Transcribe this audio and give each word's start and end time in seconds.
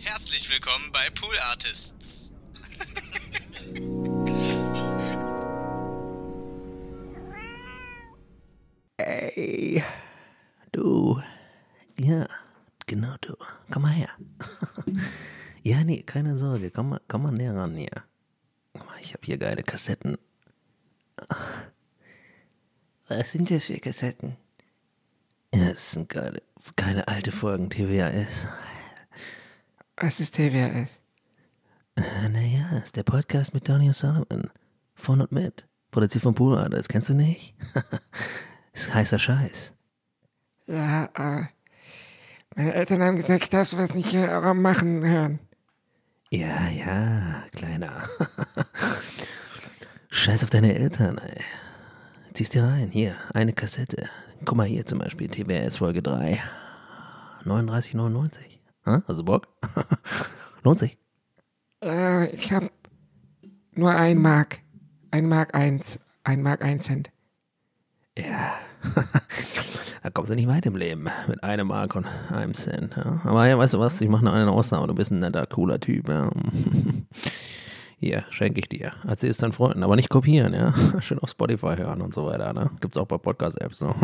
Herzlich 0.00 0.48
willkommen 0.48 0.90
bei 0.92 1.10
Pool 1.10 1.36
Artists. 1.50 2.32
Ey, 8.96 9.82
du. 10.70 11.20
Ja, 11.98 12.28
genau 12.86 13.16
du. 13.20 13.34
Komm 13.72 13.82
mal 13.82 13.92
her. 13.92 14.10
ja, 15.62 15.82
nee, 15.82 16.02
keine 16.02 16.38
Sorge. 16.38 16.70
Komm 16.70 16.90
mal, 16.90 17.00
komm 17.08 17.24
mal 17.24 17.32
näher 17.32 17.56
ran 17.56 17.74
hier. 17.74 18.04
Ich 19.00 19.14
habe 19.14 19.26
hier 19.26 19.36
geile 19.36 19.64
Kassetten. 19.64 20.16
Was 23.08 23.32
sind 23.32 23.50
das 23.50 23.64
für 23.66 23.78
Kassetten? 23.80 24.36
Ja, 25.52 25.70
das 25.70 25.92
sind 25.92 26.08
geile, 26.08 26.40
geile 26.76 27.08
alte 27.08 27.32
Folgen 27.32 27.68
TWAS. 27.68 28.46
Was 30.00 30.20
ist 30.20 30.36
TWAS? 30.36 31.00
Äh, 31.96 32.28
naja, 32.28 32.78
ist 32.84 32.94
der 32.94 33.02
Podcast 33.02 33.52
mit 33.52 33.68
Donny 33.68 33.90
O'Sullivan. 33.90 34.48
Von 34.94 35.20
und 35.20 35.32
mit. 35.32 35.66
Produziert 35.90 36.22
von 36.22 36.34
Pool 36.34 36.56
Artists. 36.56 36.88
Kennst 36.88 37.08
du 37.08 37.14
nicht? 37.14 37.56
ist 38.72 38.94
heißer 38.94 39.18
Scheiß. 39.18 39.72
Ja, 40.66 41.08
aber 41.14 41.48
meine 42.54 42.74
Eltern 42.74 43.02
haben 43.02 43.16
gesagt, 43.16 43.42
ich 43.42 43.50
darf 43.50 43.68
sowas 43.68 43.92
nicht 43.92 44.14
äh, 44.14 44.54
machen 44.54 45.04
hören. 45.04 45.40
Ja, 46.30 46.68
ja, 46.68 47.42
Kleiner. 47.52 48.08
Scheiß 50.10 50.44
auf 50.44 50.50
deine 50.50 50.76
Eltern, 50.76 51.18
ey. 51.18 51.42
Ziehst 52.34 52.54
dir 52.54 52.62
rein. 52.62 52.90
Hier, 52.92 53.16
eine 53.34 53.52
Kassette. 53.52 54.08
Guck 54.44 54.56
mal 54.56 54.66
hier 54.66 54.86
zum 54.86 55.00
Beispiel, 55.00 55.26
TBS 55.26 55.78
Folge 55.78 56.02
3. 56.02 56.40
39,99. 57.44 58.57
Ha? 58.86 59.02
Hast 59.06 59.18
du 59.18 59.24
Bock? 59.24 59.48
Lohnt 60.62 60.78
sich. 60.78 60.98
Äh, 61.84 62.30
ich 62.30 62.52
hab 62.52 62.70
nur 63.72 63.90
ein 63.90 64.20
Mark. 64.20 64.60
Ein 65.10 65.28
Mark 65.28 65.54
eins. 65.54 66.00
Ein 66.24 66.42
Mark 66.42 66.64
ein 66.64 66.80
Cent. 66.80 67.10
Ja. 68.18 68.54
da 70.02 70.10
kommst 70.10 70.30
du 70.30 70.34
nicht 70.34 70.48
weit 70.48 70.66
im 70.66 70.76
Leben. 70.76 71.08
Mit 71.28 71.42
einem 71.42 71.68
Mark 71.68 71.94
und 71.94 72.06
einem 72.30 72.54
Cent. 72.54 72.96
Ja? 72.96 73.20
Aber 73.24 73.46
ja, 73.46 73.56
weißt 73.56 73.74
du 73.74 73.78
was? 73.78 74.00
Ich 74.00 74.08
mache 74.08 74.24
noch 74.24 74.34
eine 74.34 74.50
Ausnahme. 74.50 74.86
Du 74.86 74.94
bist 74.94 75.10
ein 75.10 75.20
netter, 75.20 75.46
cooler 75.46 75.80
Typ. 75.80 76.08
Ja? 76.08 76.30
Hier, 78.00 78.24
schenke 78.30 78.60
ich 78.60 78.68
dir. 78.68 78.92
Erzähl 79.06 79.30
es 79.30 79.38
deinen 79.38 79.52
Freunden, 79.52 79.82
aber 79.82 79.96
nicht 79.96 80.08
kopieren, 80.08 80.54
ja. 80.54 80.72
Schön 81.00 81.18
auf 81.18 81.30
Spotify 81.30 81.76
hören 81.76 82.00
und 82.00 82.14
so 82.14 82.26
weiter, 82.26 82.52
ne? 82.52 82.70
Gibt's 82.80 82.96
auch 82.96 83.06
bei 83.06 83.18
Podcast-Apps, 83.18 83.80
ne? 83.80 83.94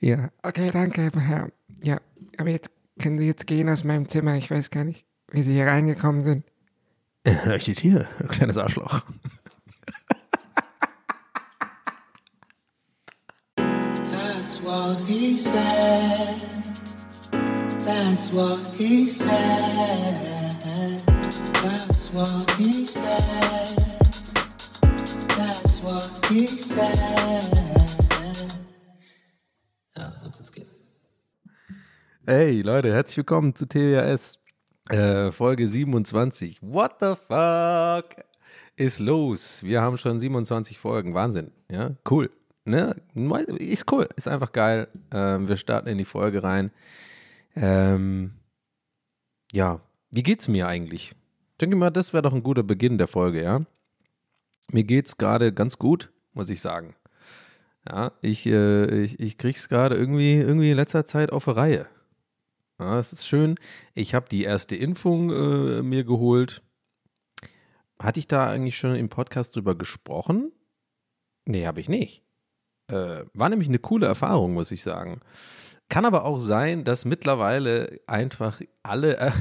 ja. 0.00 0.30
Okay, 0.42 0.70
danke, 0.72 1.10
Herr. 1.18 1.50
Ja, 1.82 1.98
aber 2.38 2.48
jetzt 2.48 2.70
können 2.98 3.18
Sie 3.18 3.26
jetzt 3.26 3.46
gehen 3.46 3.68
aus 3.68 3.84
meinem 3.84 4.08
Zimmer. 4.08 4.34
Ich 4.36 4.50
weiß 4.50 4.70
gar 4.70 4.84
nicht, 4.84 5.06
wie 5.30 5.42
Sie 5.42 5.54
hier 5.54 5.66
reingekommen 5.66 6.24
sind. 6.24 6.44
Da 7.24 7.58
steht 7.60 7.80
hier, 7.80 8.06
kleines 8.28 8.56
Arschloch. 8.56 9.02
That's 13.56 14.62
what 14.62 15.00
he 15.00 15.36
said. 15.36 16.36
That's 17.84 18.32
what 18.32 18.76
he 18.76 19.06
said. 19.06 19.28
That's 21.62 22.12
what 22.12 22.50
he 22.52 22.86
said. 22.86 23.76
That's 25.36 25.82
what 25.82 26.26
he 26.30 26.46
said. 26.46 27.87
Hey 32.30 32.60
Leute, 32.60 32.92
herzlich 32.92 33.16
willkommen 33.16 33.54
zu 33.54 33.66
TWAS 33.66 34.38
äh, 34.90 35.32
Folge 35.32 35.66
27. 35.66 36.58
What 36.60 36.96
the 37.00 37.14
fuck 37.16 38.22
ist 38.76 38.98
los? 38.98 39.62
Wir 39.62 39.80
haben 39.80 39.96
schon 39.96 40.20
27 40.20 40.78
Folgen. 40.78 41.14
Wahnsinn. 41.14 41.52
Ja, 41.70 41.92
cool. 42.10 42.30
Ne? 42.66 42.96
Ist 43.58 43.90
cool. 43.90 44.10
Ist 44.14 44.28
einfach 44.28 44.52
geil. 44.52 44.88
Ähm, 45.10 45.48
wir 45.48 45.56
starten 45.56 45.88
in 45.88 45.96
die 45.96 46.04
Folge 46.04 46.42
rein. 46.42 46.70
Ähm, 47.56 48.32
ja, 49.50 49.80
wie 50.10 50.22
geht's 50.22 50.48
mir 50.48 50.68
eigentlich? 50.68 51.12
Ich 51.52 51.58
denke 51.62 51.76
mal, 51.76 51.88
das 51.88 52.12
wäre 52.12 52.20
doch 52.20 52.34
ein 52.34 52.42
guter 52.42 52.62
Beginn 52.62 52.98
der 52.98 53.06
Folge, 53.06 53.42
ja? 53.42 53.62
Mir 54.70 54.84
geht's 54.84 55.16
gerade 55.16 55.50
ganz 55.50 55.78
gut, 55.78 56.12
muss 56.34 56.50
ich 56.50 56.60
sagen. 56.60 56.94
Ja, 57.88 58.12
ich, 58.20 58.44
äh, 58.44 58.84
ich, 59.02 59.18
ich 59.18 59.38
krieg's 59.38 59.70
gerade 59.70 59.96
irgendwie, 59.96 60.34
irgendwie 60.34 60.72
in 60.72 60.76
letzter 60.76 61.06
Zeit 61.06 61.32
auf 61.32 61.46
die 61.46 61.52
Reihe. 61.52 61.86
Ja, 62.80 62.94
das 62.94 63.12
ist 63.12 63.26
schön. 63.26 63.56
Ich 63.94 64.14
habe 64.14 64.28
die 64.28 64.44
erste 64.44 64.76
Impfung 64.76 65.30
äh, 65.30 65.82
mir 65.82 66.04
geholt. 66.04 66.62
Hatte 68.00 68.20
ich 68.20 68.28
da 68.28 68.48
eigentlich 68.48 68.78
schon 68.78 68.94
im 68.94 69.08
Podcast 69.08 69.56
drüber 69.56 69.74
gesprochen? 69.74 70.52
Nee, 71.44 71.66
habe 71.66 71.80
ich 71.80 71.88
nicht. 71.88 72.22
Äh, 72.88 73.24
war 73.34 73.48
nämlich 73.48 73.68
eine 73.68 73.80
coole 73.80 74.06
Erfahrung, 74.06 74.54
muss 74.54 74.70
ich 74.70 74.84
sagen. 74.84 75.20
Kann 75.88 76.04
aber 76.04 76.24
auch 76.24 76.38
sein, 76.38 76.84
dass 76.84 77.04
mittlerweile 77.04 78.00
einfach 78.06 78.60
alle, 78.84 79.16
äh, 79.16 79.32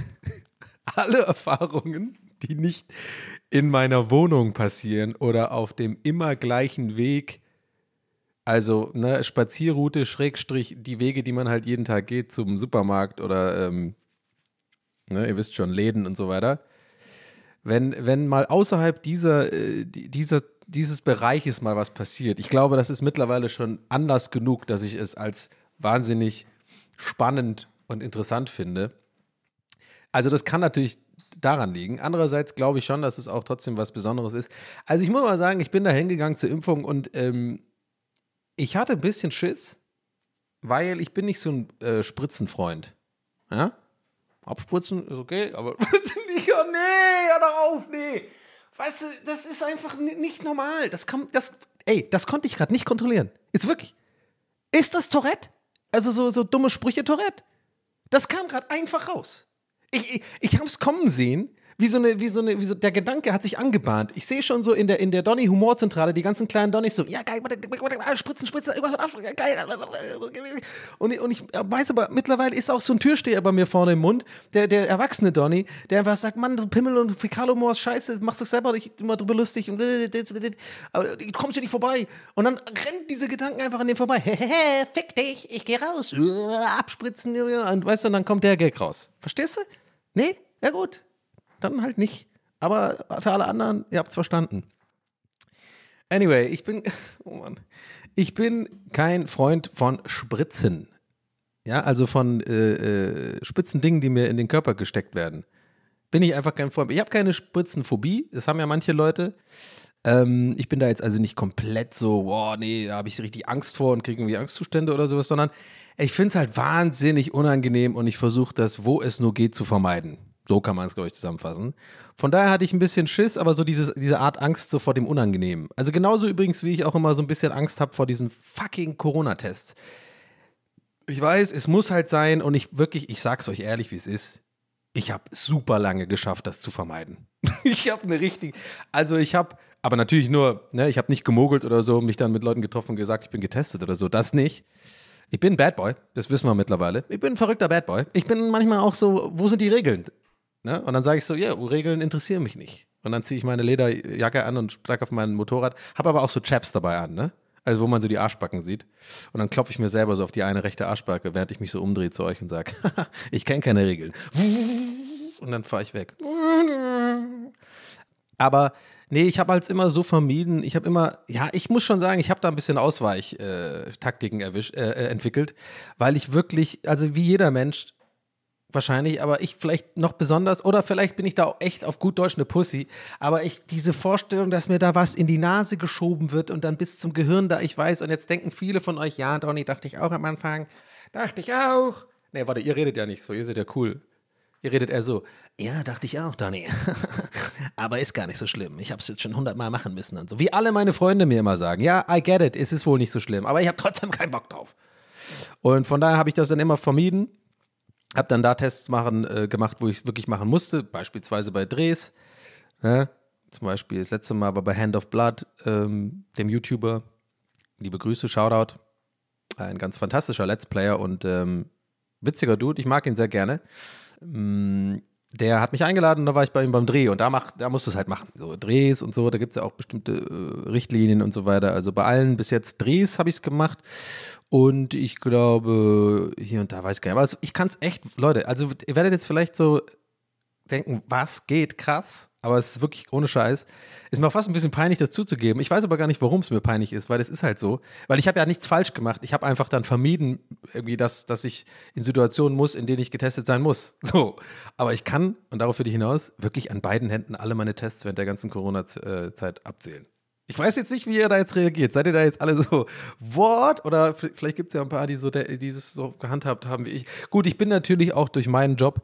alle 0.86 1.20
Erfahrungen, 1.20 2.18
die 2.42 2.56
nicht 2.56 2.92
in 3.52 3.70
meiner 3.70 4.10
Wohnung 4.10 4.54
passieren 4.54 5.16
oder 5.16 5.52
auf 5.52 5.74
dem 5.74 5.98
immer 6.02 6.36
gleichen 6.36 6.98
Weg, 6.98 7.42
also 8.48 8.92
ne, 8.94 9.26
Spazierroute, 9.26 10.06
Schrägstrich, 10.06 10.78
die 10.80 11.02
Wege, 11.02 11.22
die 11.22 11.34
man 11.34 11.50
halt 11.50 11.66
jeden 11.66 11.84
Tag 11.84 12.08
geht 12.08 12.32
zum 12.32 12.58
Supermarkt 12.58 13.20
oder, 13.20 13.68
ähm, 13.68 13.94
ne, 15.10 15.28
ihr 15.28 15.36
wisst 15.36 15.54
schon, 15.54 15.70
Läden 15.70 16.06
und 16.06 16.16
so 16.16 16.30
weiter. 16.30 16.62
Wenn, 17.64 17.94
wenn 18.00 18.26
mal 18.26 18.46
außerhalb 18.46 19.04
dieser, 19.04 19.52
äh, 19.52 19.84
dieser, 19.84 20.44
dieses 20.66 21.02
Bereiches 21.02 21.62
mal 21.62 21.76
was 21.76 21.90
passiert, 21.90 22.40
ich 22.40 22.48
glaube, 22.48 22.78
das 22.78 22.90
ist 22.90 23.02
mittlerweile 23.02 23.50
schon 23.50 23.80
anders 23.90 24.32
genug, 24.32 24.66
dass 24.66 24.82
ich 24.82 24.96
es 24.96 25.16
als 25.16 25.50
wahnsinnig 25.78 26.46
spannend 26.96 27.68
und 27.88 28.02
interessant 28.02 28.50
finde. 28.50 28.94
Also 30.14 30.30
das 30.30 30.46
kann 30.46 30.62
natürlich 30.62 31.00
daran 31.42 31.74
liegen. 31.74 32.00
Andererseits 32.00 32.56
glaube 32.56 32.80
ich 32.80 32.86
schon, 32.86 33.02
dass 33.02 33.18
es 33.18 33.28
auch 33.28 33.44
trotzdem 33.44 33.76
was 33.76 33.92
Besonderes 33.92 34.34
ist. 34.34 34.50
Also 34.86 35.04
ich 35.04 35.10
muss 35.10 35.22
mal 35.22 35.38
sagen, 35.38 35.60
ich 35.60 35.70
bin 35.70 35.84
da 35.84 35.90
hingegangen 35.90 36.38
zur 36.38 36.50
Impfung 36.50 36.86
und 36.86 37.10
ähm, 37.14 37.60
ich 38.58 38.76
hatte 38.76 38.94
ein 38.94 39.02
bisschen 39.02 39.32
Schiss, 39.32 39.80
weil 40.62 41.00
ich 41.00 41.14
bin 41.14 41.26
nicht 41.26 41.40
so 41.40 41.52
ein 41.52 41.80
äh, 41.80 42.04
Spritzenfreund. 42.04 42.94
Ja? 43.50 43.78
Abspritzen 44.44 45.08
ist 45.08 45.18
okay, 45.18 45.54
aber 45.54 45.76
nicht, 46.28 46.50
oh 46.52 46.72
nee, 46.72 47.30
hör 47.30 47.40
doch 47.40 47.58
auf, 47.58 47.88
nee. 47.90 48.24
Weißt 48.78 49.02
du, 49.02 49.06
das 49.26 49.46
ist 49.46 49.64
einfach 49.64 49.98
nicht 49.98 50.44
normal. 50.44 50.90
Das 50.90 51.08
kann, 51.08 51.28
das, 51.32 51.54
ey, 51.86 52.08
das 52.10 52.28
konnte 52.28 52.48
ich 52.48 52.56
gerade 52.56 52.72
nicht 52.72 52.86
kontrollieren. 52.86 53.32
Jetzt 53.54 53.68
wirklich. 53.68 53.96
Ist 54.72 54.94
das 54.94 55.10
Tourette? 55.10 55.50
Also 55.92 56.12
so, 56.12 56.30
so 56.30 56.44
dumme 56.44 56.70
Sprüche 56.70 57.04
Tourette. 57.04 57.44
Das 58.10 58.28
kam 58.28 58.48
gerade 58.48 58.70
einfach 58.70 59.08
raus. 59.08 59.48
Ich, 59.92 60.16
ich, 60.16 60.24
ich 60.42 60.54
habe 60.56 60.66
es 60.66 60.80
kommen 60.80 61.10
sehen, 61.10 61.56
Wie 61.80 61.88
so 61.88 61.98
eine, 61.98 62.20
wie 62.20 62.28
so 62.28 62.40
eine, 62.40 62.60
wie 62.60 62.66
so, 62.66 62.74
der 62.74 62.92
Gedanke 62.92 63.32
hat 63.32 63.44
sich 63.44 63.60
angebahnt. 63.60 64.12
Ich 64.16 64.26
sehe 64.26 64.42
schon 64.42 64.64
so 64.64 64.74
in 64.74 64.88
der, 64.88 65.00
in 65.00 65.12
der 65.12 65.22
Donny 65.22 65.46
Humorzentrale 65.46 66.12
die 66.12 66.24
ganzen 66.24 66.48
kleinen 66.48 66.72
Donnys 66.72 66.96
so, 66.96 67.06
ja 67.06 67.22
geil, 67.22 67.40
spritzen, 68.16 68.48
spritzen, 68.48 68.74
irgendwas 68.74 69.00
abspritzen, 69.00 69.36
geil. 69.36 69.58
Und, 70.98 71.20
und 71.20 71.32
ich 71.32 71.44
weiß 71.54 71.92
aber, 71.92 72.10
mittlerweile 72.10 72.56
ist 72.56 72.72
auch 72.72 72.82
so 72.82 72.94
ein 72.94 73.00
Türsteher 73.00 73.42
bei 73.42 73.52
mir 73.52 73.68
vorne 73.68 73.92
im 73.92 74.00
Mund, 74.00 74.26
der, 74.54 74.68
der 74.68 74.90
erwachsene 74.90 75.32
Donny, 75.32 75.68
der 75.92 76.00
einfach 76.00 76.18
sagt, 76.18 76.36
Mann, 76.36 76.56
Pimmel 76.72 76.98
und 76.98 77.20
Fäkalhumor 77.20 77.74
ist 77.74 77.80
scheiße, 77.80 78.24
machst 78.24 78.42
du 78.42 78.46
selber 78.46 78.72
nicht 78.72 79.00
immer 79.00 79.16
drüber 79.16 79.36
lustig 79.36 79.70
und 79.70 79.80
aber 80.94 81.16
du 81.16 81.32
kommst 81.32 81.54
hier 81.54 81.62
nicht 81.62 81.70
vorbei. 81.70 82.08
Und 82.34 82.46
dann 82.46 82.58
rennt 82.58 83.08
diese 83.08 83.28
Gedanken 83.28 83.62
einfach 83.62 83.80
an 83.80 83.88
dem 83.88 83.98
vorbei. 83.98 84.20
Fick 84.94 85.16
dich, 85.16 85.48
ich 85.52 85.64
geh 85.64 85.76
raus. 85.76 86.16
Abspritzen, 86.80 87.40
und 87.40 87.86
weißt 87.86 88.04
du, 88.04 88.08
und 88.08 88.14
dann 88.14 88.26
kommt 88.26 88.44
der 88.44 88.58
Gag 88.58 88.82
raus. 88.82 89.12
Verstehst 89.20 89.58
du? 89.58 89.62
Nee? 90.16 90.38
Ja 90.64 90.72
gut. 90.72 91.02
Dann 91.60 91.82
halt 91.82 91.98
nicht. 91.98 92.28
Aber 92.60 93.06
für 93.20 93.32
alle 93.32 93.46
anderen, 93.46 93.86
ihr 93.92 94.00
habt's 94.00 94.16
verstanden. 94.16 94.64
Anyway, 96.10 96.48
ich 96.48 96.64
bin, 96.64 96.84
oh 97.24 97.36
Mann, 97.36 97.60
ich 98.16 98.34
bin 98.34 98.70
kein 98.92 99.28
Freund 99.28 99.70
von 99.74 100.02
Spritzen. 100.06 100.90
Ja, 101.66 101.82
also 101.82 102.08
von 102.08 102.40
äh, 102.42 102.54
äh, 102.54 103.46
spitzen 103.46 103.82
Dingen, 103.82 104.00
die 104.00 104.10
mir 104.10 104.30
in 104.30 104.38
den 104.38 104.48
Körper 104.48 104.74
gesteckt 104.74 105.16
werden. 105.16 105.46
Bin 106.12 106.24
ich 106.24 106.34
einfach 106.34 106.56
kein 106.56 106.72
Freund. 106.72 106.92
Ich 106.92 107.00
habe 107.00 107.10
keine 107.10 107.34
Spritzenphobie, 107.34 108.30
das 108.32 108.48
haben 108.48 108.60
ja 108.60 108.66
manche 108.66 108.94
Leute. 108.94 109.36
Ähm, 110.06 110.56
ich 110.58 110.70
bin 110.70 110.80
da 110.80 110.88
jetzt 110.88 111.04
also 111.04 111.20
nicht 111.20 111.36
komplett 111.36 111.94
so, 111.94 112.24
boah, 112.24 112.56
nee, 112.56 112.88
da 112.88 112.96
habe 112.96 113.10
ich 113.10 113.20
richtig 113.20 113.50
Angst 113.50 113.76
vor 113.76 113.92
und 113.92 114.04
kriege 114.04 114.22
irgendwie 114.22 114.38
Angstzustände 114.38 114.94
oder 114.94 115.08
sowas, 115.08 115.28
sondern 115.28 115.50
ich 115.98 116.14
finde 116.14 116.30
es 116.30 116.36
halt 116.36 116.56
wahnsinnig 116.56 117.34
unangenehm 117.34 117.96
und 117.96 118.08
ich 118.08 118.18
versuche 118.18 118.54
das, 118.54 118.86
wo 118.86 119.02
es 119.02 119.20
nur 119.20 119.34
geht, 119.34 119.54
zu 119.54 119.66
vermeiden. 119.66 120.18
So 120.48 120.62
kann 120.62 120.76
man 120.76 120.88
es, 120.88 120.96
glaube 120.96 121.08
ich, 121.08 121.14
zusammenfassen. 121.14 121.74
Von 122.16 122.32
daher 122.32 122.50
hatte 122.50 122.64
ich 122.64 122.74
ein 122.74 122.80
bisschen 122.80 123.06
Schiss, 123.08 123.38
aber 123.38 123.54
so 123.54 123.64
dieses, 123.64 123.94
diese 123.96 124.20
Art 124.20 124.42
Angst 124.42 124.70
so 124.70 124.80
vor 124.80 124.94
dem 124.94 125.06
Unangenehmen. 125.06 125.68
Also 125.76 125.92
genauso 125.92 126.28
übrigens, 126.28 126.64
wie 126.64 126.74
ich 126.74 126.86
auch 126.86 126.96
immer 126.96 127.16
so 127.16 127.22
ein 127.22 127.28
bisschen 127.28 127.52
Angst 127.52 127.82
habe 127.82 127.94
vor 127.94 128.06
diesen 128.06 128.30
fucking 128.30 128.98
Corona-Tests. 128.98 129.76
Ich 131.08 131.20
weiß, 131.20 131.52
es 131.52 131.68
muss 131.68 131.92
halt 131.92 132.08
sein 132.08 132.42
und 132.42 132.54
ich 132.54 132.78
wirklich, 132.78 133.10
ich 133.10 133.22
sag's 133.22 133.50
euch 133.50 133.60
ehrlich, 133.60 133.92
wie 133.92 133.96
es 133.96 134.08
ist. 134.08 134.42
Ich 134.94 135.12
habe 135.12 135.24
super 135.32 135.80
lange 135.80 136.08
geschafft, 136.08 136.48
das 136.48 136.60
zu 136.62 136.72
vermeiden. 136.72 137.28
ich 137.64 137.90
habe 137.90 138.04
eine 138.04 138.20
richtige, 138.20 138.58
also 138.92 139.18
ich 139.18 139.36
habe, 139.36 139.58
aber 139.82 139.96
natürlich 139.96 140.30
nur, 140.30 140.68
ne, 140.72 140.90
ich 140.90 140.98
habe 140.98 141.12
nicht 141.12 141.24
gemogelt 141.24 141.66
oder 141.66 141.84
so, 141.84 142.02
mich 142.02 142.18
dann 142.18 142.32
mit 142.32 142.44
Leuten 142.44 142.62
getroffen 142.62 142.92
und 142.92 142.96
gesagt, 142.96 143.26
ich 143.26 143.30
bin 143.30 143.42
getestet 143.42 143.84
oder 143.84 143.96
so, 143.96 144.10
das 144.10 144.34
nicht. 144.34 144.66
Ich 145.30 145.42
bin 145.42 145.58
Bad 145.58 145.76
Boy, 145.76 145.94
das 146.14 146.30
wissen 146.30 146.48
wir 146.48 146.56
mittlerweile. 146.56 147.04
Ich 147.10 147.20
bin 147.20 147.34
ein 147.34 147.38
verrückter 147.38 147.68
Bad 147.68 147.86
Boy. 147.86 148.06
Ich 148.14 148.26
bin 148.26 148.50
manchmal 148.50 148.80
auch 148.80 148.96
so, 148.96 149.30
wo 149.34 149.50
sind 149.50 149.60
die 149.62 149.68
Regeln? 149.68 150.06
Ne? 150.68 150.82
Und 150.82 150.94
dann 150.94 151.02
sage 151.02 151.20
ich 151.20 151.24
so, 151.24 151.34
ja, 151.34 151.54
Regeln 151.54 152.02
interessieren 152.02 152.44
mich 152.44 152.58
nicht. 152.58 152.88
Und 153.02 153.14
dann 153.14 153.24
ziehe 153.24 153.38
ich 153.38 153.46
meine 153.46 153.64
Lederjacke 153.64 154.44
an 154.44 154.58
und 154.58 154.74
steige 154.74 155.02
auf 155.02 155.12
mein 155.12 155.34
Motorrad, 155.34 155.76
habe 155.96 156.10
aber 156.10 156.24
auch 156.24 156.28
so 156.28 156.42
Chaps 156.42 156.74
dabei 156.74 156.98
an, 156.98 157.14
ne? 157.14 157.32
Also 157.64 157.80
wo 157.80 157.88
man 157.88 158.02
so 158.02 158.10
die 158.10 158.18
Arschbacken 158.18 158.60
sieht. 158.60 158.86
Und 159.32 159.40
dann 159.40 159.50
klopfe 159.50 159.72
ich 159.72 159.80
mir 159.80 159.88
selber 159.88 160.18
so 160.18 160.26
auf 160.26 160.34
die 160.34 160.44
eine 160.44 160.66
rechte 160.66 160.86
Arschbacke, 160.88 161.34
während 161.34 161.52
ich 161.52 161.62
mich 161.62 161.72
so 161.72 161.82
umdrehe 161.82 162.10
zu 162.10 162.26
euch 162.26 162.42
und 162.42 162.50
sage, 162.50 162.74
ich 163.32 163.46
kenne 163.46 163.62
keine 163.62 163.86
Regeln. 163.86 164.12
Und 165.40 165.52
dann 165.52 165.64
fahre 165.64 165.84
ich 165.84 165.94
weg. 165.94 166.16
Aber 168.38 168.74
nee, 169.10 169.24
ich 169.24 169.40
habe 169.40 169.54
halt 169.54 169.70
immer 169.70 169.90
so 169.90 170.04
vermieden. 170.04 170.64
Ich 170.64 170.76
habe 170.76 170.86
immer, 170.86 171.20
ja, 171.30 171.48
ich 171.54 171.70
muss 171.70 171.86
schon 171.86 172.02
sagen, 172.02 172.20
ich 172.20 172.30
habe 172.30 172.42
da 172.42 172.50
ein 172.50 172.56
bisschen 172.56 172.78
Ausweichtaktiken 172.78 174.42
äh, 174.42 174.50
äh, 174.50 175.08
entwickelt, 175.08 175.56
weil 175.98 176.18
ich 176.18 176.34
wirklich, 176.34 176.82
also 176.86 177.16
wie 177.16 177.24
jeder 177.24 177.52
Mensch, 177.52 177.86
wahrscheinlich, 178.72 179.22
aber 179.22 179.42
ich 179.42 179.56
vielleicht 179.58 179.98
noch 179.98 180.14
besonders, 180.14 180.64
oder 180.66 180.84
vielleicht 180.84 181.16
bin 181.16 181.26
ich 181.26 181.36
da 181.36 181.56
echt 181.60 181.86
auf 181.86 182.00
gut 182.00 182.20
Deutsch 182.20 182.36
eine 182.36 182.46
Pussy, 182.46 182.88
aber 183.20 183.44
ich, 183.44 183.62
diese 183.66 183.94
Vorstellung, 183.94 184.50
dass 184.52 184.68
mir 184.68 184.80
da 184.80 184.96
was 184.96 185.16
in 185.16 185.28
die 185.28 185.38
Nase 185.38 185.78
geschoben 185.78 186.32
wird 186.32 186.52
und 186.52 186.64
dann 186.64 186.78
bis 186.78 187.00
zum 187.00 187.14
Gehirn 187.14 187.50
da, 187.50 187.62
ich 187.62 187.78
weiß, 187.78 188.02
und 188.02 188.10
jetzt 188.10 188.30
denken 188.30 188.52
viele 188.52 188.82
von 188.82 188.98
euch, 188.98 189.18
ja, 189.18 189.40
Donny, 189.40 189.64
dachte 189.64 189.88
ich 189.88 189.98
auch 189.98 190.12
am 190.12 190.26
Anfang, 190.26 190.68
dachte 191.12 191.42
ich 191.42 191.54
auch. 191.54 192.06
Nee, 192.34 192.46
warte, 192.46 192.62
ihr 192.62 192.76
redet 192.76 192.98
ja 192.98 193.06
nicht 193.06 193.24
so, 193.24 193.34
ihr 193.34 193.46
seid 193.46 193.58
ja 193.58 193.66
cool. 193.76 194.02
Ihr 194.64 194.72
redet 194.72 194.90
eher 194.90 195.04
so, 195.04 195.24
ja, 195.60 195.84
dachte 195.84 196.08
ich 196.08 196.20
auch, 196.20 196.36
Donny. 196.36 196.68
aber 197.76 198.00
ist 198.00 198.14
gar 198.14 198.28
nicht 198.28 198.38
so 198.38 198.48
schlimm. 198.48 198.80
Ich 198.80 198.92
habe 198.92 199.00
es 199.00 199.08
jetzt 199.08 199.22
schon 199.22 199.36
hundertmal 199.36 199.70
machen 199.70 199.94
müssen 199.94 200.18
und 200.18 200.30
so. 200.30 200.40
Wie 200.40 200.52
alle 200.52 200.72
meine 200.72 200.94
Freunde 200.94 201.26
mir 201.26 201.40
immer 201.40 201.58
sagen, 201.58 201.84
ja, 201.84 202.06
I 202.10 202.22
get 202.22 202.42
it, 202.42 202.56
es 202.56 202.74
ist 202.74 202.86
wohl 202.86 202.98
nicht 202.98 203.12
so 203.12 203.20
schlimm, 203.20 203.46
aber 203.46 203.62
ich 203.62 203.68
habe 203.68 203.78
trotzdem 203.78 204.12
keinen 204.12 204.32
Bock 204.32 204.50
drauf. 204.50 204.76
Und 205.62 205.86
von 205.86 206.02
daher 206.02 206.18
habe 206.18 206.30
ich 206.30 206.34
das 206.34 206.50
dann 206.50 206.60
immer 206.60 206.78
vermieden. 206.78 207.30
Hab 208.16 208.30
dann 208.30 208.42
da 208.42 208.56
Tests 208.56 208.90
machen, 208.90 209.26
äh, 209.26 209.48
gemacht, 209.48 209.78
wo 209.80 209.88
ich 209.88 210.00
es 210.00 210.06
wirklich 210.06 210.28
machen 210.28 210.48
musste, 210.48 210.84
beispielsweise 210.84 211.52
bei 211.52 211.66
Drehs. 211.66 212.14
Ne? 212.82 213.10
Zum 213.52 213.66
Beispiel 213.66 214.00
das 214.00 214.12
letzte 214.12 214.34
Mal 214.34 214.56
war 214.56 214.62
bei 214.62 214.76
Hand 214.76 214.96
of 214.96 215.10
Blood, 215.10 215.46
ähm, 215.66 216.26
dem 216.38 216.50
YouTuber. 216.50 217.04
Liebe 217.80 217.98
Grüße, 217.98 218.28
Shoutout. 218.28 218.80
Ein 219.58 219.78
ganz 219.78 219.98
fantastischer 219.98 220.46
Let's 220.46 220.66
Player 220.66 221.00
und 221.00 221.26
ähm, 221.26 221.66
witziger 222.22 222.58
Dude. 222.58 222.80
Ich 222.80 222.86
mag 222.86 223.06
ihn 223.06 223.16
sehr 223.16 223.28
gerne. 223.28 223.62
Mm, 224.22 224.98
der 225.38 225.62
hat 225.62 225.72
mich 225.72 225.84
eingeladen 225.84 226.22
und 226.22 226.26
da 226.26 226.36
war 226.36 226.44
ich 226.44 226.52
bei 226.52 226.64
ihm 226.64 226.72
beim 226.72 226.86
Dreh 226.86 227.10
und 227.10 227.22
da, 227.22 227.30
mach, 227.30 227.52
da 227.52 227.70
musst 227.70 227.88
du 227.88 227.92
es 227.92 227.98
halt 227.98 228.08
machen. 228.08 228.28
So 228.36 228.56
Drehs 228.56 229.02
und 229.02 229.14
so, 229.14 229.30
da 229.30 229.38
gibt 229.38 229.52
es 229.52 229.56
ja 229.56 229.64
auch 229.64 229.72
bestimmte 229.72 230.14
äh, 230.14 230.70
Richtlinien 230.70 231.22
und 231.22 231.34
so 231.34 231.46
weiter. 231.46 231.74
Also 231.74 231.92
bei 231.92 232.04
allen 232.04 232.38
bis 232.38 232.50
jetzt 232.50 232.78
Drehs 232.80 233.20
habe 233.20 233.30
ich 233.30 233.36
es 233.36 233.42
gemacht 233.42 233.80
und 234.50 234.94
ich 234.94 235.20
glaube, 235.20 236.32
hier 236.40 236.62
und 236.62 236.72
da 236.72 236.84
weiß 236.84 236.98
ich 236.98 237.02
gar 237.02 237.12
nicht. 237.12 237.14
Aber 237.14 237.22
also 237.22 237.38
ich 237.42 237.54
kann 237.54 237.68
es 237.68 237.78
echt, 237.82 238.04
Leute, 238.20 238.48
also 238.48 238.70
ihr 238.86 238.96
werdet 238.96 239.14
jetzt 239.14 239.26
vielleicht 239.26 239.56
so 239.56 239.82
denken, 240.68 241.02
was 241.08 241.48
geht 241.48 241.78
krass, 241.78 242.30
aber 242.42 242.58
es 242.58 242.76
ist 242.76 242.82
wirklich 242.82 243.12
ohne 243.12 243.28
Scheiß. 243.28 243.66
Ist 244.10 244.20
mir 244.20 244.28
auch 244.28 244.32
fast 244.32 244.48
ein 244.48 244.54
bisschen 244.54 244.72
peinlich, 244.72 245.00
das 245.00 245.10
zuzugeben. 245.10 245.62
Ich 245.62 245.70
weiß 245.70 245.84
aber 245.84 245.98
gar 245.98 246.08
nicht, 246.08 246.22
warum 246.22 246.42
es 246.42 246.50
mir 246.50 246.62
peinlich 246.62 246.94
ist, 246.94 247.10
weil 247.10 247.20
es 247.20 247.30
ist 247.30 247.44
halt 247.44 247.60
so. 247.60 247.82
Weil 248.08 248.20
ich 248.20 248.28
habe 248.28 248.40
ja 248.40 248.46
nichts 248.46 248.68
falsch 248.68 248.94
gemacht. 248.94 249.22
Ich 249.24 249.34
habe 249.34 249.46
einfach 249.46 249.70
dann 249.70 249.84
vermieden, 249.84 250.40
irgendwie, 250.74 250.98
dass, 250.98 251.26
dass 251.26 251.44
ich 251.44 251.66
in 251.94 252.04
Situationen 252.04 252.56
muss, 252.56 252.76
in 252.76 252.86
denen 252.86 253.02
ich 253.02 253.12
getestet 253.12 253.46
sein 253.46 253.62
muss. 253.62 253.98
So. 254.08 254.38
Aber 254.78 254.94
ich 254.94 255.04
kann, 255.04 255.36
und 255.50 255.60
darauf 255.60 255.80
will 255.80 255.88
ich 255.88 255.94
hinaus, 255.94 256.32
wirklich 256.38 256.72
an 256.72 256.80
beiden 256.80 257.10
Händen 257.10 257.36
alle 257.36 257.56
meine 257.56 257.76
Tests 257.76 258.06
während 258.06 258.18
der 258.18 258.26
ganzen 258.26 258.50
Corona-Zeit 258.50 259.66
abzählen. 259.66 260.06
Ich 260.50 260.58
weiß 260.58 260.78
jetzt 260.78 260.92
nicht, 260.92 261.06
wie 261.08 261.18
ihr 261.18 261.28
da 261.28 261.38
jetzt 261.38 261.58
reagiert. 261.58 261.92
Seid 261.92 262.08
ihr 262.08 262.14
da 262.14 262.24
jetzt 262.24 262.40
alle 262.40 262.56
so, 262.56 262.86
what? 263.20 263.84
Oder 263.84 264.14
vielleicht 264.14 264.56
gibt 264.56 264.70
es 264.70 264.76
ja 264.76 264.82
ein 264.82 264.88
paar, 264.88 265.06
die 265.06 265.18
so 265.18 265.30
dieses 265.30 265.94
so 265.94 266.12
gehandhabt 266.12 266.66
haben 266.66 266.86
wie 266.86 266.92
ich. 266.92 267.06
Gut, 267.30 267.46
ich 267.48 267.58
bin 267.58 267.68
natürlich 267.68 268.14
auch 268.14 268.30
durch 268.30 268.48
meinen 268.48 268.78
Job 268.78 269.02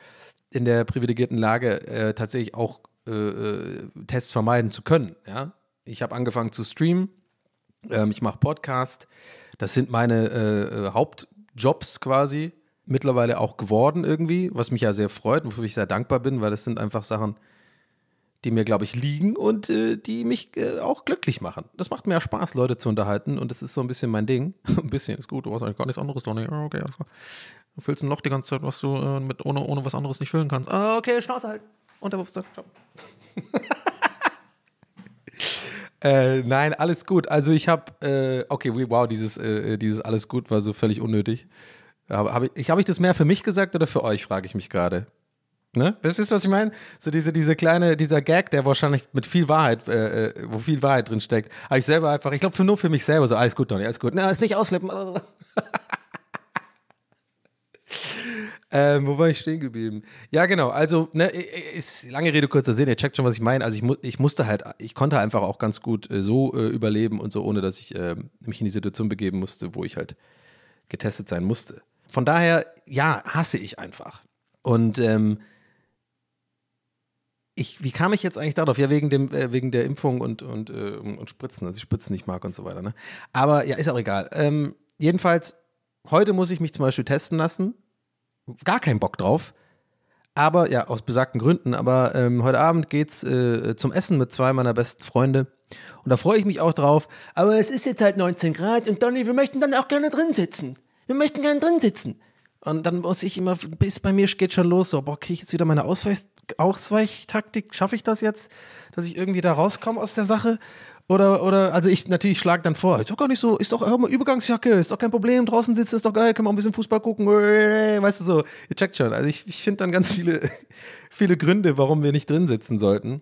in 0.53 0.65
der 0.65 0.83
privilegierten 0.83 1.37
Lage, 1.37 1.87
äh, 1.87 2.13
tatsächlich 2.13 2.55
auch 2.55 2.81
äh, 3.07 3.11
äh, 3.11 3.89
Tests 4.07 4.31
vermeiden 4.31 4.71
zu 4.71 4.81
können. 4.81 5.15
Ja? 5.27 5.53
Ich 5.85 6.01
habe 6.01 6.15
angefangen 6.15 6.51
zu 6.51 6.63
streamen. 6.63 7.09
Ähm, 7.89 8.11
ich 8.11 8.21
mache 8.21 8.37
Podcast. 8.37 9.07
Das 9.57 9.73
sind 9.73 9.89
meine 9.89 10.29
äh, 10.29 10.85
äh, 10.87 10.91
Hauptjobs 10.91 11.99
quasi. 11.99 12.53
Mittlerweile 12.85 13.39
auch 13.39 13.57
geworden 13.57 14.03
irgendwie, 14.03 14.51
was 14.53 14.71
mich 14.71 14.81
ja 14.81 14.93
sehr 14.93 15.09
freut, 15.09 15.45
wofür 15.45 15.63
ich 15.63 15.73
sehr 15.73 15.85
dankbar 15.85 16.19
bin, 16.19 16.41
weil 16.41 16.51
das 16.51 16.65
sind 16.65 16.79
einfach 16.79 17.03
Sachen, 17.03 17.37
die 18.43 18.51
mir, 18.51 18.65
glaube 18.65 18.83
ich, 18.83 18.95
liegen 18.95 19.37
und 19.37 19.69
äh, 19.69 19.95
die 19.95 20.25
mich 20.25 20.57
äh, 20.57 20.79
auch 20.79 21.05
glücklich 21.05 21.39
machen. 21.39 21.65
Das 21.77 21.89
macht 21.89 22.07
mir 22.07 22.15
ja 22.15 22.21
Spaß, 22.21 22.55
Leute 22.55 22.77
zu 22.77 22.89
unterhalten 22.89 23.39
und 23.39 23.51
das 23.51 23.61
ist 23.61 23.73
so 23.73 23.81
ein 23.81 23.87
bisschen 23.87 24.11
mein 24.11 24.25
Ding. 24.25 24.53
ein 24.67 24.89
bisschen 24.89 25.17
ist 25.17 25.29
gut, 25.29 25.45
du 25.45 25.53
hast 25.53 25.61
eigentlich 25.61 25.77
gar 25.77 25.85
nichts 25.85 25.99
anderes, 25.99 26.23
Donny. 26.23 26.43
Okay, 26.43 26.81
alles 26.81 26.95
klar. 26.95 27.07
Du 27.75 27.81
füllst 27.81 28.03
ein 28.03 28.09
Loch 28.09 28.21
die 28.21 28.29
ganze 28.29 28.49
Zeit, 28.49 28.61
was 28.61 28.79
du 28.79 28.95
äh, 28.95 29.19
mit, 29.19 29.45
ohne, 29.45 29.61
ohne 29.61 29.83
was 29.83 29.95
anderes 29.95 30.19
nicht 30.19 30.29
füllen 30.29 30.47
kannst. 30.47 30.69
Ah, 30.69 30.97
okay, 30.97 31.21
Schnauze 31.21 31.47
halt. 31.47 31.61
Unterbewusstsein. 31.99 32.43
Ciao. 32.53 32.65
Äh, 36.03 36.43
nein, 36.43 36.73
alles 36.73 37.05
gut. 37.05 37.29
Also 37.29 37.53
ich 37.53 37.69
habe, 37.69 37.85
äh, 38.05 38.43
okay, 38.49 38.73
wow, 38.89 39.07
dieses, 39.07 39.37
äh, 39.37 39.77
dieses 39.77 40.01
alles 40.01 40.27
gut 40.27 40.51
war 40.51 40.59
so 40.59 40.73
völlig 40.73 40.99
unnötig. 40.99 41.47
Aber 42.09 42.33
hab 42.33 42.43
ich, 42.57 42.69
habe 42.69 42.81
ich 42.81 42.85
das 42.85 42.99
mehr 42.99 43.13
für 43.13 43.23
mich 43.23 43.41
gesagt 43.41 43.73
oder 43.73 43.87
für 43.87 44.03
euch, 44.03 44.25
frage 44.25 44.45
ich 44.45 44.53
mich 44.53 44.69
gerade. 44.69 45.07
Ne? 45.75 45.97
Wisst 46.01 46.19
ihr, 46.19 46.29
was 46.29 46.43
ich 46.43 46.49
meine? 46.49 46.71
So 46.99 47.09
diese, 47.09 47.33
diese 47.33 47.55
kleine, 47.55 47.97
dieser 47.97 48.21
Gag, 48.21 48.51
der 48.51 48.65
wahrscheinlich 48.65 49.03
mit 49.13 49.25
viel 49.25 49.47
Wahrheit, 49.47 49.87
äh, 49.87 50.27
äh, 50.27 50.33
wo 50.47 50.59
viel 50.59 50.83
Wahrheit 50.83 51.09
drin 51.09 51.21
steckt, 51.21 51.51
habe 51.69 51.79
ich 51.79 51.85
selber 51.85 52.11
einfach, 52.11 52.31
ich 52.33 52.41
glaube, 52.41 52.55
für 52.55 52.63
nur 52.63 52.77
für 52.77 52.89
mich 52.89 53.05
selber 53.05 53.25
so, 53.27 53.35
alles 53.35 53.55
gut, 53.55 53.71
Donny, 53.71 53.85
alles 53.85 53.99
gut. 53.99 54.13
Na, 54.13 54.29
ist 54.29 54.41
nicht 54.41 54.55
ausflippen. 54.55 54.91
Ähm, 58.71 59.05
wo 59.05 59.17
war 59.17 59.29
ich 59.29 59.39
stehen 59.39 59.59
geblieben? 59.59 60.03
Ja, 60.31 60.45
genau. 60.47 60.69
Also, 60.69 61.09
ne, 61.13 61.27
ist 61.27 62.09
lange 62.09 62.33
Rede, 62.33 62.47
kurzer 62.47 62.73
Sinn. 62.73 62.87
Ihr 62.87 62.95
checkt 62.95 63.15
schon, 63.15 63.25
was 63.25 63.35
ich 63.35 63.41
meine. 63.41 63.63
Also, 63.63 63.77
ich, 63.77 63.83
mu 63.83 63.95
ich 64.01 64.17
musste 64.17 64.47
halt, 64.47 64.63
ich 64.79 64.95
konnte 64.95 65.19
einfach 65.19 65.41
auch 65.41 65.59
ganz 65.59 65.81
gut 65.81 66.09
äh, 66.09 66.23
so 66.23 66.53
äh, 66.55 66.67
überleben 66.67 67.19
und 67.19 67.31
so, 67.31 67.43
ohne 67.43 67.61
dass 67.61 67.79
ich 67.79 67.93
äh, 67.95 68.15
mich 68.39 68.61
in 68.61 68.65
die 68.65 68.71
Situation 68.71 69.09
begeben 69.09 69.39
musste, 69.39 69.75
wo 69.75 69.83
ich 69.83 69.97
halt 69.97 70.15
getestet 70.89 71.29
sein 71.29 71.43
musste. 71.43 71.81
Von 72.07 72.25
daher, 72.25 72.65
ja, 72.87 73.23
hasse 73.25 73.57
ich 73.57 73.79
einfach. 73.79 74.23
Und 74.63 74.97
ähm, 74.99 75.39
ich, 77.55 77.83
wie 77.83 77.91
kam 77.91 78.13
ich 78.13 78.23
jetzt 78.23 78.37
eigentlich 78.37 78.55
darauf? 78.55 78.77
Ja, 78.77 78.89
wegen, 78.89 79.09
dem, 79.09 79.31
äh, 79.31 79.51
wegen 79.51 79.71
der 79.71 79.85
Impfung 79.85 80.21
und, 80.21 80.41
und, 80.41 80.69
äh, 80.69 80.97
und 80.97 81.29
Spritzen, 81.29 81.67
dass 81.67 81.75
ich 81.75 81.81
Spritzen 81.81 82.13
nicht 82.13 82.27
mag 82.27 82.43
und 82.43 82.55
so 82.55 82.65
weiter. 82.65 82.81
Ne? 82.81 82.93
Aber 83.31 83.65
ja, 83.65 83.75
ist 83.75 83.89
auch 83.89 83.97
egal. 83.97 84.29
Ähm, 84.33 84.75
jedenfalls, 84.97 85.55
heute 86.09 86.33
muss 86.33 86.51
ich 86.51 86.59
mich 86.59 86.73
zum 86.73 86.83
Beispiel 86.83 87.05
testen 87.05 87.37
lassen. 87.37 87.75
Gar 88.63 88.79
keinen 88.79 88.99
Bock 88.99 89.17
drauf. 89.17 89.53
Aber 90.35 90.69
ja, 90.69 90.87
aus 90.87 91.01
besagten 91.03 91.39
Gründen. 91.39 91.73
Aber 91.73 92.15
ähm, 92.15 92.43
heute 92.43 92.59
Abend 92.59 92.89
geht's 92.89 93.23
äh, 93.23 93.75
zum 93.75 93.91
Essen 93.91 94.17
mit 94.17 94.31
zwei 94.31 94.53
meiner 94.53 94.73
besten 94.73 95.03
Freunde. 95.03 95.47
Und 96.03 96.09
da 96.09 96.17
freue 96.17 96.39
ich 96.39 96.45
mich 96.45 96.59
auch 96.59 96.73
drauf. 96.73 97.07
Aber 97.35 97.57
es 97.57 97.69
ist 97.69 97.85
jetzt 97.85 98.01
halt 98.01 98.17
19 98.17 98.53
Grad 98.53 98.87
und 98.87 99.01
Donny, 99.01 99.25
wir 99.25 99.33
möchten 99.33 99.59
dann 99.59 99.73
auch 99.73 99.87
gerne 99.87 100.09
drin 100.09 100.33
sitzen. 100.33 100.75
Wir 101.05 101.15
möchten 101.15 101.41
gerne 101.41 101.59
drin 101.59 101.79
sitzen. 101.81 102.19
Und 102.61 102.85
dann 102.85 102.99
muss 102.99 103.23
ich 103.23 103.37
immer, 103.37 103.55
bis 103.55 103.99
bei 103.99 104.13
mir 104.13 104.25
geht 104.25 104.53
schon 104.53 104.67
los, 104.67 104.91
so, 104.91 105.01
boah, 105.01 105.19
kriege 105.19 105.33
ich 105.33 105.39
jetzt 105.41 105.53
wieder 105.53 105.65
meine 105.65 105.83
Ausweich, 105.83 106.19
Ausweichtaktik? 106.57 107.75
Schaffe 107.75 107.95
ich 107.95 108.03
das 108.03 108.21
jetzt, 108.21 108.49
dass 108.93 109.05
ich 109.05 109.17
irgendwie 109.17 109.41
da 109.41 109.51
rauskomme 109.51 109.99
aus 109.99 110.13
der 110.13 110.25
Sache? 110.25 110.59
Oder, 111.09 111.43
oder, 111.43 111.73
also 111.73 111.89
ich 111.89 112.07
natürlich 112.07 112.39
schlage 112.39 112.63
dann 112.63 112.75
vor, 112.75 112.99
ist 112.99 113.11
doch 113.11 113.17
gar 113.17 113.27
nicht 113.27 113.39
so, 113.39 113.57
ist 113.57 113.73
doch 113.73 113.85
hör 113.85 113.97
mal, 113.97 114.09
Übergangsjacke, 114.09 114.69
ist 114.71 114.89
doch 114.89 114.97
kein 114.97 115.11
Problem, 115.11 115.45
draußen 115.45 115.75
sitzen 115.75 115.97
ist 115.97 116.05
doch 116.05 116.13
geil, 116.13 116.33
kann 116.33 116.45
man 116.45 116.53
ein 116.53 116.55
bisschen 116.55 116.71
Fußball 116.71 117.01
gucken, 117.01 117.27
weißt 117.27 118.21
du 118.21 118.23
so, 118.23 118.43
ihr 118.69 118.75
checkt 118.75 118.95
schon. 118.95 119.11
Also 119.11 119.27
ich, 119.27 119.45
ich 119.47 119.61
finde 119.61 119.79
dann 119.79 119.91
ganz 119.91 120.13
viele, 120.13 120.39
viele 121.11 121.35
Gründe, 121.35 121.77
warum 121.77 122.03
wir 122.03 122.13
nicht 122.13 122.29
drin 122.29 122.47
sitzen 122.47 122.79
sollten. 122.79 123.21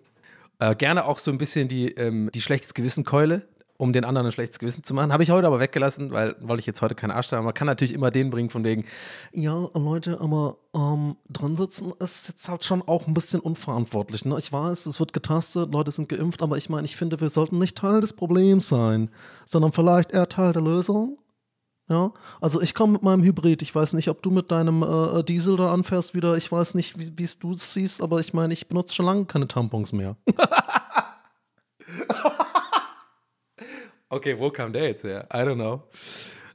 Äh, 0.60 0.76
gerne 0.76 1.06
auch 1.06 1.18
so 1.18 1.32
ein 1.32 1.38
bisschen 1.38 1.66
die, 1.66 1.88
ähm, 1.88 2.30
die 2.32 2.40
schlechtes 2.40 2.74
Gewissen-Keule, 2.74 3.42
um 3.78 3.92
den 3.92 4.04
anderen 4.04 4.26
ein 4.26 4.32
schlechtes 4.32 4.58
Gewissen 4.58 4.84
zu 4.84 4.94
machen. 4.94 5.12
Habe 5.12 5.22
ich 5.22 5.30
heute 5.30 5.46
aber 5.46 5.60
weggelassen, 5.60 6.12
weil 6.12 6.36
wollte 6.40 6.60
ich 6.60 6.66
jetzt 6.66 6.82
heute 6.82 6.94
keinen 6.94 7.10
Arsch 7.10 7.32
haben. 7.32 7.44
Man 7.44 7.54
kann 7.54 7.66
natürlich 7.66 7.94
immer 7.94 8.10
den 8.10 8.30
bringen 8.30 8.50
von 8.50 8.64
wegen, 8.64 8.84
ja, 9.32 9.68
Leute, 9.74 10.20
aber 10.20 10.58
ähm, 10.74 11.16
drin 11.28 11.56
sitzen 11.56 11.92
ist 11.98 12.28
jetzt 12.28 12.48
halt 12.48 12.64
schon 12.64 12.82
auch 12.82 13.06
ein 13.06 13.14
bisschen 13.14 13.40
unverantwortlich. 13.40 14.24
Ne? 14.24 14.36
Ich 14.38 14.52
weiß, 14.52 14.86
es 14.86 15.00
wird 15.00 15.12
getestet, 15.12 15.72
Leute 15.72 15.90
sind 15.90 16.08
geimpft, 16.08 16.42
aber 16.42 16.56
ich 16.56 16.70
meine, 16.70 16.84
ich 16.84 16.96
finde, 16.96 17.20
wir 17.20 17.28
sollten 17.28 17.58
nicht 17.58 17.76
Teil 17.76 18.00
des 18.00 18.12
Problems 18.12 18.68
sein, 18.68 19.10
sondern 19.46 19.72
vielleicht 19.72 20.12
eher 20.12 20.28
Teil 20.28 20.52
der 20.52 20.62
Lösung. 20.62 21.18
Ja, 21.88 22.12
also 22.40 22.62
ich 22.62 22.74
komme 22.74 22.92
mit 22.92 23.02
meinem 23.02 23.22
Hybrid. 23.22 23.60
Ich 23.60 23.74
weiß 23.74 23.92
nicht, 23.94 24.08
ob 24.08 24.22
du 24.22 24.30
mit 24.30 24.50
deinem 24.50 24.82
äh, 24.82 25.22
Diesel 25.24 25.56
da 25.56 25.72
anfährst 25.72 26.14
wieder. 26.14 26.36
Ich 26.36 26.50
weiß 26.50 26.74
nicht, 26.74 27.18
wie 27.18 27.22
es 27.22 27.38
du 27.38 27.54
siehst, 27.54 28.02
aber 28.02 28.20
ich 28.20 28.32
meine, 28.32 28.54
ich 28.54 28.68
benutze 28.68 28.94
schon 28.94 29.06
lange 29.06 29.24
keine 29.26 29.48
Tampons 29.48 29.92
mehr. 29.92 30.16
okay, 34.12 34.38
wo 34.38 34.50
kam 34.50 34.72
der 34.72 34.88
jetzt 34.88 35.04
her? 35.04 35.26
I 35.32 35.38
don't 35.38 35.54
know. 35.54 35.82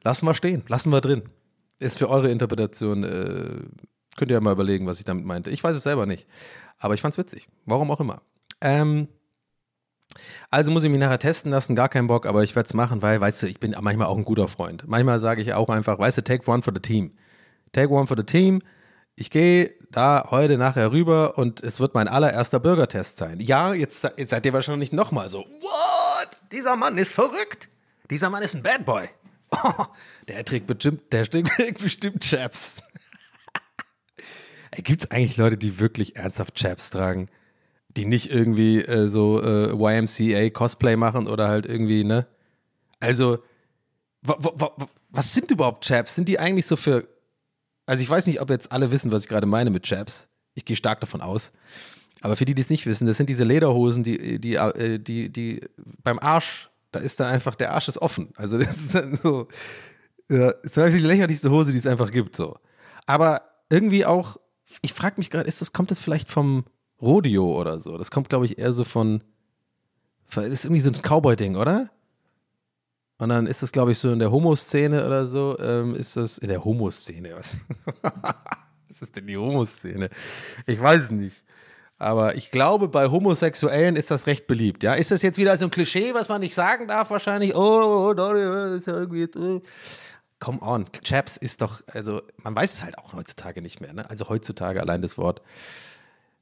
Lassen 0.03 0.25
wir 0.25 0.35
stehen, 0.35 0.63
lassen 0.67 0.91
wir 0.91 1.01
drin. 1.01 1.23
Ist 1.79 1.97
für 1.97 2.09
eure 2.09 2.29
Interpretation, 2.31 3.03
äh, 3.03 3.63
könnt 4.15 4.31
ihr 4.31 4.35
ja 4.35 4.41
mal 4.41 4.53
überlegen, 4.53 4.87
was 4.87 4.99
ich 4.99 5.05
damit 5.05 5.25
meinte. 5.25 5.49
Ich 5.49 5.63
weiß 5.63 5.75
es 5.75 5.83
selber 5.83 6.05
nicht. 6.05 6.27
Aber 6.79 6.93
ich 6.93 7.01
fand's 7.01 7.17
witzig. 7.17 7.47
Warum 7.65 7.91
auch 7.91 7.99
immer. 7.99 8.21
Ähm, 8.61 9.07
also 10.49 10.71
muss 10.71 10.83
ich 10.83 10.89
mich 10.89 10.99
nachher 10.99 11.19
testen 11.19 11.51
lassen, 11.51 11.75
gar 11.75 11.89
keinen 11.89 12.07
Bock, 12.07 12.25
aber 12.25 12.43
ich 12.43 12.55
werde 12.55 12.67
es 12.67 12.73
machen, 12.73 13.01
weil, 13.01 13.21
weißt 13.21 13.43
du, 13.43 13.47
ich 13.47 13.59
bin 13.59 13.75
manchmal 13.79 14.07
auch 14.07 14.17
ein 14.17 14.25
guter 14.25 14.47
Freund. 14.47 14.87
Manchmal 14.87 15.19
sage 15.19 15.41
ich 15.41 15.53
auch 15.53 15.69
einfach, 15.69 15.99
weißt 15.99 16.19
du, 16.19 16.23
take 16.23 16.49
one 16.49 16.63
for 16.63 16.73
the 16.73 16.81
team. 16.81 17.13
Take 17.73 17.89
one 17.89 18.07
for 18.07 18.17
the 18.17 18.23
team. 18.23 18.61
Ich 19.15 19.29
gehe 19.29 19.73
da 19.91 20.27
heute 20.29 20.57
nachher 20.57 20.91
rüber 20.91 21.37
und 21.37 21.61
es 21.63 21.79
wird 21.79 21.95
mein 21.95 22.07
allererster 22.07 22.59
Bürgertest 22.59 23.17
sein. 23.17 23.39
Ja, 23.39 23.73
jetzt, 23.73 24.03
jetzt 24.15 24.29
seid 24.29 24.45
ihr 24.45 24.53
wahrscheinlich 24.53 24.91
nochmal 24.91 25.27
so, 25.27 25.39
what? 25.39 25.96
Dieser 26.51 26.75
Mann 26.75 26.97
ist 26.97 27.13
verrückt. 27.13 27.67
Dieser 28.09 28.29
Mann 28.29 28.43
ist 28.43 28.55
ein 28.55 28.63
Bad 28.63 28.85
Boy. 28.85 29.09
Oh, 29.51 29.85
der 30.27 30.43
trägt 30.43 30.67
bestimmt, 30.67 31.11
der 31.11 31.25
trägt 31.29 31.79
bestimmt 31.81 32.23
Chaps. 32.23 32.81
Gibt 34.71 35.01
es 35.01 35.11
eigentlich 35.11 35.37
Leute, 35.37 35.57
die 35.57 35.79
wirklich 35.79 36.15
ernsthaft 36.15 36.55
Chaps 36.55 36.89
tragen? 36.89 37.29
die 37.97 38.05
nicht 38.05 38.31
irgendwie 38.31 38.81
äh, 38.81 39.07
so 39.07 39.41
äh, 39.41 39.71
YMCA 39.73 40.49
Cosplay 40.51 40.95
machen 40.95 41.27
oder 41.27 41.49
halt 41.49 41.65
irgendwie, 41.65 42.03
ne? 42.03 42.27
Also, 42.99 43.39
was 44.21 45.33
sind 45.33 45.51
überhaupt 45.51 45.85
Chaps? 45.85 46.15
Sind 46.15 46.29
die 46.29 46.39
eigentlich 46.39 46.65
so 46.65 46.75
für. 46.75 47.07
Also, 47.85 48.03
ich 48.03 48.09
weiß 48.09 48.27
nicht, 48.27 48.41
ob 48.41 48.49
jetzt 48.49 48.71
alle 48.71 48.91
wissen, 48.91 49.11
was 49.11 49.23
ich 49.23 49.29
gerade 49.29 49.47
meine 49.47 49.69
mit 49.69 49.83
Chaps. 49.83 50.29
Ich 50.53 50.65
gehe 50.65 50.75
stark 50.75 50.99
davon 50.99 51.21
aus. 51.21 51.51
Aber 52.21 52.35
für 52.35 52.45
die, 52.45 52.55
die 52.55 52.61
es 52.61 52.69
nicht 52.69 52.85
wissen, 52.85 53.05
das 53.05 53.17
sind 53.17 53.29
diese 53.29 53.43
Lederhosen, 53.43 54.03
die, 54.03 54.39
die, 54.39 54.55
äh, 54.55 54.99
die, 54.99 55.29
die 55.29 55.61
beim 56.03 56.19
Arsch, 56.19 56.69
da 56.91 56.99
ist 56.99 57.19
da 57.19 57.29
einfach, 57.29 57.55
der 57.55 57.73
Arsch 57.73 57.87
ist 57.87 57.99
offen. 57.99 58.33
Also, 58.35 58.57
das 58.59 58.75
ist 58.75 58.95
dann 58.95 59.15
so. 59.15 59.47
Ja, 60.29 60.49
ist 60.49 60.75
die 60.75 60.99
lächerlichste 60.99 61.49
Hose, 61.49 61.71
die 61.71 61.77
es 61.77 61.87
einfach 61.87 62.11
gibt, 62.11 62.35
so. 62.35 62.57
Aber 63.05 63.43
irgendwie 63.69 64.05
auch, 64.05 64.37
ich 64.81 64.93
frage 64.93 65.15
mich 65.17 65.29
gerade, 65.29 65.45
das, 65.45 65.71
kommt 65.71 65.91
das 65.91 65.99
vielleicht 65.99 66.29
vom, 66.29 66.65
Rodeo 67.01 67.59
oder 67.59 67.79
so. 67.79 67.97
Das 67.97 68.11
kommt, 68.11 68.29
glaube 68.29 68.45
ich, 68.45 68.57
eher 68.57 68.73
so 68.73 68.83
von. 68.83 69.23
Das 70.33 70.45
ist 70.45 70.65
irgendwie 70.65 70.81
so 70.81 70.89
ein 70.89 71.01
Cowboy-Ding, 71.01 71.55
oder? 71.55 71.89
Und 73.17 73.29
dann 73.29 73.47
ist 73.47 73.63
das, 73.63 73.71
glaube 73.71 73.91
ich, 73.91 73.97
so 73.97 74.11
in 74.11 74.19
der 74.19 74.31
Homo-Szene 74.31 75.05
oder 75.05 75.25
so. 75.25 75.57
Ähm, 75.59 75.95
ist 75.95 76.17
das 76.17 76.37
in 76.37 76.49
der 76.49 76.63
Homo-Szene? 76.63 77.33
Was? 77.35 77.57
was 78.89 79.01
ist 79.01 79.15
denn 79.15 79.27
die 79.27 79.37
Homo-Szene? 79.37 80.09
Ich 80.65 80.81
weiß 80.81 81.11
nicht. 81.11 81.43
Aber 81.97 82.35
ich 82.35 82.51
glaube, 82.51 82.87
bei 82.89 83.07
Homosexuellen 83.07 83.95
ist 83.95 84.11
das 84.11 84.27
recht 84.27 84.45
beliebt. 84.47 84.83
Ja, 84.83 84.93
ist 84.93 85.11
das 85.11 85.23
jetzt 85.23 85.37
wieder 85.37 85.57
so 85.57 85.65
ein 85.65 85.71
Klischee, 85.71 86.13
was 86.13 86.29
man 86.29 86.41
nicht 86.41 86.53
sagen 86.53 86.87
darf? 86.87 87.09
Wahrscheinlich. 87.09 87.55
Oh, 87.55 87.59
oh, 87.59 88.13
oh 88.15 88.31
ist 88.75 88.87
ja 88.87 88.97
irgendwie. 88.97 89.61
Come 90.39 90.61
on, 90.61 90.85
Chaps 91.03 91.37
ist 91.37 91.63
doch, 91.63 91.81
also 91.91 92.21
man 92.37 92.55
weiß 92.55 92.75
es 92.75 92.83
halt 92.83 92.99
auch 92.99 93.13
heutzutage 93.13 93.63
nicht 93.63 93.81
mehr. 93.81 93.93
Ne? 93.93 94.07
Also 94.07 94.29
heutzutage 94.29 94.79
allein 94.79 95.01
das 95.01 95.17
Wort. 95.17 95.41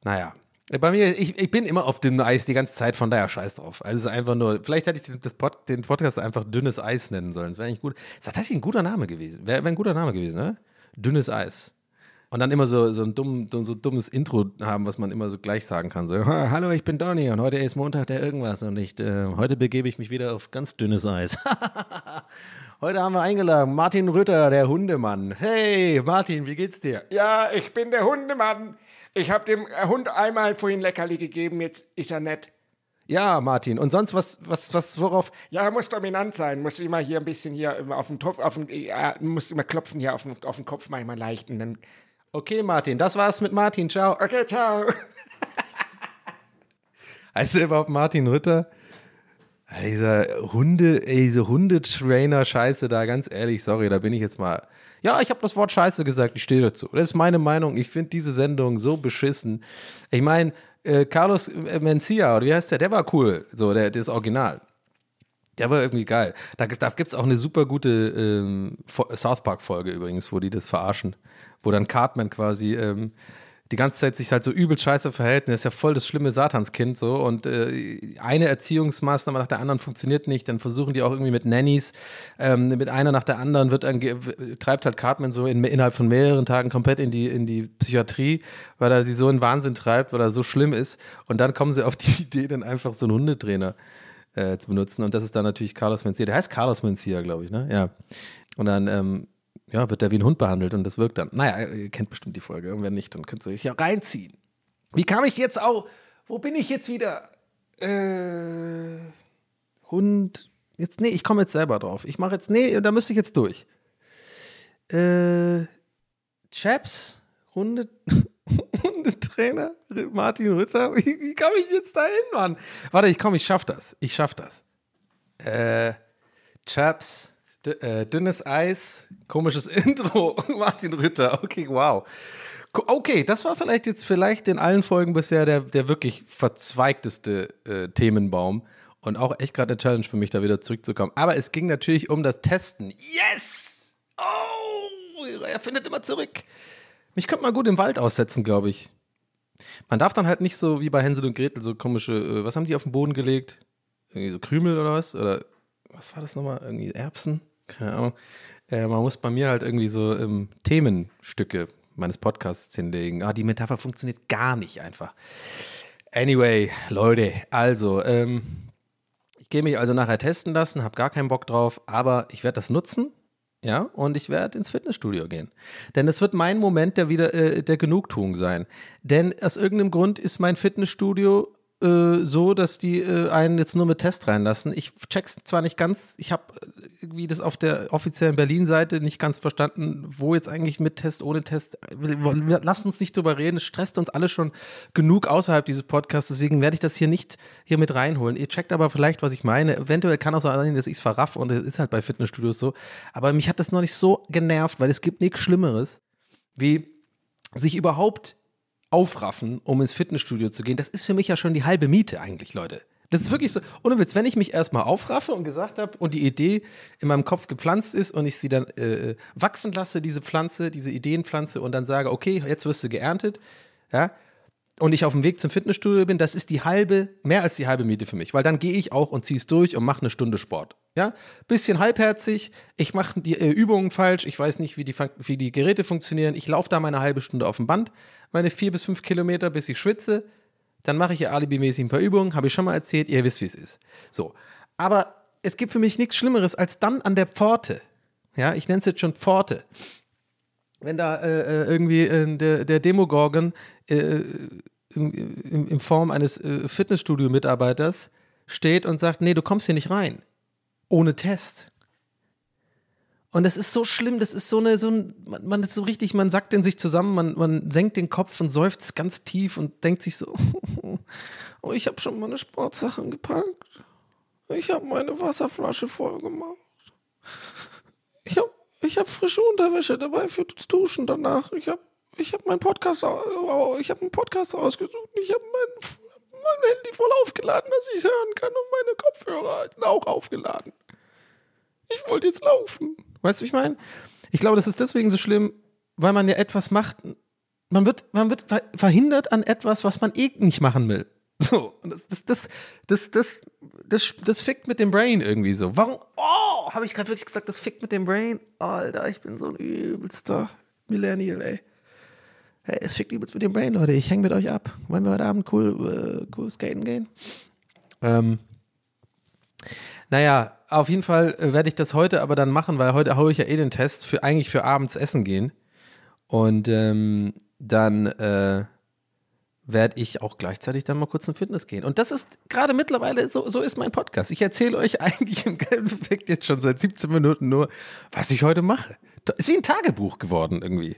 Naja, 0.03 0.33
bei 0.79 0.91
mir, 0.91 1.17
ich, 1.17 1.37
ich 1.37 1.51
bin 1.51 1.65
immer 1.65 1.85
auf 1.85 1.99
dünnem 1.99 2.25
Eis 2.25 2.45
die 2.45 2.53
ganze 2.53 2.73
Zeit, 2.73 2.95
von 2.95 3.11
daher 3.11 3.29
scheiß 3.29 3.55
drauf. 3.55 3.85
Also 3.85 3.97
es 3.97 4.05
ist 4.05 4.11
einfach 4.11 4.33
nur, 4.33 4.63
vielleicht 4.63 4.87
hätte 4.87 4.99
ich 4.99 5.37
Pod, 5.37 5.69
den 5.69 5.83
Podcast 5.83 6.17
einfach 6.17 6.43
dünnes 6.43 6.79
Eis 6.79 7.11
nennen 7.11 7.33
sollen. 7.33 7.49
Das 7.49 7.59
wäre 7.59 7.67
eigentlich 7.67 7.81
gut. 7.81 7.95
Das 7.95 8.15
ist 8.15 8.25
tatsächlich 8.25 8.57
ein 8.57 8.61
guter 8.61 8.81
Name 8.81 9.05
gewesen. 9.05 9.45
Wäre 9.45 9.63
wär 9.63 9.71
ein 9.71 9.75
guter 9.75 9.93
Name 9.93 10.11
gewesen, 10.11 10.37
ne? 10.37 10.57
Dünnes 10.95 11.29
Eis. 11.29 11.74
Und 12.29 12.39
dann 12.39 12.51
immer 12.51 12.65
so, 12.65 12.91
so 12.91 13.03
ein 13.03 13.13
dumm, 13.13 13.47
so 13.51 13.75
dummes 13.75 14.09
Intro 14.09 14.45
haben, 14.59 14.85
was 14.85 14.97
man 14.97 15.11
immer 15.11 15.29
so 15.29 15.37
gleich 15.37 15.65
sagen 15.65 15.89
kann. 15.89 16.07
So, 16.07 16.25
hallo, 16.25 16.71
ich 16.71 16.83
bin 16.83 16.97
Donny 16.97 17.29
und 17.29 17.39
heute 17.39 17.57
ist 17.57 17.75
Montag 17.75 18.07
der 18.07 18.21
irgendwas 18.21 18.63
und 18.63 18.77
ich, 18.77 18.99
äh, 18.99 19.25
heute 19.37 19.55
begebe 19.55 19.87
ich 19.87 19.99
mich 19.99 20.09
wieder 20.09 20.33
auf 20.33 20.51
ganz 20.51 20.75
dünnes 20.75 21.05
Eis. 21.05 21.37
heute 22.81 23.01
haben 23.01 23.13
wir 23.13 23.21
eingeladen 23.21 23.75
Martin 23.75 24.09
Rütter, 24.09 24.49
der 24.49 24.67
Hundemann. 24.67 25.33
Hey, 25.37 26.01
Martin, 26.03 26.45
wie 26.45 26.55
geht's 26.55 26.79
dir? 26.79 27.03
Ja, 27.11 27.49
ich 27.53 27.73
bin 27.73 27.91
der 27.91 28.05
Hundemann. 28.05 28.75
Ich 29.13 29.31
habe 29.31 29.45
dem 29.45 29.65
Hund 29.87 30.09
einmal 30.09 30.55
vorhin 30.55 30.81
Leckerli 30.81 31.17
gegeben, 31.17 31.61
jetzt 31.61 31.85
ist 31.95 32.11
er 32.11 32.19
nett. 32.19 32.51
Ja, 33.07 33.39
Martin. 33.39 33.77
Und 33.77 33.91
sonst 33.91 34.15
was, 34.15 34.39
was, 34.43 34.73
was, 34.73 34.99
worauf? 34.99 35.31
Ja, 35.51 35.63
er 35.63 35.71
muss 35.71 35.89
dominant 35.89 36.33
sein. 36.33 36.63
Muss 36.63 36.79
immer 36.79 36.97
hier 36.97 37.19
ein 37.19 37.25
bisschen 37.25 37.53
hier 37.53 37.85
auf 37.91 38.07
den 38.07 38.17
Topf, 38.17 38.39
auf 38.39 38.55
den, 38.55 38.67
ja, 38.69 39.13
muss 39.19 39.51
immer 39.51 39.63
klopfen 39.63 39.99
hier 39.99 40.15
auf 40.15 40.23
den, 40.23 40.35
auf 40.43 40.55
den 40.55 40.65
Kopf 40.65 40.89
manchmal 40.89 41.17
leicht 41.17 41.49
und 41.49 41.59
dann. 41.59 41.77
Okay, 42.35 42.63
Martin. 42.63 42.97
Das 42.97 43.15
war's 43.15 43.39
mit 43.39 43.53
Martin. 43.53 43.89
Ciao. 43.89 44.11
Okay, 44.11 44.45
ciao. 44.45 44.83
heißt 47.33 47.55
du 47.55 47.59
überhaupt 47.59 47.87
Martin 47.87 48.27
Rütter? 48.27 48.69
Dieser 49.81 50.27
Hunde, 50.51 50.99
diese 50.99 51.47
Hundetrainer-Scheiße 51.47 52.89
da, 52.89 53.05
ganz 53.05 53.31
ehrlich, 53.31 53.63
sorry, 53.63 53.87
da 53.87 53.99
bin 53.99 54.11
ich 54.11 54.19
jetzt 54.19 54.37
mal 54.37 54.67
ja, 55.01 55.21
ich 55.21 55.29
habe 55.29 55.39
das 55.41 55.55
Wort 55.55 55.71
Scheiße 55.71 56.03
gesagt, 56.03 56.33
ich 56.35 56.43
stehe 56.43 56.61
dazu. 56.61 56.89
Das 56.91 57.03
ist 57.03 57.13
meine 57.13 57.37
Meinung. 57.37 57.77
Ich 57.77 57.89
finde 57.89 58.09
diese 58.09 58.33
Sendung 58.33 58.79
so 58.79 58.97
beschissen. 58.97 59.63
Ich 60.09 60.23
meine, 60.23 60.51
äh, 60.83 61.05
Carlos 61.05 61.51
Mencia, 61.79 62.35
oder 62.35 62.45
wie 62.47 62.53
heißt 62.53 62.71
der? 62.71 62.79
Der 62.79 62.91
war 62.91 63.13
cool, 63.13 63.45
so, 63.53 63.73
der, 63.73 63.91
das 63.91 64.09
Original. 64.09 64.61
Der 65.59 65.69
war 65.69 65.81
irgendwie 65.81 66.05
geil. 66.05 66.33
Da, 66.57 66.65
da 66.65 66.89
gibt 66.89 67.07
es 67.07 67.13
auch 67.13 67.23
eine 67.23 67.37
super 67.37 67.67
gute 67.67 67.89
ähm, 67.89 68.79
South 68.87 69.41
Park-Folge 69.41 69.91
übrigens, 69.91 70.31
wo 70.31 70.39
die 70.39 70.49
das 70.49 70.67
verarschen. 70.67 71.15
Wo 71.65 71.71
dann 71.71 71.87
Cartman 71.87 72.29
quasi 72.29 72.75
ähm, 72.75 73.11
die 73.71 73.77
ganze 73.77 73.97
Zeit 73.97 74.15
sich 74.15 74.31
halt 74.31 74.43
so 74.43 74.51
übel 74.51 74.77
scheiße 74.77 75.11
verhält. 75.11 75.47
Er 75.47 75.55
ist 75.55 75.63
ja 75.63 75.71
voll 75.71 75.95
das 75.95 76.07
schlimme 76.07 76.31
Satanskind 76.31 76.97
so 76.97 77.15
und 77.15 77.47
äh, 77.47 77.99
eine 78.19 78.47
Erziehungsmaßnahme 78.47 79.39
nach 79.39 79.47
der 79.47 79.59
anderen 79.59 79.79
funktioniert 79.79 80.27
nicht. 80.27 80.47
Dann 80.47 80.59
versuchen 80.59 80.93
die 80.93 81.01
auch 81.01 81.11
irgendwie 81.11 81.31
mit 81.31 81.45
Nannies, 81.45 81.91
ähm, 82.37 82.67
mit 82.69 82.89
einer 82.89 83.11
nach 83.11 83.23
der 83.23 83.39
anderen 83.39 83.71
wird 83.71 83.83
treibt 84.59 84.85
halt 84.85 84.97
Cartman 84.97 85.31
so 85.31 85.47
in, 85.47 85.63
innerhalb 85.63 85.95
von 85.95 86.07
mehreren 86.07 86.45
Tagen 86.45 86.69
komplett 86.69 86.99
in 86.99 87.09
die, 87.09 87.27
in 87.27 87.47
die 87.47 87.63
Psychiatrie, 87.63 88.41
weil 88.77 88.91
er 88.91 89.03
sie 89.03 89.13
so 89.13 89.29
in 89.29 89.41
Wahnsinn 89.41 89.73
treibt, 89.73 90.13
weil 90.13 90.21
er 90.21 90.29
so 90.29 90.43
schlimm 90.43 90.71
ist. 90.73 90.99
Und 91.25 91.41
dann 91.41 91.55
kommen 91.55 91.73
sie 91.73 91.83
auf 91.83 91.95
die 91.95 92.11
Idee, 92.21 92.47
dann 92.47 92.61
einfach 92.61 92.93
so 92.93 93.07
einen 93.07 93.15
Hundetrainer 93.15 93.73
äh, 94.35 94.57
zu 94.57 94.67
benutzen. 94.67 95.03
Und 95.03 95.15
das 95.15 95.23
ist 95.23 95.35
dann 95.35 95.43
natürlich 95.43 95.73
Carlos 95.73 96.05
Mencia. 96.05 96.25
Der 96.27 96.35
heißt 96.35 96.51
Carlos 96.51 96.83
Mencia, 96.83 97.21
glaube 97.21 97.45
ich, 97.45 97.51
ne? 97.51 97.67
Ja. 97.71 97.89
Und 98.57 98.67
dann 98.67 98.87
ähm, 98.87 99.27
ja, 99.71 99.89
wird 99.89 100.01
der 100.01 100.11
wie 100.11 100.17
ein 100.17 100.23
Hund 100.23 100.37
behandelt 100.37 100.73
und 100.73 100.83
das 100.83 100.97
wirkt 100.97 101.17
dann. 101.17 101.29
Naja, 101.31 101.67
ihr 101.67 101.89
kennt 101.89 102.09
bestimmt 102.09 102.35
die 102.35 102.41
Folge. 102.41 102.67
Irgendwann 102.67 102.93
nicht, 102.93 103.15
dann 103.15 103.25
könnt 103.25 103.45
ihr 103.45 103.53
euch 103.53 103.63
ja 103.63 103.73
reinziehen. 103.73 104.33
Wie 104.93 105.03
kam 105.03 105.23
ich 105.23 105.37
jetzt 105.37 105.59
auch? 105.59 105.87
Wo 106.27 106.39
bin 106.39 106.55
ich 106.55 106.69
jetzt 106.69 106.87
wieder? 106.87 107.29
Äh, 107.79 108.99
Hund. 109.91 110.51
Jetzt, 110.77 111.01
nee, 111.01 111.09
ich 111.09 111.23
komme 111.23 111.41
jetzt 111.41 111.51
selber 111.51 111.79
drauf. 111.79 112.05
Ich 112.05 112.19
mache 112.19 112.35
jetzt, 112.35 112.49
nee, 112.49 112.79
da 112.81 112.91
müsste 112.91 113.13
ich 113.13 113.17
jetzt 113.17 113.37
durch. 113.37 113.65
Äh, 114.89 115.65
Chaps, 116.51 117.21
Hunde, 117.53 117.89
Hundetrainer, 118.83 119.71
Martin 120.11 120.53
Rütter. 120.53 120.95
Wie, 120.95 121.05
wie 121.05 121.35
komme 121.35 121.55
ich 121.59 121.71
jetzt 121.71 121.95
dahin, 121.95 122.13
Mann? 122.33 122.57
Warte, 122.91 123.07
ich 123.07 123.17
komme, 123.17 123.37
ich 123.37 123.45
schaff 123.45 123.65
das. 123.65 123.95
Ich 123.99 124.13
schaff 124.13 124.33
das. 124.35 124.63
Äh, 125.37 125.93
Chaps, 126.65 127.34
dünnes 127.65 128.45
Eis, 128.45 129.07
komisches 129.27 129.67
Intro. 129.85 130.35
Martin 130.57 130.93
Rütter, 130.93 131.43
okay, 131.43 131.67
wow. 131.69 132.07
Okay, 132.73 133.23
das 133.23 133.45
war 133.45 133.55
vielleicht 133.55 133.85
jetzt 133.85 134.03
vielleicht 134.03 134.47
in 134.47 134.59
allen 134.59 134.83
Folgen 134.83 135.13
bisher 135.13 135.45
der, 135.45 135.61
der 135.61 135.87
wirklich 135.87 136.23
verzweigteste 136.25 137.53
äh, 137.65 137.87
Themenbaum. 137.89 138.65
Und 138.99 139.17
auch 139.17 139.39
echt 139.39 139.53
gerade 139.53 139.73
eine 139.73 139.77
Challenge 139.77 140.03
für 140.03 140.17
mich, 140.17 140.31
da 140.31 140.41
wieder 140.41 140.61
zurückzukommen. 140.61 141.11
Aber 141.13 141.35
es 141.35 141.51
ging 141.51 141.67
natürlich 141.67 142.09
um 142.09 142.23
das 142.23 142.41
Testen. 142.41 142.91
Yes! 142.97 143.95
Oh, 144.17 145.25
er 145.45 145.59
findet 145.59 145.85
immer 145.85 146.01
zurück. 146.01 146.43
Mich 147.13 147.27
könnte 147.27 147.43
man 147.43 147.53
gut 147.53 147.67
im 147.67 147.77
Wald 147.77 147.99
aussetzen, 147.99 148.43
glaube 148.43 148.69
ich. 148.69 148.89
Man 149.89 149.99
darf 149.99 150.13
dann 150.13 150.27
halt 150.27 150.41
nicht 150.41 150.57
so 150.57 150.81
wie 150.81 150.89
bei 150.89 151.01
Hänsel 151.03 151.25
und 151.25 151.35
Gretel 151.35 151.61
so 151.61 151.75
komische, 151.75 152.13
äh, 152.13 152.43
was 152.43 152.55
haben 152.55 152.65
die 152.65 152.75
auf 152.75 152.83
den 152.83 152.91
Boden 152.91 153.13
gelegt? 153.13 153.59
Irgendwie 154.09 154.31
so 154.31 154.39
Krümel 154.39 154.77
oder 154.77 154.93
was? 154.93 155.15
Oder 155.15 155.45
was 155.89 156.15
war 156.15 156.21
das 156.21 156.35
nochmal? 156.35 156.59
Irgendwie 156.63 156.91
Erbsen? 156.91 157.41
Keine 157.67 157.93
Ahnung. 157.93 158.13
Äh, 158.69 158.87
man 158.87 159.01
muss 159.01 159.17
bei 159.17 159.29
mir 159.29 159.49
halt 159.49 159.63
irgendwie 159.63 159.87
so 159.87 160.17
ähm, 160.17 160.49
Themenstücke 160.63 161.67
meines 161.95 162.17
Podcasts 162.17 162.75
hinlegen. 162.75 163.23
Ah, 163.23 163.33
die 163.33 163.43
Metapher 163.43 163.77
funktioniert 163.77 164.27
gar 164.27 164.55
nicht 164.55 164.81
einfach. 164.81 165.13
Anyway, 166.13 166.71
Leute, 166.89 167.33
also, 167.51 168.03
ähm, 168.03 168.41
ich 169.39 169.49
gehe 169.49 169.63
mich 169.63 169.77
also 169.77 169.93
nachher 169.93 170.17
testen 170.17 170.53
lassen, 170.53 170.83
habe 170.83 170.95
gar 170.95 171.09
keinen 171.09 171.27
Bock 171.27 171.45
drauf, 171.45 171.81
aber 171.85 172.27
ich 172.31 172.43
werde 172.43 172.55
das 172.55 172.69
nutzen. 172.69 173.11
Ja, 173.63 173.89
und 173.93 174.15
ich 174.15 174.29
werde 174.29 174.59
ins 174.59 174.69
Fitnessstudio 174.69 175.27
gehen. 175.27 175.51
Denn 175.95 176.07
es 176.07 176.21
wird 176.21 176.35
mein 176.35 176.59
Moment 176.59 176.97
der 176.97 177.09
wieder 177.09 177.33
äh, 177.33 177.63
der 177.63 177.77
Genugtuung 177.77 178.35
sein. 178.35 178.67
Denn 179.01 179.33
aus 179.41 179.57
irgendeinem 179.57 179.89
Grund 179.89 180.19
ist 180.19 180.37
mein 180.37 180.55
Fitnessstudio 180.55 181.47
äh, 181.85 182.25
so, 182.25 182.55
dass 182.55 182.79
die 182.79 182.99
äh, 183.01 183.29
einen 183.29 183.59
jetzt 183.59 183.75
nur 183.75 183.85
mit 183.85 183.99
Test 183.99 184.27
reinlassen. 184.27 184.73
Ich 184.75 184.93
check's 185.09 185.37
zwar 185.43 185.61
nicht 185.61 185.77
ganz, 185.77 186.15
ich 186.17 186.31
habe 186.31 186.43
irgendwie 186.99 187.27
das 187.27 187.41
auf 187.41 187.57
der 187.57 187.93
offiziellen 187.93 188.35
Berlin-Seite 188.35 189.01
nicht 189.01 189.19
ganz 189.19 189.37
verstanden, 189.37 190.03
wo 190.07 190.33
jetzt 190.33 190.49
eigentlich 190.49 190.79
mit 190.79 190.95
Test, 190.95 191.21
ohne 191.21 191.43
Test. 191.43 191.77
Lasst 191.91 192.85
uns 192.85 192.99
nicht 192.99 193.15
drüber 193.15 193.37
reden, 193.37 193.57
es 193.57 193.63
stresst 193.63 193.99
uns 193.99 194.09
alle 194.09 194.29
schon 194.29 194.51
genug 194.95 195.27
außerhalb 195.27 195.63
dieses 195.63 195.83
Podcasts, 195.83 196.29
deswegen 196.29 196.61
werde 196.61 196.73
ich 196.73 196.79
das 196.79 196.95
hier 196.95 197.07
nicht 197.07 197.37
hier 197.63 197.77
mit 197.77 197.93
reinholen. 197.93 198.35
Ihr 198.35 198.47
checkt 198.47 198.71
aber 198.71 198.89
vielleicht, 198.89 199.21
was 199.21 199.31
ich 199.31 199.43
meine. 199.43 199.77
Eventuell 199.77 200.17
kann 200.17 200.33
auch 200.33 200.41
sein, 200.41 200.75
dass 200.75 200.87
ich 200.87 200.97
es 200.97 201.01
verraff 201.01 201.35
und 201.35 201.51
es 201.51 201.63
ist 201.63 201.77
halt 201.77 201.91
bei 201.91 202.01
Fitnessstudios 202.01 202.57
so. 202.57 202.73
Aber 203.13 203.31
mich 203.31 203.47
hat 203.47 203.59
das 203.59 203.71
noch 203.71 203.81
nicht 203.81 203.93
so 203.93 204.25
genervt, 204.29 204.79
weil 204.79 204.89
es 204.89 205.01
gibt 205.01 205.21
nichts 205.21 205.39
Schlimmeres, 205.39 206.01
wie 206.55 206.87
sich 207.53 207.75
überhaupt 207.75 208.35
aufraffen, 208.95 209.59
um 209.65 209.81
ins 209.81 209.91
Fitnessstudio 209.91 210.49
zu 210.49 210.63
gehen, 210.63 210.77
das 210.77 210.87
ist 210.87 211.05
für 211.05 211.13
mich 211.13 211.27
ja 211.27 211.35
schon 211.35 211.53
die 211.53 211.65
halbe 211.65 211.89
Miete 211.89 212.21
eigentlich, 212.21 212.53
Leute. 212.53 212.81
Das 213.09 213.19
ist 213.19 213.29
wirklich 213.29 213.51
so, 213.51 213.59
ohne 213.83 213.99
Witz, 213.99 214.15
wenn 214.15 214.25
ich 214.25 214.37
mich 214.37 214.53
erstmal 214.53 214.83
aufraffe 214.83 215.33
und 215.33 215.43
gesagt 215.43 215.79
habe 215.79 215.97
und 215.97 216.13
die 216.13 216.25
Idee 216.25 216.63
in 216.99 217.09
meinem 217.09 217.25
Kopf 217.25 217.47
gepflanzt 217.47 217.93
ist 217.93 218.11
und 218.11 218.25
ich 218.25 218.37
sie 218.37 218.47
dann 218.47 218.67
äh, 218.77 219.15
wachsen 219.35 219.73
lasse, 219.73 220.01
diese 220.01 220.21
Pflanze, 220.21 220.71
diese 220.71 220.91
Ideenpflanze 220.91 221.59
und 221.59 221.73
dann 221.73 221.85
sage, 221.85 222.09
okay, 222.09 222.41
jetzt 222.47 222.65
wirst 222.65 222.85
du 222.85 222.89
geerntet, 222.89 223.41
ja, 223.91 224.11
und 224.79 224.93
ich 224.93 225.05
auf 225.05 225.13
dem 225.13 225.23
Weg 225.23 225.39
zum 225.39 225.49
Fitnessstudio 225.49 226.05
bin, 226.05 226.17
das 226.17 226.35
ist 226.35 226.49
die 226.49 226.61
halbe, 226.61 227.09
mehr 227.23 227.43
als 227.43 227.55
die 227.55 227.67
halbe 227.67 227.85
Miete 227.85 228.05
für 228.05 228.15
mich, 228.15 228.33
weil 228.33 228.43
dann 228.43 228.59
gehe 228.59 228.73
ich 228.73 228.91
auch 228.91 229.11
und 229.11 229.23
ziehe 229.23 229.37
es 229.37 229.47
durch 229.47 229.75
und 229.75 229.85
mache 229.85 230.01
eine 230.01 230.09
Stunde 230.09 230.37
Sport. 230.37 230.75
Ja, 230.97 231.13
bisschen 231.47 231.79
halbherzig, 231.79 232.51
ich 232.77 232.93
mache 232.93 233.19
die 233.19 233.39
äh, 233.39 233.49
Übungen 233.49 233.91
falsch, 233.91 234.25
ich 234.25 234.37
weiß 234.39 234.59
nicht, 234.59 234.77
wie 234.77 234.85
die, 234.85 234.95
wie 235.17 235.37
die 235.37 235.51
Geräte 235.51 235.83
funktionieren, 235.83 236.35
ich 236.35 236.47
laufe 236.47 236.69
da 236.69 236.79
meine 236.79 237.01
halbe 237.01 237.19
Stunde 237.19 237.47
auf 237.47 237.57
dem 237.57 237.67
Band, 237.67 237.91
meine 238.31 238.49
vier 238.49 238.71
bis 238.71 238.83
fünf 238.83 239.01
Kilometer, 239.01 239.49
bis 239.49 239.67
ich 239.67 239.77
schwitze, 239.77 240.23
dann 240.83 240.97
mache 240.97 241.13
ich 241.13 241.19
ja 241.19 241.31
alibimäßig 241.31 241.83
ein 241.83 241.89
paar 241.89 241.99
Übungen, 241.99 242.33
habe 242.33 242.47
ich 242.47 242.53
schon 242.53 242.65
mal 242.65 242.73
erzählt, 242.73 243.09
ihr 243.09 243.23
wisst, 243.25 243.41
wie 243.41 243.45
es 243.45 243.55
ist. 243.55 243.79
So, 244.09 244.35
aber 244.77 245.25
es 245.41 245.57
gibt 245.57 245.73
für 245.73 245.79
mich 245.79 245.99
nichts 245.99 246.15
Schlimmeres, 246.15 246.55
als 246.55 246.79
dann 246.79 247.01
an 247.01 247.15
der 247.15 247.27
Pforte, 247.27 247.81
ja, 248.35 248.53
ich 248.53 248.67
nenne 248.67 248.79
es 248.79 248.85
jetzt 248.85 249.01
schon 249.01 249.13
Pforte, 249.13 249.63
wenn 250.79 250.97
da 250.97 251.17
äh, 251.17 251.41
äh 251.41 251.65
irgendwie 251.65 252.01
äh, 252.01 252.37
der, 252.37 252.63
der 252.65 252.79
Demogorgon 252.79 253.53
äh, 253.87 254.23
in, 254.89 255.67
in, 255.67 255.79
Form 255.79 256.11
eines 256.11 256.37
äh, 256.39 256.67
Fitnessstudio-Mitarbeiters 256.67 258.09
steht 258.47 258.85
und 258.85 258.99
sagt, 258.99 259.21
nee, 259.21 259.33
du 259.33 259.41
kommst 259.41 259.65
hier 259.65 259.75
nicht 259.75 259.89
rein 259.89 260.21
ohne 260.89 261.15
Test. 261.15 261.71
Und 263.31 263.43
das 263.43 263.57
ist 263.57 263.73
so 263.73 263.83
schlimm, 263.83 264.19
das 264.19 264.33
ist 264.33 264.47
so 264.47 264.59
eine, 264.59 264.77
so 264.77 264.89
ein, 264.89 265.13
man, 265.25 265.45
man 265.45 265.61
ist 265.61 265.73
so 265.73 265.83
richtig, 265.83 266.13
man 266.13 266.29
sackt 266.29 266.53
in 266.53 266.63
sich 266.63 266.79
zusammen, 266.79 267.13
man, 267.13 267.33
man 267.37 267.69
senkt 267.69 267.97
den 267.97 268.09
Kopf 268.09 268.39
und 268.39 268.49
seufzt 268.49 268.95
ganz 268.95 269.25
tief 269.25 269.57
und 269.57 269.83
denkt 269.83 270.03
sich 270.03 270.15
so, 270.15 270.33
oh, 271.61 271.73
ich 271.73 271.87
habe 271.87 271.99
schon 271.99 272.19
meine 272.19 272.37
Sportsachen 272.37 273.11
gepackt. 273.11 273.83
Ich 274.47 274.71
habe 274.71 274.85
meine 274.85 275.19
Wasserflasche 275.19 275.87
voll 275.87 276.21
gemacht. 276.21 276.55
Ich 278.23 278.37
habe 278.37 278.51
ich 278.81 278.97
hab 278.97 279.09
frische 279.09 279.41
Unterwäsche 279.41 279.97
dabei 279.97 280.27
für 280.27 280.45
das 280.45 280.67
Duschen 280.67 281.07
danach. 281.07 281.51
Ich 281.51 281.67
habe 281.67 281.81
ich 282.17 282.33
hab 282.33 282.45
meinen 282.45 282.59
Podcast, 282.59 283.03
ich 283.79 283.89
habe 283.89 284.01
einen 284.01 284.11
Podcast 284.11 284.55
ausgesucht. 284.55 285.09
Ich 285.21 285.33
habe 285.33 285.43
meinen 285.43 285.99
mein 286.45 286.69
Handy 286.75 286.93
voll 286.93 287.09
aufgeladen, 287.23 287.69
dass 287.69 287.89
ich 287.93 287.97
es 287.97 288.03
hören 288.03 288.35
kann 288.35 288.49
und 288.49 288.85
meine 288.85 288.95
Kopfhörer 288.97 289.69
sind 289.73 289.83
auch 289.83 290.05
aufgeladen. 290.05 290.73
Ich 291.91 292.03
wollte 292.09 292.27
jetzt 292.27 292.43
laufen. 292.43 292.97
Weißt 293.21 293.39
du, 293.39 293.43
wie 293.43 293.47
ich 293.47 293.53
meine? 293.53 293.77
Ich 294.31 294.39
glaube, 294.39 294.55
das 294.55 294.67
ist 294.67 294.79
deswegen 294.79 295.09
so 295.09 295.17
schlimm, 295.17 295.53
weil 295.97 296.13
man 296.13 296.27
ja 296.27 296.35
etwas 296.35 296.71
macht. 296.71 296.97
Man 297.69 297.85
wird, 297.85 298.05
man 298.13 298.29
wird 298.29 298.45
verhindert 298.75 299.31
an 299.31 299.43
etwas, 299.43 299.83
was 299.83 300.01
man 300.01 300.13
eh 300.15 300.31
nicht 300.37 300.61
machen 300.61 300.87
will. 300.89 301.07
So, 301.37 301.73
das, 301.83 302.07
das, 302.07 302.23
das, 302.23 302.49
das, 302.87 303.11
das, 303.11 303.41
das, 303.85 304.13
das 304.23 304.41
fickt 304.41 304.67
mit 304.67 304.79
dem 304.79 304.89
Brain 304.89 305.19
irgendwie 305.19 305.53
so. 305.53 305.75
Warum? 305.75 305.97
Oh, 306.15 306.71
habe 306.71 306.85
ich 306.85 306.93
gerade 306.93 307.09
wirklich 307.09 307.25
gesagt, 307.25 307.49
das 307.49 307.57
fickt 307.57 307.81
mit 307.81 307.91
dem 307.91 308.05
Brain? 308.05 308.39
Alter, 308.59 309.09
ich 309.09 309.19
bin 309.19 309.37
so 309.37 309.47
ein 309.47 309.55
übelster 309.57 310.49
Millennial, 310.87 311.41
ey. 311.41 311.59
Hey, 312.67 312.79
es 312.81 312.95
fickt 312.95 313.11
übelst 313.11 313.35
mit 313.35 313.43
dem 313.43 313.53
Brain, 313.53 313.75
Leute. 313.75 313.91
Ich 313.91 314.09
hänge 314.09 314.23
mit 314.23 314.31
euch 314.31 314.49
ab. 314.49 314.75
Wollen 314.87 315.05
wir 315.05 315.11
heute 315.11 315.25
Abend 315.25 315.53
cool, 315.53 316.25
äh, 316.25 316.35
cool 316.35 316.49
skaten 316.49 316.83
gehen? 316.83 317.07
Ähm, 318.01 318.39
naja, 320.09 320.57
auf 320.69 320.89
jeden 320.89 321.03
Fall 321.03 321.35
äh, 321.37 321.53
werde 321.53 321.69
ich 321.69 321.75
das 321.75 321.93
heute 321.93 322.23
aber 322.23 322.33
dann 322.33 322.49
machen, 322.49 322.79
weil 322.79 322.93
heute 322.93 323.17
haue 323.17 323.31
ich 323.31 323.37
ja 323.37 323.45
eh 323.45 323.55
den 323.55 323.69
Test 323.69 324.07
für 324.07 324.23
eigentlich 324.23 324.49
für 324.49 324.63
abends 324.63 324.95
essen 324.95 325.23
gehen. 325.23 325.51
Und 326.25 326.67
ähm, 326.67 327.35
dann 327.59 328.07
äh, 328.07 328.65
werde 329.67 330.01
ich 330.01 330.23
auch 330.23 330.39
gleichzeitig 330.39 330.83
dann 330.85 330.97
mal 330.97 331.05
kurz 331.05 331.25
zum 331.25 331.35
Fitness 331.35 331.67
gehen. 331.67 331.83
Und 331.83 331.99
das 331.99 332.11
ist 332.11 332.39
gerade 332.49 332.73
mittlerweile, 332.73 333.29
so, 333.29 333.47
so 333.47 333.61
ist 333.61 333.77
mein 333.77 333.91
Podcast. 333.91 334.31
Ich 334.31 334.41
erzähle 334.41 334.77
euch 334.77 335.01
eigentlich 335.01 335.45
im 335.45 335.59
Endeffekt 335.69 336.29
jetzt 336.29 336.47
schon 336.47 336.61
seit 336.61 336.79
17 336.79 337.11
Minuten 337.11 337.47
nur, 337.47 337.69
was 338.11 338.31
ich 338.31 338.41
heute 338.41 338.63
mache. 338.63 338.97
Ist 339.37 339.49
wie 339.49 339.55
ein 339.55 339.61
Tagebuch 339.61 340.17
geworden 340.17 340.63
irgendwie 340.63 340.95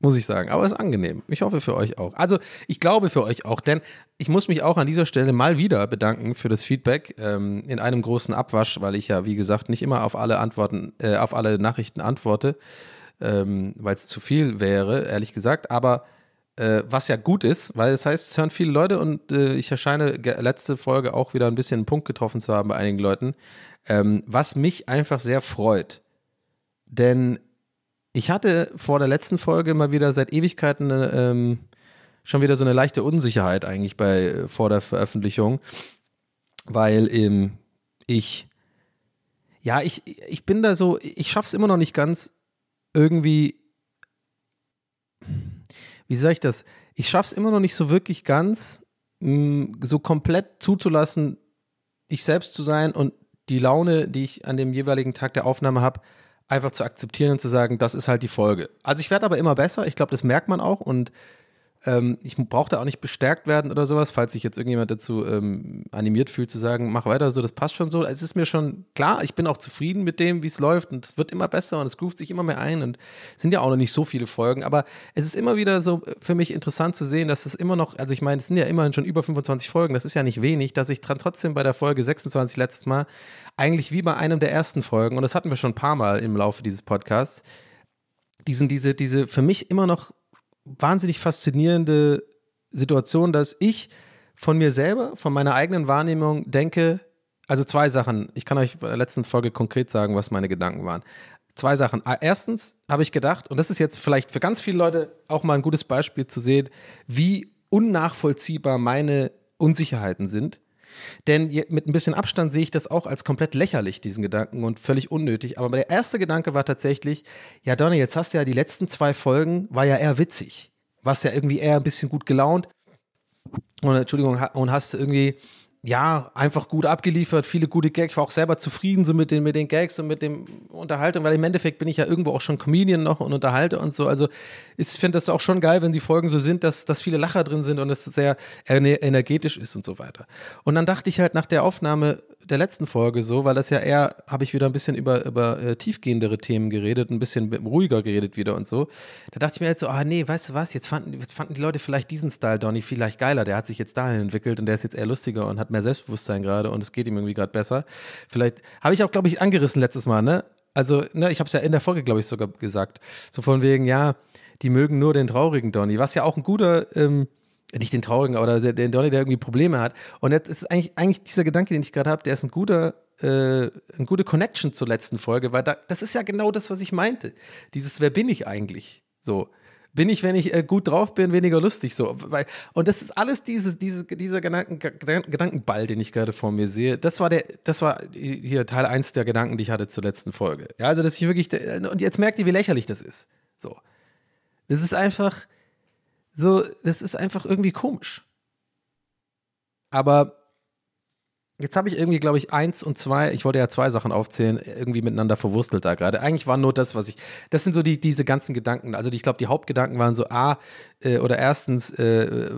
muss 0.00 0.16
ich 0.16 0.26
sagen. 0.26 0.50
Aber 0.50 0.64
es 0.64 0.72
ist 0.72 0.78
angenehm. 0.78 1.22
Ich 1.28 1.42
hoffe 1.42 1.60
für 1.60 1.76
euch 1.76 1.98
auch. 1.98 2.14
Also 2.14 2.38
ich 2.66 2.80
glaube 2.80 3.10
für 3.10 3.24
euch 3.24 3.44
auch, 3.44 3.60
denn 3.60 3.80
ich 4.16 4.28
muss 4.28 4.48
mich 4.48 4.62
auch 4.62 4.76
an 4.76 4.86
dieser 4.86 5.06
Stelle 5.06 5.32
mal 5.32 5.58
wieder 5.58 5.86
bedanken 5.86 6.34
für 6.34 6.48
das 6.48 6.62
Feedback 6.62 7.14
ähm, 7.18 7.64
in 7.66 7.78
einem 7.78 8.02
großen 8.02 8.34
Abwasch, 8.34 8.80
weil 8.80 8.94
ich 8.94 9.08
ja, 9.08 9.24
wie 9.24 9.34
gesagt, 9.34 9.68
nicht 9.68 9.82
immer 9.82 10.04
auf 10.04 10.14
alle 10.16 10.38
Antworten, 10.38 10.92
äh, 10.98 11.16
auf 11.16 11.34
alle 11.34 11.58
Nachrichten 11.58 12.00
antworte, 12.00 12.56
ähm, 13.20 13.74
weil 13.76 13.94
es 13.94 14.06
zu 14.06 14.20
viel 14.20 14.60
wäre, 14.60 15.04
ehrlich 15.06 15.32
gesagt. 15.32 15.70
Aber 15.70 16.04
äh, 16.56 16.82
was 16.88 17.08
ja 17.08 17.16
gut 17.16 17.44
ist, 17.44 17.76
weil 17.76 17.92
es 17.92 18.02
das 18.02 18.12
heißt, 18.12 18.30
es 18.30 18.38
hören 18.38 18.50
viele 18.50 18.70
Leute 18.70 18.98
und 18.98 19.32
äh, 19.32 19.54
ich 19.54 19.70
erscheine 19.70 20.12
letzte 20.12 20.76
Folge 20.76 21.14
auch 21.14 21.34
wieder 21.34 21.46
ein 21.46 21.54
bisschen 21.54 21.78
einen 21.78 21.86
Punkt 21.86 22.06
getroffen 22.06 22.40
zu 22.40 22.54
haben 22.54 22.68
bei 22.68 22.76
einigen 22.76 22.98
Leuten, 22.98 23.34
ähm, 23.88 24.22
was 24.26 24.54
mich 24.54 24.88
einfach 24.88 25.20
sehr 25.20 25.40
freut. 25.40 26.02
Denn 26.86 27.38
ich 28.18 28.30
hatte 28.30 28.70
vor 28.76 28.98
der 28.98 29.08
letzten 29.08 29.38
Folge 29.38 29.74
mal 29.74 29.92
wieder 29.92 30.12
seit 30.12 30.32
Ewigkeiten 30.32 30.90
ähm, 30.90 31.58
schon 32.24 32.42
wieder 32.42 32.56
so 32.56 32.64
eine 32.64 32.72
leichte 32.74 33.02
Unsicherheit 33.02 33.64
eigentlich 33.64 33.96
bei 33.96 34.26
äh, 34.26 34.48
vor 34.48 34.68
der 34.68 34.80
Veröffentlichung, 34.80 35.60
weil 36.66 37.08
ähm, 37.12 37.58
ich 38.06 38.48
ja, 39.62 39.82
ich, 39.82 40.02
ich 40.06 40.46
bin 40.46 40.62
da 40.62 40.76
so, 40.76 40.98
ich 41.02 41.30
schaff's 41.30 41.52
immer 41.52 41.66
noch 41.66 41.76
nicht 41.76 41.92
ganz 41.92 42.32
irgendwie, 42.94 43.60
wie 46.06 46.16
sage 46.16 46.32
ich 46.32 46.40
das? 46.40 46.64
Ich 46.94 47.08
schaff's 47.10 47.32
immer 47.32 47.50
noch 47.50 47.60
nicht 47.60 47.74
so 47.74 47.90
wirklich 47.90 48.24
ganz, 48.24 48.82
mh, 49.20 49.30
mm, 49.30 49.80
so 49.82 49.98
komplett 49.98 50.62
zuzulassen, 50.62 51.36
ich 52.08 52.24
selbst 52.24 52.54
zu 52.54 52.62
sein 52.62 52.92
und 52.92 53.12
die 53.48 53.58
Laune, 53.58 54.08
die 54.08 54.24
ich 54.24 54.46
an 54.46 54.56
dem 54.56 54.72
jeweiligen 54.72 55.12
Tag 55.12 55.34
der 55.34 55.44
Aufnahme 55.44 55.80
habe, 55.80 56.00
einfach 56.48 56.70
zu 56.70 56.84
akzeptieren 56.84 57.32
und 57.32 57.40
zu 57.40 57.48
sagen, 57.48 57.78
das 57.78 57.94
ist 57.94 58.08
halt 58.08 58.22
die 58.22 58.28
Folge. 58.28 58.70
Also 58.82 59.00
ich 59.00 59.10
werde 59.10 59.26
aber 59.26 59.38
immer 59.38 59.54
besser, 59.54 59.86
ich 59.86 59.96
glaube, 59.96 60.10
das 60.10 60.24
merkt 60.24 60.48
man 60.48 60.60
auch 60.60 60.80
und 60.80 61.12
ähm, 61.86 62.18
ich 62.22 62.36
brauche 62.36 62.70
da 62.70 62.80
auch 62.80 62.84
nicht 62.84 63.00
bestärkt 63.00 63.46
werden 63.46 63.70
oder 63.70 63.86
sowas, 63.86 64.10
falls 64.10 64.32
sich 64.32 64.42
jetzt 64.42 64.58
irgendjemand 64.58 64.90
dazu 64.90 65.24
ähm, 65.24 65.84
animiert 65.92 66.28
fühlt 66.28 66.50
zu 66.50 66.58
sagen, 66.58 66.90
mach 66.90 67.06
weiter 67.06 67.30
so, 67.30 67.40
das 67.40 67.52
passt 67.52 67.76
schon 67.76 67.88
so. 67.88 68.04
Es 68.04 68.20
ist 68.20 68.34
mir 68.34 68.46
schon 68.46 68.84
klar, 68.94 69.22
ich 69.22 69.34
bin 69.34 69.46
auch 69.46 69.56
zufrieden 69.56 70.02
mit 70.02 70.18
dem, 70.18 70.42
wie 70.42 70.48
es 70.48 70.58
läuft 70.58 70.90
und 70.90 71.04
es 71.04 71.18
wird 71.18 71.30
immer 71.30 71.46
besser 71.46 71.80
und 71.80 71.86
es 71.86 71.96
groovt 71.96 72.18
sich 72.18 72.30
immer 72.30 72.42
mehr 72.42 72.58
ein 72.58 72.82
und 72.82 72.98
es 73.36 73.42
sind 73.42 73.52
ja 73.52 73.60
auch 73.60 73.70
noch 73.70 73.76
nicht 73.76 73.92
so 73.92 74.04
viele 74.04 74.26
Folgen, 74.26 74.64
aber 74.64 74.84
es 75.14 75.24
ist 75.24 75.36
immer 75.36 75.56
wieder 75.56 75.80
so 75.80 76.02
für 76.20 76.34
mich 76.34 76.52
interessant 76.52 76.96
zu 76.96 77.04
sehen, 77.04 77.28
dass 77.28 77.46
es 77.46 77.54
immer 77.54 77.76
noch, 77.76 77.96
also 77.96 78.12
ich 78.12 78.22
meine, 78.22 78.40
es 78.40 78.48
sind 78.48 78.56
ja 78.56 78.64
immerhin 78.64 78.92
schon 78.92 79.04
über 79.04 79.22
25 79.22 79.70
Folgen, 79.70 79.94
das 79.94 80.04
ist 80.04 80.14
ja 80.14 80.24
nicht 80.24 80.42
wenig, 80.42 80.72
dass 80.72 80.88
ich 80.88 81.00
dran 81.00 81.18
trotzdem 81.18 81.54
bei 81.54 81.62
der 81.62 81.74
Folge 81.74 82.02
26 82.02 82.56
letztes 82.56 82.86
Mal 82.86 83.06
eigentlich 83.56 83.92
wie 83.92 84.02
bei 84.02 84.16
einem 84.16 84.40
der 84.40 84.50
ersten 84.50 84.82
Folgen 84.82 85.16
und 85.16 85.22
das 85.22 85.36
hatten 85.36 85.50
wir 85.50 85.56
schon 85.56 85.70
ein 85.70 85.76
paar 85.76 85.96
Mal 85.96 86.18
im 86.18 86.36
Laufe 86.36 86.62
dieses 86.62 86.82
Podcasts, 86.82 87.44
diesen, 88.48 88.66
diese, 88.66 88.94
diese 88.94 89.26
für 89.26 89.42
mich 89.42 89.70
immer 89.70 89.86
noch 89.86 90.10
wahnsinnig 90.78 91.18
faszinierende 91.18 92.22
Situation, 92.70 93.32
dass 93.32 93.56
ich 93.60 93.88
von 94.34 94.58
mir 94.58 94.70
selber, 94.70 95.16
von 95.16 95.32
meiner 95.32 95.54
eigenen 95.54 95.88
Wahrnehmung 95.88 96.50
denke, 96.50 97.00
also 97.48 97.64
zwei 97.64 97.88
Sachen. 97.88 98.30
Ich 98.34 98.44
kann 98.44 98.58
euch 98.58 98.74
in 98.74 98.80
der 98.80 98.96
letzten 98.96 99.24
Folge 99.24 99.50
konkret 99.50 99.90
sagen, 99.90 100.14
was 100.14 100.30
meine 100.30 100.48
Gedanken 100.48 100.84
waren. 100.84 101.02
Zwei 101.54 101.74
Sachen. 101.74 102.02
Ah, 102.04 102.16
Erstens 102.20 102.76
habe 102.88 103.02
ich 103.02 103.10
gedacht, 103.10 103.50
und 103.50 103.56
das 103.56 103.70
ist 103.70 103.78
jetzt 103.78 103.98
vielleicht 103.98 104.30
für 104.30 104.38
ganz 104.38 104.60
viele 104.60 104.78
Leute 104.78 105.12
auch 105.26 105.42
mal 105.42 105.54
ein 105.54 105.62
gutes 105.62 105.82
Beispiel 105.82 106.26
zu 106.26 106.40
sehen, 106.40 106.68
wie 107.06 107.52
unnachvollziehbar 107.70 108.78
meine 108.78 109.32
Unsicherheiten 109.56 110.28
sind. 110.28 110.60
Denn 111.26 111.46
mit 111.68 111.86
ein 111.86 111.92
bisschen 111.92 112.14
Abstand 112.14 112.52
sehe 112.52 112.62
ich 112.62 112.70
das 112.70 112.86
auch 112.86 113.06
als 113.06 113.24
komplett 113.24 113.54
lächerlich, 113.54 114.00
diesen 114.00 114.22
Gedanken 114.22 114.64
und 114.64 114.80
völlig 114.80 115.10
unnötig. 115.10 115.58
Aber 115.58 115.76
der 115.76 115.90
erste 115.90 116.18
Gedanke 116.18 116.54
war 116.54 116.64
tatsächlich, 116.64 117.24
ja 117.62 117.76
Donny, 117.76 117.96
jetzt 117.96 118.16
hast 118.16 118.34
du 118.34 118.38
ja 118.38 118.44
die 118.44 118.52
letzten 118.52 118.88
zwei 118.88 119.14
Folgen, 119.14 119.68
war 119.70 119.84
ja 119.84 119.96
eher 119.96 120.18
witzig. 120.18 120.70
Warst 121.02 121.24
ja 121.24 121.32
irgendwie 121.32 121.58
eher 121.58 121.76
ein 121.76 121.82
bisschen 121.82 122.08
gut 122.08 122.26
gelaunt 122.26 122.68
und 123.82 123.96
Entschuldigung, 123.96 124.40
und 124.54 124.70
hast 124.70 124.94
irgendwie 124.94 125.36
ja 125.88 126.30
einfach 126.34 126.68
gut 126.68 126.86
abgeliefert, 126.86 127.46
viele 127.46 127.66
gute 127.66 127.90
Gags. 127.90 128.12
Ich 128.12 128.16
war 128.16 128.24
auch 128.24 128.30
selber 128.30 128.58
zufrieden 128.58 129.04
so 129.04 129.14
mit 129.14 129.30
den, 129.30 129.42
mit 129.42 129.56
den 129.56 129.66
Gags 129.66 129.98
und 129.98 130.06
mit 130.06 130.22
dem 130.22 130.46
Unterhaltung, 130.68 131.24
weil 131.24 131.34
im 131.34 131.42
Endeffekt 131.42 131.78
bin 131.78 131.88
ich 131.88 131.96
ja 131.96 132.06
irgendwo 132.06 132.32
auch 132.32 132.40
schon 132.40 132.58
Comedian 132.58 133.02
noch 133.02 133.20
und 133.20 133.32
unterhalte 133.32 133.78
und 133.78 133.92
so. 133.92 134.06
Also 134.06 134.28
ich 134.76 134.88
finde 134.88 135.16
das 135.16 135.28
auch 135.28 135.40
schon 135.40 135.60
geil, 135.60 135.82
wenn 135.82 135.92
die 135.92 136.00
Folgen 136.00 136.28
so 136.28 136.38
sind, 136.38 136.62
dass, 136.62 136.84
dass 136.84 137.00
viele 137.00 137.16
Lacher 137.16 137.42
drin 137.42 137.62
sind 137.62 137.80
und 137.80 137.90
es 137.90 138.04
sehr 138.04 138.36
ener- 138.66 139.02
energetisch 139.02 139.56
ist 139.56 139.74
und 139.74 139.84
so 139.84 139.98
weiter. 139.98 140.26
Und 140.64 140.74
dann 140.74 140.86
dachte 140.86 141.10
ich 141.10 141.20
halt 141.20 141.34
nach 141.34 141.46
der 141.46 141.64
Aufnahme 141.64 142.22
der 142.44 142.58
letzten 142.58 142.86
Folge 142.86 143.22
so, 143.22 143.44
weil 143.44 143.54
das 143.54 143.68
ja 143.68 143.78
eher, 143.78 144.16
habe 144.26 144.42
ich 144.42 144.54
wieder 144.54 144.66
ein 144.66 144.72
bisschen 144.72 144.96
über, 144.96 145.24
über 145.26 145.60
äh, 145.60 145.76
tiefgehendere 145.76 146.38
Themen 146.38 146.70
geredet, 146.70 147.10
ein 147.10 147.18
bisschen 147.18 147.52
ruhiger 147.52 148.02
geredet 148.02 148.38
wieder 148.38 148.54
und 148.54 148.66
so. 148.66 148.88
Da 149.32 149.38
dachte 149.38 149.56
ich 149.56 149.60
mir 149.60 149.66
jetzt 149.66 149.80
so, 149.80 149.88
ah 149.88 150.02
nee, 150.02 150.26
weißt 150.26 150.48
du 150.50 150.54
was, 150.54 150.72
jetzt 150.72 150.86
fanden, 150.86 151.12
jetzt 151.12 151.32
fanden 151.32 151.54
die 151.54 151.60
Leute 151.60 151.78
vielleicht 151.78 152.10
diesen 152.10 152.30
Style 152.30 152.58
Donny 152.58 152.80
vielleicht 152.80 153.18
geiler. 153.18 153.44
Der 153.44 153.56
hat 153.56 153.66
sich 153.66 153.78
jetzt 153.78 153.96
dahin 153.98 154.20
entwickelt 154.20 154.60
und 154.60 154.66
der 154.66 154.76
ist 154.76 154.82
jetzt 154.82 154.94
eher 154.94 155.04
lustiger 155.04 155.46
und 155.46 155.60
hat 155.60 155.70
mehr 155.70 155.77
Selbstbewusstsein 155.82 156.42
gerade 156.42 156.70
und 156.70 156.82
es 156.82 156.92
geht 156.92 157.06
ihm 157.06 157.16
irgendwie 157.16 157.34
gerade 157.34 157.52
besser. 157.52 157.84
Vielleicht 158.28 158.62
habe 158.80 158.94
ich 158.94 159.02
auch, 159.02 159.10
glaube 159.10 159.28
ich, 159.28 159.40
angerissen 159.40 159.80
letztes 159.80 160.06
Mal, 160.06 160.22
ne? 160.22 160.44
Also, 160.74 161.04
ne, 161.12 161.30
ich 161.32 161.40
habe 161.40 161.48
es 161.48 161.52
ja 161.52 161.60
in 161.60 161.72
der 161.72 161.80
Folge, 161.80 162.04
glaube 162.04 162.20
ich, 162.20 162.26
sogar 162.26 162.48
gesagt. 162.48 163.00
So 163.30 163.42
von 163.42 163.62
wegen, 163.62 163.84
ja, 163.84 164.16
die 164.62 164.70
mögen 164.70 164.98
nur 164.98 165.14
den 165.14 165.26
traurigen 165.26 165.72
Donny, 165.72 165.98
was 165.98 166.14
ja 166.14 166.22
auch 166.22 166.36
ein 166.36 166.42
guter, 166.42 166.94
ähm, 166.96 167.28
nicht 167.72 167.92
den 167.92 168.02
traurigen, 168.02 168.36
aber 168.36 168.60
den 168.60 168.92
Donny, 168.92 169.10
der 169.10 169.20
irgendwie 169.20 169.36
Probleme 169.36 169.80
hat. 169.80 169.94
Und 170.20 170.32
jetzt 170.32 170.48
ist 170.48 170.70
eigentlich, 170.70 170.92
eigentlich 170.96 171.22
dieser 171.22 171.44
Gedanke, 171.44 171.74
den 171.74 171.82
ich 171.82 171.92
gerade 171.92 172.10
habe, 172.10 172.22
der 172.22 172.34
ist 172.34 172.44
ein 172.44 172.50
guter, 172.50 172.94
äh, 173.20 173.26
eine 173.26 174.06
gute 174.06 174.24
Connection 174.24 174.72
zur 174.72 174.88
letzten 174.88 175.18
Folge, 175.18 175.52
weil 175.52 175.62
da, 175.62 175.76
das 175.88 176.02
ist 176.02 176.14
ja 176.14 176.22
genau 176.22 176.50
das, 176.50 176.70
was 176.70 176.80
ich 176.80 176.92
meinte. 176.92 177.32
Dieses, 177.74 178.00
wer 178.00 178.10
bin 178.10 178.28
ich 178.28 178.46
eigentlich? 178.46 179.02
So. 179.20 179.48
Bin 179.98 180.08
ich, 180.10 180.22
wenn 180.22 180.36
ich 180.36 180.54
äh, 180.54 180.62
gut 180.62 180.86
drauf 180.86 181.12
bin, 181.12 181.32
weniger 181.32 181.60
lustig 181.60 181.96
so? 181.96 182.14
Weil, 182.20 182.46
und 182.72 182.86
das 182.86 183.02
ist 183.02 183.18
alles 183.18 183.42
dieses, 183.42 183.78
diese, 183.78 184.04
dieser 184.04 184.40
Gedanken, 184.40 184.78
Gedanken- 184.78 185.28
Gedankenball, 185.28 185.88
den 185.88 185.98
ich 185.98 186.12
gerade 186.12 186.32
vor 186.32 186.52
mir 186.52 186.68
sehe. 186.68 186.98
Das 186.98 187.18
war 187.18 187.28
der, 187.28 187.44
das 187.64 187.82
war 187.82 188.00
hier 188.12 188.64
Teil 188.64 188.86
1 188.86 189.10
der 189.14 189.24
Gedanken, 189.24 189.58
die 189.58 189.62
ich 189.62 189.70
hatte 189.72 189.88
zur 189.88 190.04
letzten 190.04 190.30
Folge. 190.30 190.68
Ja, 190.78 190.86
also 190.86 191.02
dass 191.02 191.16
ich 191.20 191.26
wirklich, 191.26 191.48
und 191.52 192.00
jetzt 192.00 192.16
merkt 192.20 192.38
ihr, 192.38 192.46
wie 192.46 192.52
lächerlich 192.52 192.86
das 192.86 193.02
ist. 193.02 193.26
So. 193.56 193.76
Das 194.68 194.82
ist 194.82 194.94
einfach, 194.94 195.46
so, 196.32 196.62
das 196.84 197.02
ist 197.02 197.16
einfach 197.16 197.44
irgendwie 197.44 197.72
komisch. 197.72 198.24
Aber 199.90 200.37
jetzt 201.58 201.74
habe 201.76 201.88
ich 201.88 201.98
irgendwie, 201.98 202.20
glaube 202.20 202.38
ich, 202.38 202.52
eins 202.52 202.82
und 202.82 202.96
zwei, 202.96 203.32
ich 203.32 203.44
wollte 203.44 203.58
ja 203.58 203.68
zwei 203.68 203.90
Sachen 203.90 204.12
aufzählen, 204.12 204.60
irgendwie 204.64 205.02
miteinander 205.02 205.36
verwurstelt 205.36 205.84
da 205.84 205.96
gerade. 205.96 206.20
Eigentlich 206.20 206.46
war 206.46 206.56
nur 206.56 206.72
das, 206.72 206.94
was 206.94 207.08
ich, 207.08 207.16
das 207.50 207.64
sind 207.64 207.72
so 207.72 207.82
die, 207.82 208.00
diese 208.00 208.24
ganzen 208.24 208.54
Gedanken. 208.54 208.94
Also 208.94 209.10
ich 209.10 209.22
glaube, 209.22 209.38
die 209.38 209.48
Hauptgedanken 209.48 209.98
waren 209.98 210.14
so, 210.14 210.28
A, 210.28 210.58
äh, 211.00 211.18
oder 211.18 211.36
erstens, 211.36 211.90
äh, 211.90 212.50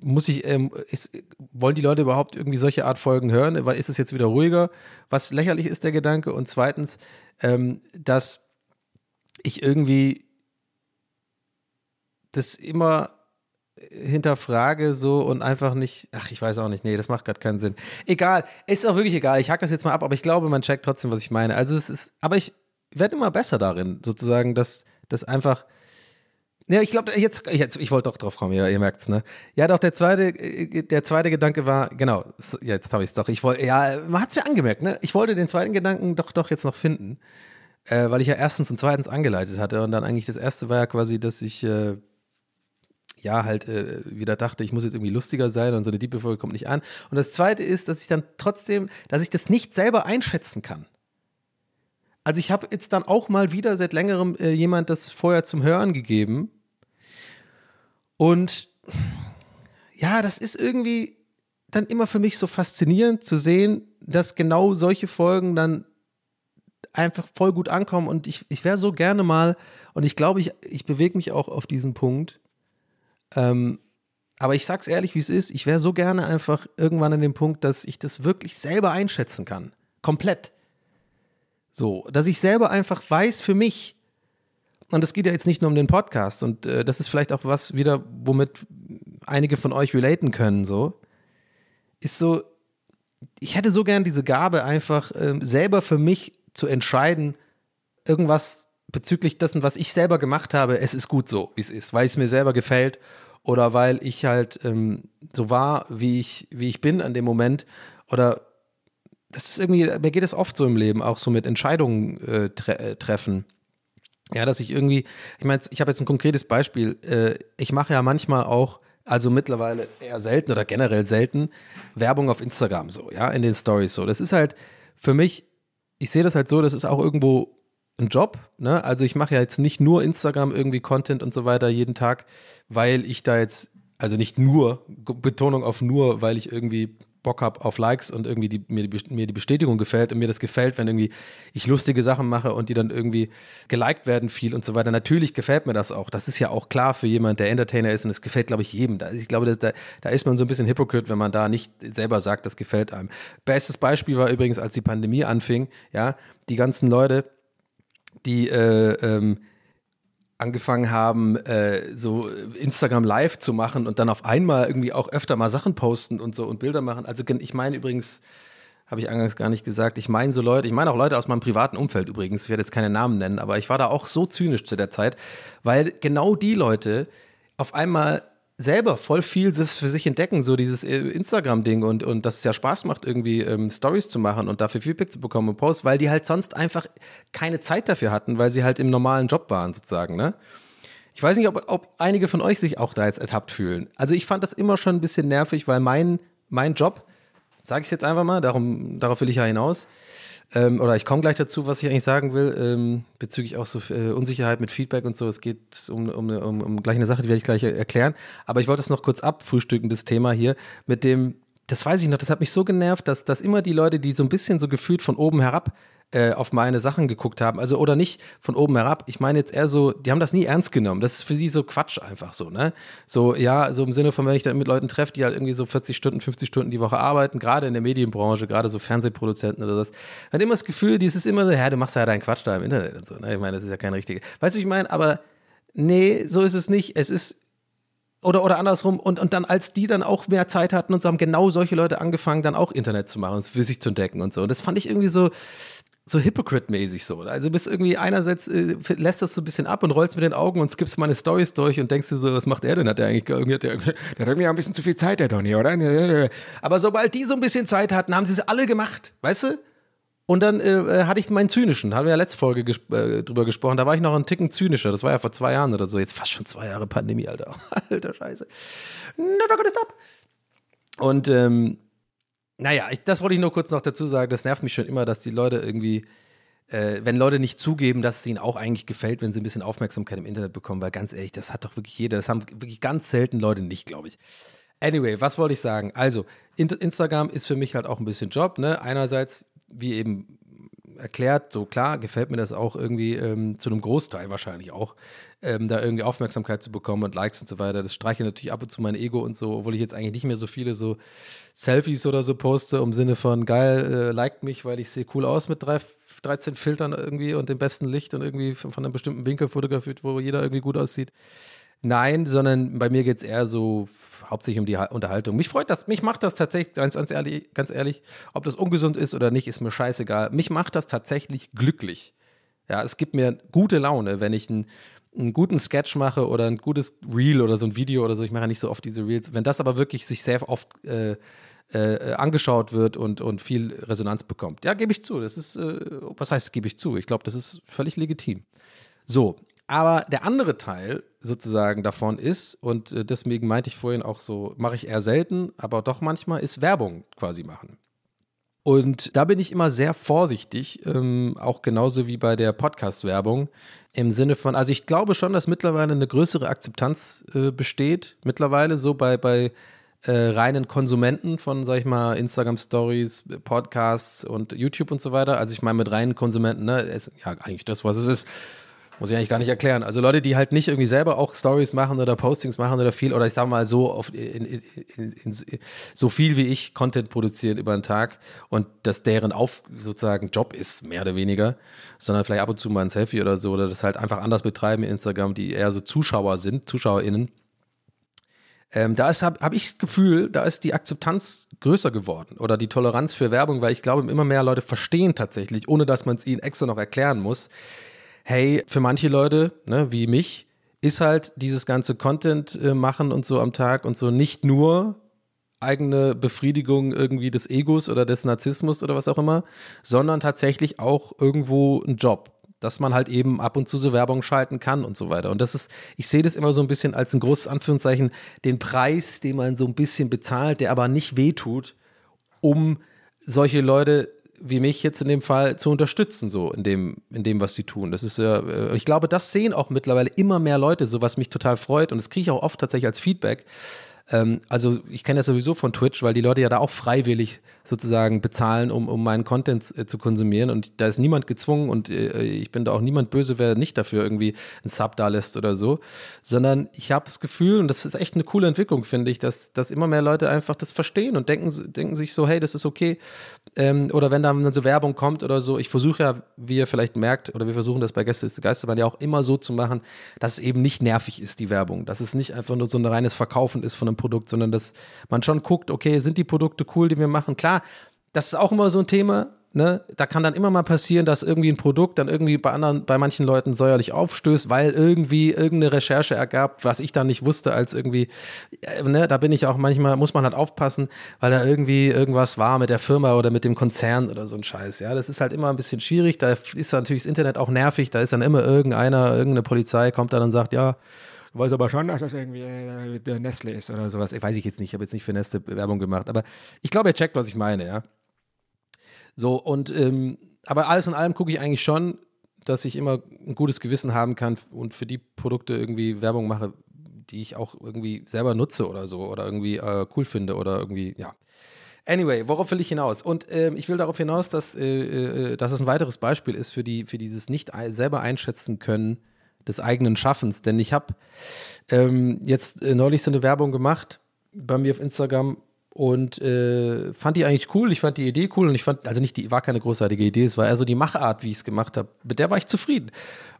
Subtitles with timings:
[0.00, 1.10] muss ich, ähm, ist,
[1.52, 3.56] wollen die Leute überhaupt irgendwie solche Art Folgen hören?
[3.56, 4.70] Ist es jetzt wieder ruhiger?
[5.10, 6.32] Was lächerlich ist der Gedanke?
[6.32, 6.98] Und zweitens,
[7.40, 8.48] ähm, dass
[9.42, 10.26] ich irgendwie
[12.30, 13.17] das immer
[13.90, 17.58] hinterfrage so und einfach nicht, ach, ich weiß auch nicht, nee, das macht gerade keinen
[17.58, 17.74] Sinn.
[18.06, 20.62] Egal, ist auch wirklich egal, ich hack das jetzt mal ab, aber ich glaube, man
[20.62, 21.54] checkt trotzdem, was ich meine.
[21.54, 22.54] Also es ist, aber ich
[22.94, 25.64] werde immer besser darin, sozusagen, dass das einfach,
[26.68, 29.22] ja, ich glaube, jetzt, jetzt, ich wollte doch drauf kommen, ja, ihr merkt's, ne?
[29.54, 32.24] Ja, doch, der zweite, äh, der zweite Gedanke war, genau,
[32.60, 34.98] jetzt habe ich es doch, ich wollte, ja, man hat's mir angemerkt, ne?
[35.02, 37.18] Ich wollte den zweiten Gedanken doch, doch jetzt noch finden,
[37.84, 40.78] äh, weil ich ja erstens und zweitens angeleitet hatte und dann eigentlich das erste war
[40.78, 41.96] ja quasi, dass ich, äh,
[43.22, 46.20] ja, halt äh, wieder dachte, ich muss jetzt irgendwie lustiger sein und so eine diepe
[46.20, 46.82] Folge kommt nicht an.
[47.10, 50.86] Und das zweite ist, dass ich dann trotzdem, dass ich das nicht selber einschätzen kann.
[52.24, 55.62] Also ich habe jetzt dann auch mal wieder seit längerem äh, jemand das vorher zum
[55.62, 56.50] Hören gegeben.
[58.16, 58.68] Und
[59.94, 61.16] ja, das ist irgendwie
[61.70, 65.84] dann immer für mich so faszinierend zu sehen, dass genau solche Folgen dann
[66.92, 68.08] einfach voll gut ankommen.
[68.08, 69.56] Und ich, ich wäre so gerne mal,
[69.94, 72.40] und ich glaube, ich, ich bewege mich auch auf diesen Punkt,
[73.36, 73.78] ähm,
[74.38, 75.50] aber ich sag's ehrlich, wie es ist.
[75.50, 79.44] Ich wäre so gerne einfach irgendwann an dem Punkt, dass ich das wirklich selber einschätzen
[79.44, 79.72] kann.
[80.00, 80.52] Komplett.
[81.72, 83.96] So, dass ich selber einfach weiß für mich,
[84.90, 87.32] und es geht ja jetzt nicht nur um den Podcast, und äh, das ist vielleicht
[87.32, 88.66] auch was wieder, womit
[89.26, 91.00] einige von euch relaten können, so,
[92.00, 92.42] ist so,
[93.40, 97.36] ich hätte so gern diese Gabe, einfach ähm, selber für mich zu entscheiden,
[98.04, 101.92] irgendwas bezüglich dessen, was ich selber gemacht habe, es ist gut so, wie es ist,
[101.92, 102.98] weil es mir selber gefällt
[103.42, 107.66] oder weil ich halt ähm, so war, wie ich, wie ich bin an dem Moment
[108.10, 108.42] oder
[109.30, 112.50] das ist irgendwie, mir geht es oft so im Leben, auch so mit Entscheidungen äh,
[112.50, 113.44] tre äh, treffen.
[114.32, 115.04] Ja, dass ich irgendwie,
[115.38, 116.98] ich meine, ich habe jetzt ein konkretes Beispiel.
[117.02, 121.50] Äh, ich mache ja manchmal auch, also mittlerweile eher selten oder generell selten,
[121.94, 124.06] Werbung auf Instagram so, ja, in den Stories so.
[124.06, 124.54] Das ist halt
[124.96, 125.44] für mich,
[125.98, 127.57] ich sehe das halt so, das ist auch irgendwo
[127.98, 128.84] ein Job, ne?
[128.84, 132.26] Also ich mache ja jetzt nicht nur Instagram irgendwie Content und so weiter jeden Tag,
[132.68, 137.64] weil ich da jetzt, also nicht nur, Betonung auf nur, weil ich irgendwie Bock habe
[137.64, 140.78] auf Likes und irgendwie die, mir, die, mir die Bestätigung gefällt und mir das gefällt,
[140.78, 141.10] wenn irgendwie
[141.52, 143.30] ich lustige Sachen mache und die dann irgendwie
[143.68, 144.90] geliked werden viel und so weiter.
[144.90, 146.10] Natürlich gefällt mir das auch.
[146.10, 148.72] Das ist ja auch klar für jemand, der Entertainer ist und es gefällt, glaube ich,
[148.72, 148.98] jedem.
[148.98, 151.72] Da, ich glaube, da, da ist man so ein bisschen hypocrite, wenn man da nicht
[151.82, 153.10] selber sagt, das gefällt einem.
[153.44, 156.16] Bestes Beispiel war übrigens, als die Pandemie anfing, ja,
[156.48, 157.24] die ganzen Leute,
[158.28, 159.38] die äh, ähm,
[160.36, 165.34] angefangen haben, äh, so Instagram Live zu machen und dann auf einmal irgendwie auch öfter
[165.34, 167.06] mal Sachen posten und so und Bilder machen.
[167.06, 168.20] Also ich meine übrigens,
[168.86, 171.26] habe ich eingangs gar nicht gesagt, ich meine so Leute, ich meine auch Leute aus
[171.26, 174.06] meinem privaten Umfeld übrigens, ich werde jetzt keine Namen nennen, aber ich war da auch
[174.06, 175.16] so zynisch zu der Zeit,
[175.62, 177.08] weil genau die Leute,
[177.56, 178.22] auf einmal
[178.60, 182.52] selber voll viel für sich entdecken, so dieses äh, Instagram-Ding und, und dass es ja
[182.52, 185.96] Spaß macht, irgendwie ähm, Stories zu machen und dafür Feedback zu bekommen und Posts, weil
[185.96, 186.86] die halt sonst einfach
[187.32, 190.34] keine Zeit dafür hatten, weil sie halt im normalen Job waren, sozusagen, ne?
[191.14, 193.88] Ich weiß nicht, ob, ob einige von euch sich auch da jetzt ertappt fühlen.
[193.96, 197.04] Also ich fand das immer schon ein bisschen nervig, weil mein, mein Job,
[197.64, 199.88] sage ich jetzt einfach mal, darum, darauf will ich ja hinaus,
[200.54, 203.80] ähm, oder ich komme gleich dazu, was ich eigentlich sagen will, ähm, bezüglich auch so
[203.92, 205.28] äh, Unsicherheit mit Feedback und so.
[205.28, 208.14] Es geht um, um, um, um gleich eine Sache, die werde ich gleich erklären.
[208.46, 210.56] Aber ich wollte es noch kurz abfrühstücken, das Thema hier,
[210.86, 211.34] mit dem,
[211.66, 214.12] das weiß ich noch, das hat mich so genervt, dass, dass immer die Leute, die
[214.12, 215.74] so ein bisschen so gefühlt von oben herab
[216.10, 217.60] äh, auf meine Sachen geguckt haben.
[217.60, 219.04] Also, oder nicht von oben herab.
[219.06, 221.02] Ich meine jetzt eher so, die haben das nie ernst genommen.
[221.02, 222.72] Das ist für sie so Quatsch einfach so, ne?
[223.06, 225.52] So, ja, so im Sinne von, wenn ich dann mit Leuten treffe, die halt irgendwie
[225.52, 229.62] so 40 Stunden, 50 Stunden die Woche arbeiten, gerade in der Medienbranche, gerade so Fernsehproduzenten
[229.62, 229.92] oder das,
[230.32, 232.62] hat immer das Gefühl, dieses immer so, ja, du machst ja deinen Quatsch da im
[232.62, 233.34] Internet und so, ne?
[233.34, 234.20] Ich meine, das ist ja kein richtiger.
[234.40, 234.90] Weißt du, ich meine?
[234.90, 235.20] Aber
[235.74, 236.96] nee, so ist es nicht.
[236.96, 237.36] Es ist
[238.20, 241.08] oder, oder andersrum, und, und dann, als die dann auch mehr Zeit hatten und so
[241.08, 244.34] haben genau solche Leute angefangen, dann auch Internet zu machen, für sich zu entdecken und
[244.34, 244.42] so.
[244.42, 245.30] Und das fand ich irgendwie so,
[246.08, 247.20] so Hypocrite-mäßig so.
[247.22, 250.32] Also bist irgendwie einerseits äh, lässt das so ein bisschen ab und rollst mit den
[250.32, 252.88] Augen und skippst meine Stories durch und denkst dir so, was macht er denn?
[252.88, 255.28] Hat der eigentlich irgendwie, hat der, der hat irgendwie ein bisschen zu viel Zeit, der
[255.28, 256.28] Donny, oder?
[256.62, 259.58] Aber sobald die so ein bisschen Zeit hatten, haben sie es alle gemacht, weißt du?
[260.26, 263.22] Und dann äh, äh hatte ich meinen zynischen, haben wir ja letzte Folge ges äh,
[263.22, 265.72] drüber gesprochen, da war ich noch ein Ticken zynischer, das war ja vor zwei Jahren
[265.72, 267.54] oder so, jetzt fast schon zwei Jahre Pandemie, Alter.
[267.90, 268.46] Alter Scheiße.
[269.16, 269.94] Never gonna stop.
[270.98, 271.78] Und ähm,
[272.58, 274.30] naja, ich, das wollte ich nur kurz noch dazu sagen.
[274.30, 276.04] Das nervt mich schon immer, dass die Leute irgendwie,
[276.68, 279.62] äh, wenn Leute nicht zugeben, dass es ihnen auch eigentlich gefällt, wenn sie ein bisschen
[279.62, 282.16] Aufmerksamkeit im Internet bekommen, weil ganz ehrlich, das hat doch wirklich jeder.
[282.16, 284.18] Das haben wirklich ganz selten Leute nicht, glaube ich.
[284.80, 285.92] Anyway, was wollte ich sagen?
[285.94, 288.58] Also, Instagram ist für mich halt auch ein bisschen Job.
[288.58, 288.80] Ne?
[288.82, 290.37] Einerseits, wie eben
[290.98, 294.94] erklärt, so klar, gefällt mir das auch irgendwie ähm, zu einem Großteil wahrscheinlich auch,
[295.42, 297.82] ähm, da irgendwie Aufmerksamkeit zu bekommen und Likes und so weiter.
[297.82, 300.24] Das streiche natürlich ab und zu mein Ego und so, obwohl ich jetzt eigentlich nicht
[300.24, 300.96] mehr so viele so
[301.54, 305.24] Selfies oder so poste, im Sinne von geil, äh, liked mich, weil ich sehe cool
[305.24, 305.78] aus mit drei,
[306.22, 310.04] 13 Filtern irgendwie und dem besten Licht und irgendwie von, von einem bestimmten Winkel fotografiert,
[310.04, 311.12] wo jeder irgendwie gut aussieht.
[311.80, 313.88] Nein, sondern bei mir geht es eher so
[314.28, 315.36] hauptsächlich um die Unterhaltung.
[315.36, 318.02] Mich freut das, mich macht das tatsächlich, ganz, ganz, ehrlich, ganz ehrlich,
[318.34, 320.30] ob das ungesund ist oder nicht, ist mir scheißegal.
[320.30, 322.14] Mich macht das tatsächlich glücklich.
[322.68, 324.66] Ja, es gibt mir gute Laune, wenn ich einen,
[325.16, 328.22] einen guten Sketch mache oder ein gutes Reel oder so ein Video oder so.
[328.22, 329.32] Ich mache ja nicht so oft diese Reels.
[329.32, 331.16] Wenn das aber wirklich sich sehr oft äh,
[331.72, 334.64] äh, angeschaut wird und, und viel Resonanz bekommt.
[334.64, 335.20] Ja, gebe ich zu.
[335.20, 335.78] Das ist, äh,
[336.16, 336.96] was heißt, gebe ich zu?
[336.96, 338.44] Ich glaube, das ist völlig legitim.
[339.06, 339.36] So,
[339.68, 344.54] aber der andere Teil sozusagen davon ist, und äh, deswegen meinte ich vorhin auch so,
[344.56, 347.78] mache ich eher selten, aber doch manchmal, ist Werbung quasi machen.
[348.62, 353.48] Und da bin ich immer sehr vorsichtig, ähm, auch genauso wie bei der Podcast-Werbung,
[353.94, 358.76] im Sinne von, also ich glaube schon, dass mittlerweile eine größere Akzeptanz äh, besteht, mittlerweile
[358.76, 359.52] so bei, bei
[360.02, 365.38] äh, reinen Konsumenten von, sag ich mal, Instagram-Stories, Podcasts und YouTube und so weiter.
[365.38, 368.26] Also ich meine mit reinen Konsumenten, ne, ist ja eigentlich das, was es ist.
[369.00, 369.82] Muss ich eigentlich gar nicht erklären.
[369.82, 373.12] Also Leute, die halt nicht irgendwie selber auch Stories machen oder Postings machen oder viel,
[373.12, 374.62] oder ich sag mal so, auf, in, in,
[374.96, 375.36] in,
[375.94, 380.52] so viel wie ich Content produzieren über den Tag und dass deren auf sozusagen Job
[380.52, 381.56] ist, mehr oder weniger,
[381.98, 384.42] sondern vielleicht ab und zu mal ein Selfie oder so, oder das halt einfach anders
[384.42, 387.30] betreiben in Instagram, die eher so Zuschauer sind, ZuschauerInnen.
[388.72, 392.68] Ähm, da habe hab ich das Gefühl, da ist die Akzeptanz größer geworden oder die
[392.68, 396.26] Toleranz für Werbung, weil ich glaube, immer mehr Leute verstehen tatsächlich, ohne dass man es
[396.26, 397.48] ihnen extra noch erklären muss,
[398.28, 400.48] hey, für manche Leute, ne, wie mich,
[400.82, 404.96] ist halt dieses ganze Content äh, machen und so am Tag und so nicht nur
[405.60, 409.44] eigene Befriedigung irgendwie des Egos oder des Narzissmus oder was auch immer,
[409.82, 414.20] sondern tatsächlich auch irgendwo ein Job, dass man halt eben ab und zu so Werbung
[414.20, 415.30] schalten kann und so weiter.
[415.30, 418.10] Und das ist, ich sehe das immer so ein bisschen als ein großes Anführungszeichen,
[418.44, 421.76] den Preis, den man so ein bisschen bezahlt, der aber nicht wehtut,
[422.42, 422.76] um
[423.20, 427.40] solche Leute wie mich jetzt in dem Fall zu unterstützen, so in dem, in dem,
[427.40, 427.90] was sie tun.
[427.90, 431.16] Das ist ja, äh, ich glaube, das sehen auch mittlerweile immer mehr Leute, so was
[431.16, 431.92] mich total freut.
[431.92, 433.44] Und das kriege ich auch oft tatsächlich als Feedback,
[434.10, 437.40] ähm, also ich kenne das sowieso von Twitch, weil die Leute ja da auch freiwillig
[437.62, 440.48] sozusagen bezahlen, um, um meinen Content äh, zu konsumieren.
[440.48, 443.76] Und da ist niemand gezwungen und äh, ich bin da auch niemand böse, wer nicht
[443.76, 445.80] dafür irgendwie einen Sub da lässt oder so.
[446.22, 449.52] Sondern ich habe das Gefühl, und das ist echt eine coole Entwicklung, finde ich, dass,
[449.52, 452.64] dass immer mehr Leute einfach das verstehen und denken, denken sich so, hey, das ist
[452.64, 452.98] okay.
[453.56, 456.96] Ähm, oder wenn dann so Werbung kommt oder so, ich versuche ja, wie ihr vielleicht
[456.96, 459.82] merkt, oder wir versuchen das bei Gäste ist Geisterbahn ja auch immer so zu machen,
[460.18, 461.84] dass es eben nicht nervig ist, die Werbung.
[461.84, 464.72] Dass es nicht einfach nur so ein reines Verkaufen ist von einem Produkt, sondern dass
[465.10, 467.36] man schon guckt, okay, sind die Produkte cool, die wir machen?
[467.36, 467.60] Klar,
[468.14, 469.34] das ist auch immer so ein Thema.
[469.54, 472.84] Ne, da kann dann immer mal passieren, dass irgendwie ein Produkt dann irgendwie bei anderen,
[472.84, 477.54] bei manchen Leuten säuerlich aufstößt, weil irgendwie irgendeine Recherche ergab, was ich dann nicht wusste,
[477.54, 478.08] als irgendwie,
[478.60, 482.36] äh, ne, da bin ich auch manchmal, muss man halt aufpassen, weil da irgendwie irgendwas
[482.36, 484.80] war mit der Firma oder mit dem Konzern oder so ein Scheiß.
[484.80, 486.18] Ja, das ist halt immer ein bisschen schwierig.
[486.18, 487.88] Da ist natürlich das Internet auch nervig.
[487.88, 490.76] Da ist dann immer irgendeiner, irgendeine Polizei kommt dann und sagt, ja,
[491.32, 494.12] du weißt aber schon, dass das irgendwie äh, Nestle ist oder sowas.
[494.12, 494.70] Ich weiß ich jetzt nicht.
[494.70, 496.22] Ich habe jetzt nicht für Nestle Werbung gemacht, aber
[496.62, 497.82] ich glaube, er checkt, was ich meine, ja.
[499.16, 501.98] So, und ähm, aber alles in allem gucke ich eigentlich schon,
[502.44, 506.54] dass ich immer ein gutes Gewissen haben kann und für die Produkte irgendwie Werbung mache,
[507.10, 510.94] die ich auch irgendwie selber nutze oder so oder irgendwie äh, cool finde oder irgendwie,
[510.96, 511.14] ja.
[511.84, 513.00] Anyway, worauf will ich hinaus?
[513.02, 516.50] Und ähm, ich will darauf hinaus, dass, äh, äh, dass es ein weiteres Beispiel ist
[516.50, 518.98] für, die, für dieses nicht selber einschätzen können
[519.48, 520.42] des eigenen Schaffens.
[520.42, 520.94] Denn ich habe
[521.70, 524.00] ähm, jetzt äh, neulich so eine Werbung gemacht
[524.32, 525.38] bei mir auf Instagram
[525.70, 527.70] und äh, fand die eigentlich cool.
[527.70, 530.24] Ich fand die Idee cool und ich fand, also nicht die, war keine großartige Idee,
[530.24, 531.88] es war eher so die Machart, wie ich es gemacht habe.
[532.02, 532.90] Mit der war ich zufrieden,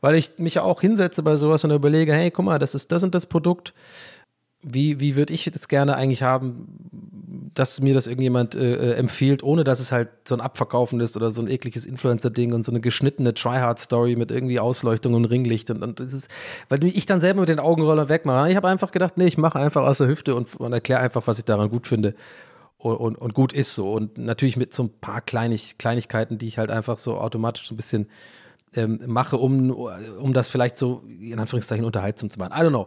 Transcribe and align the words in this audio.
weil 0.01 0.15
ich 0.15 0.39
mich 0.39 0.55
ja 0.55 0.63
auch 0.63 0.81
hinsetze 0.81 1.23
bei 1.25 1.35
sowas 1.35 1.65
und 1.65 1.73
überlege, 1.73 2.13
hey, 2.13 2.31
guck 2.31 2.45
mal, 2.45 2.61
das 2.61 2.77
ist 2.77 2.93
das 2.93 3.03
und 3.03 3.15
das 3.15 3.27
Produkt. 3.27 3.75
Wie, 4.63 5.01
wie 5.01 5.17
würde 5.17 5.33
ich 5.33 5.51
das 5.53 5.69
gerne 5.69 5.97
eigentlich 5.97 6.23
haben, 6.23 6.69
dass 7.55 7.81
mir 7.81 7.95
das 7.95 8.07
irgendjemand 8.07 8.55
äh, 8.55 8.75
äh, 8.75 8.95
empfiehlt, 8.95 9.43
ohne 9.43 9.65
dass 9.65 9.81
es 9.81 9.93
halt 9.93 10.09
so 10.27 10.35
ein 10.35 10.41
Abverkaufen 10.41 11.01
ist 11.01 11.17
oder 11.17 11.31
so 11.31 11.43
ein 11.43 11.49
ekliges 11.49 11.87
Influencer-Ding 11.87 12.53
und 12.53 12.65
so 12.65 12.73
eine 12.73 12.81
geschnittene 12.81 13.35
Tryhard-Story 13.35 14.17
mit 14.17 14.31
irgendwie 14.31 14.61
Ausleuchtung 14.61 15.15
und 15.15 15.25
Ringlicht 15.27 15.71
und, 15.71 15.83
und 15.83 16.01
das 16.01 16.13
ist, 16.13 16.29
weil 16.69 16.83
ich 16.85 17.07
dann 17.07 17.21
selber 17.21 17.41
mit 17.41 17.49
den 17.49 17.61
Augenrollern 17.61 18.09
wegmache. 18.09 18.51
Ich 18.51 18.57
habe 18.57 18.69
einfach 18.69 18.91
gedacht, 18.91 19.17
nee, 19.17 19.27
ich 19.27 19.39
mache 19.39 19.59
einfach 19.59 19.83
aus 19.83 19.99
der 19.99 20.09
Hüfte 20.09 20.35
und, 20.35 20.55
und 20.57 20.73
erkläre 20.73 21.01
einfach, 21.01 21.27
was 21.27 21.39
ich 21.39 21.45
daran 21.45 21.69
gut 21.69 21.87
finde 21.87 22.15
und, 22.79 22.97
und, 22.97 23.17
und 23.17 23.35
gut 23.35 23.53
ist 23.53 23.75
so. 23.75 23.93
Und 23.93 24.19
natürlich 24.19 24.57
mit 24.57 24.73
so 24.73 24.85
ein 24.85 24.91
paar 25.01 25.21
Kleinig, 25.21 25.79
Kleinigkeiten, 25.79 26.39
die 26.39 26.47
ich 26.47 26.59
halt 26.59 26.71
einfach 26.71 26.99
so 26.99 27.19
automatisch 27.19 27.67
so 27.67 27.75
ein 27.75 27.77
bisschen 27.77 28.09
ähm, 28.75 29.01
mache, 29.07 29.37
um, 29.37 29.71
um 29.71 30.33
das 30.33 30.49
vielleicht 30.49 30.77
so 30.79 31.03
in 31.21 31.39
Anführungszeichen 31.39 31.85
unterhaltsam 31.85 32.31
zu 32.31 32.39
machen. 32.39 32.53
I 32.53 32.63
don't 32.65 32.71
know. 32.71 32.87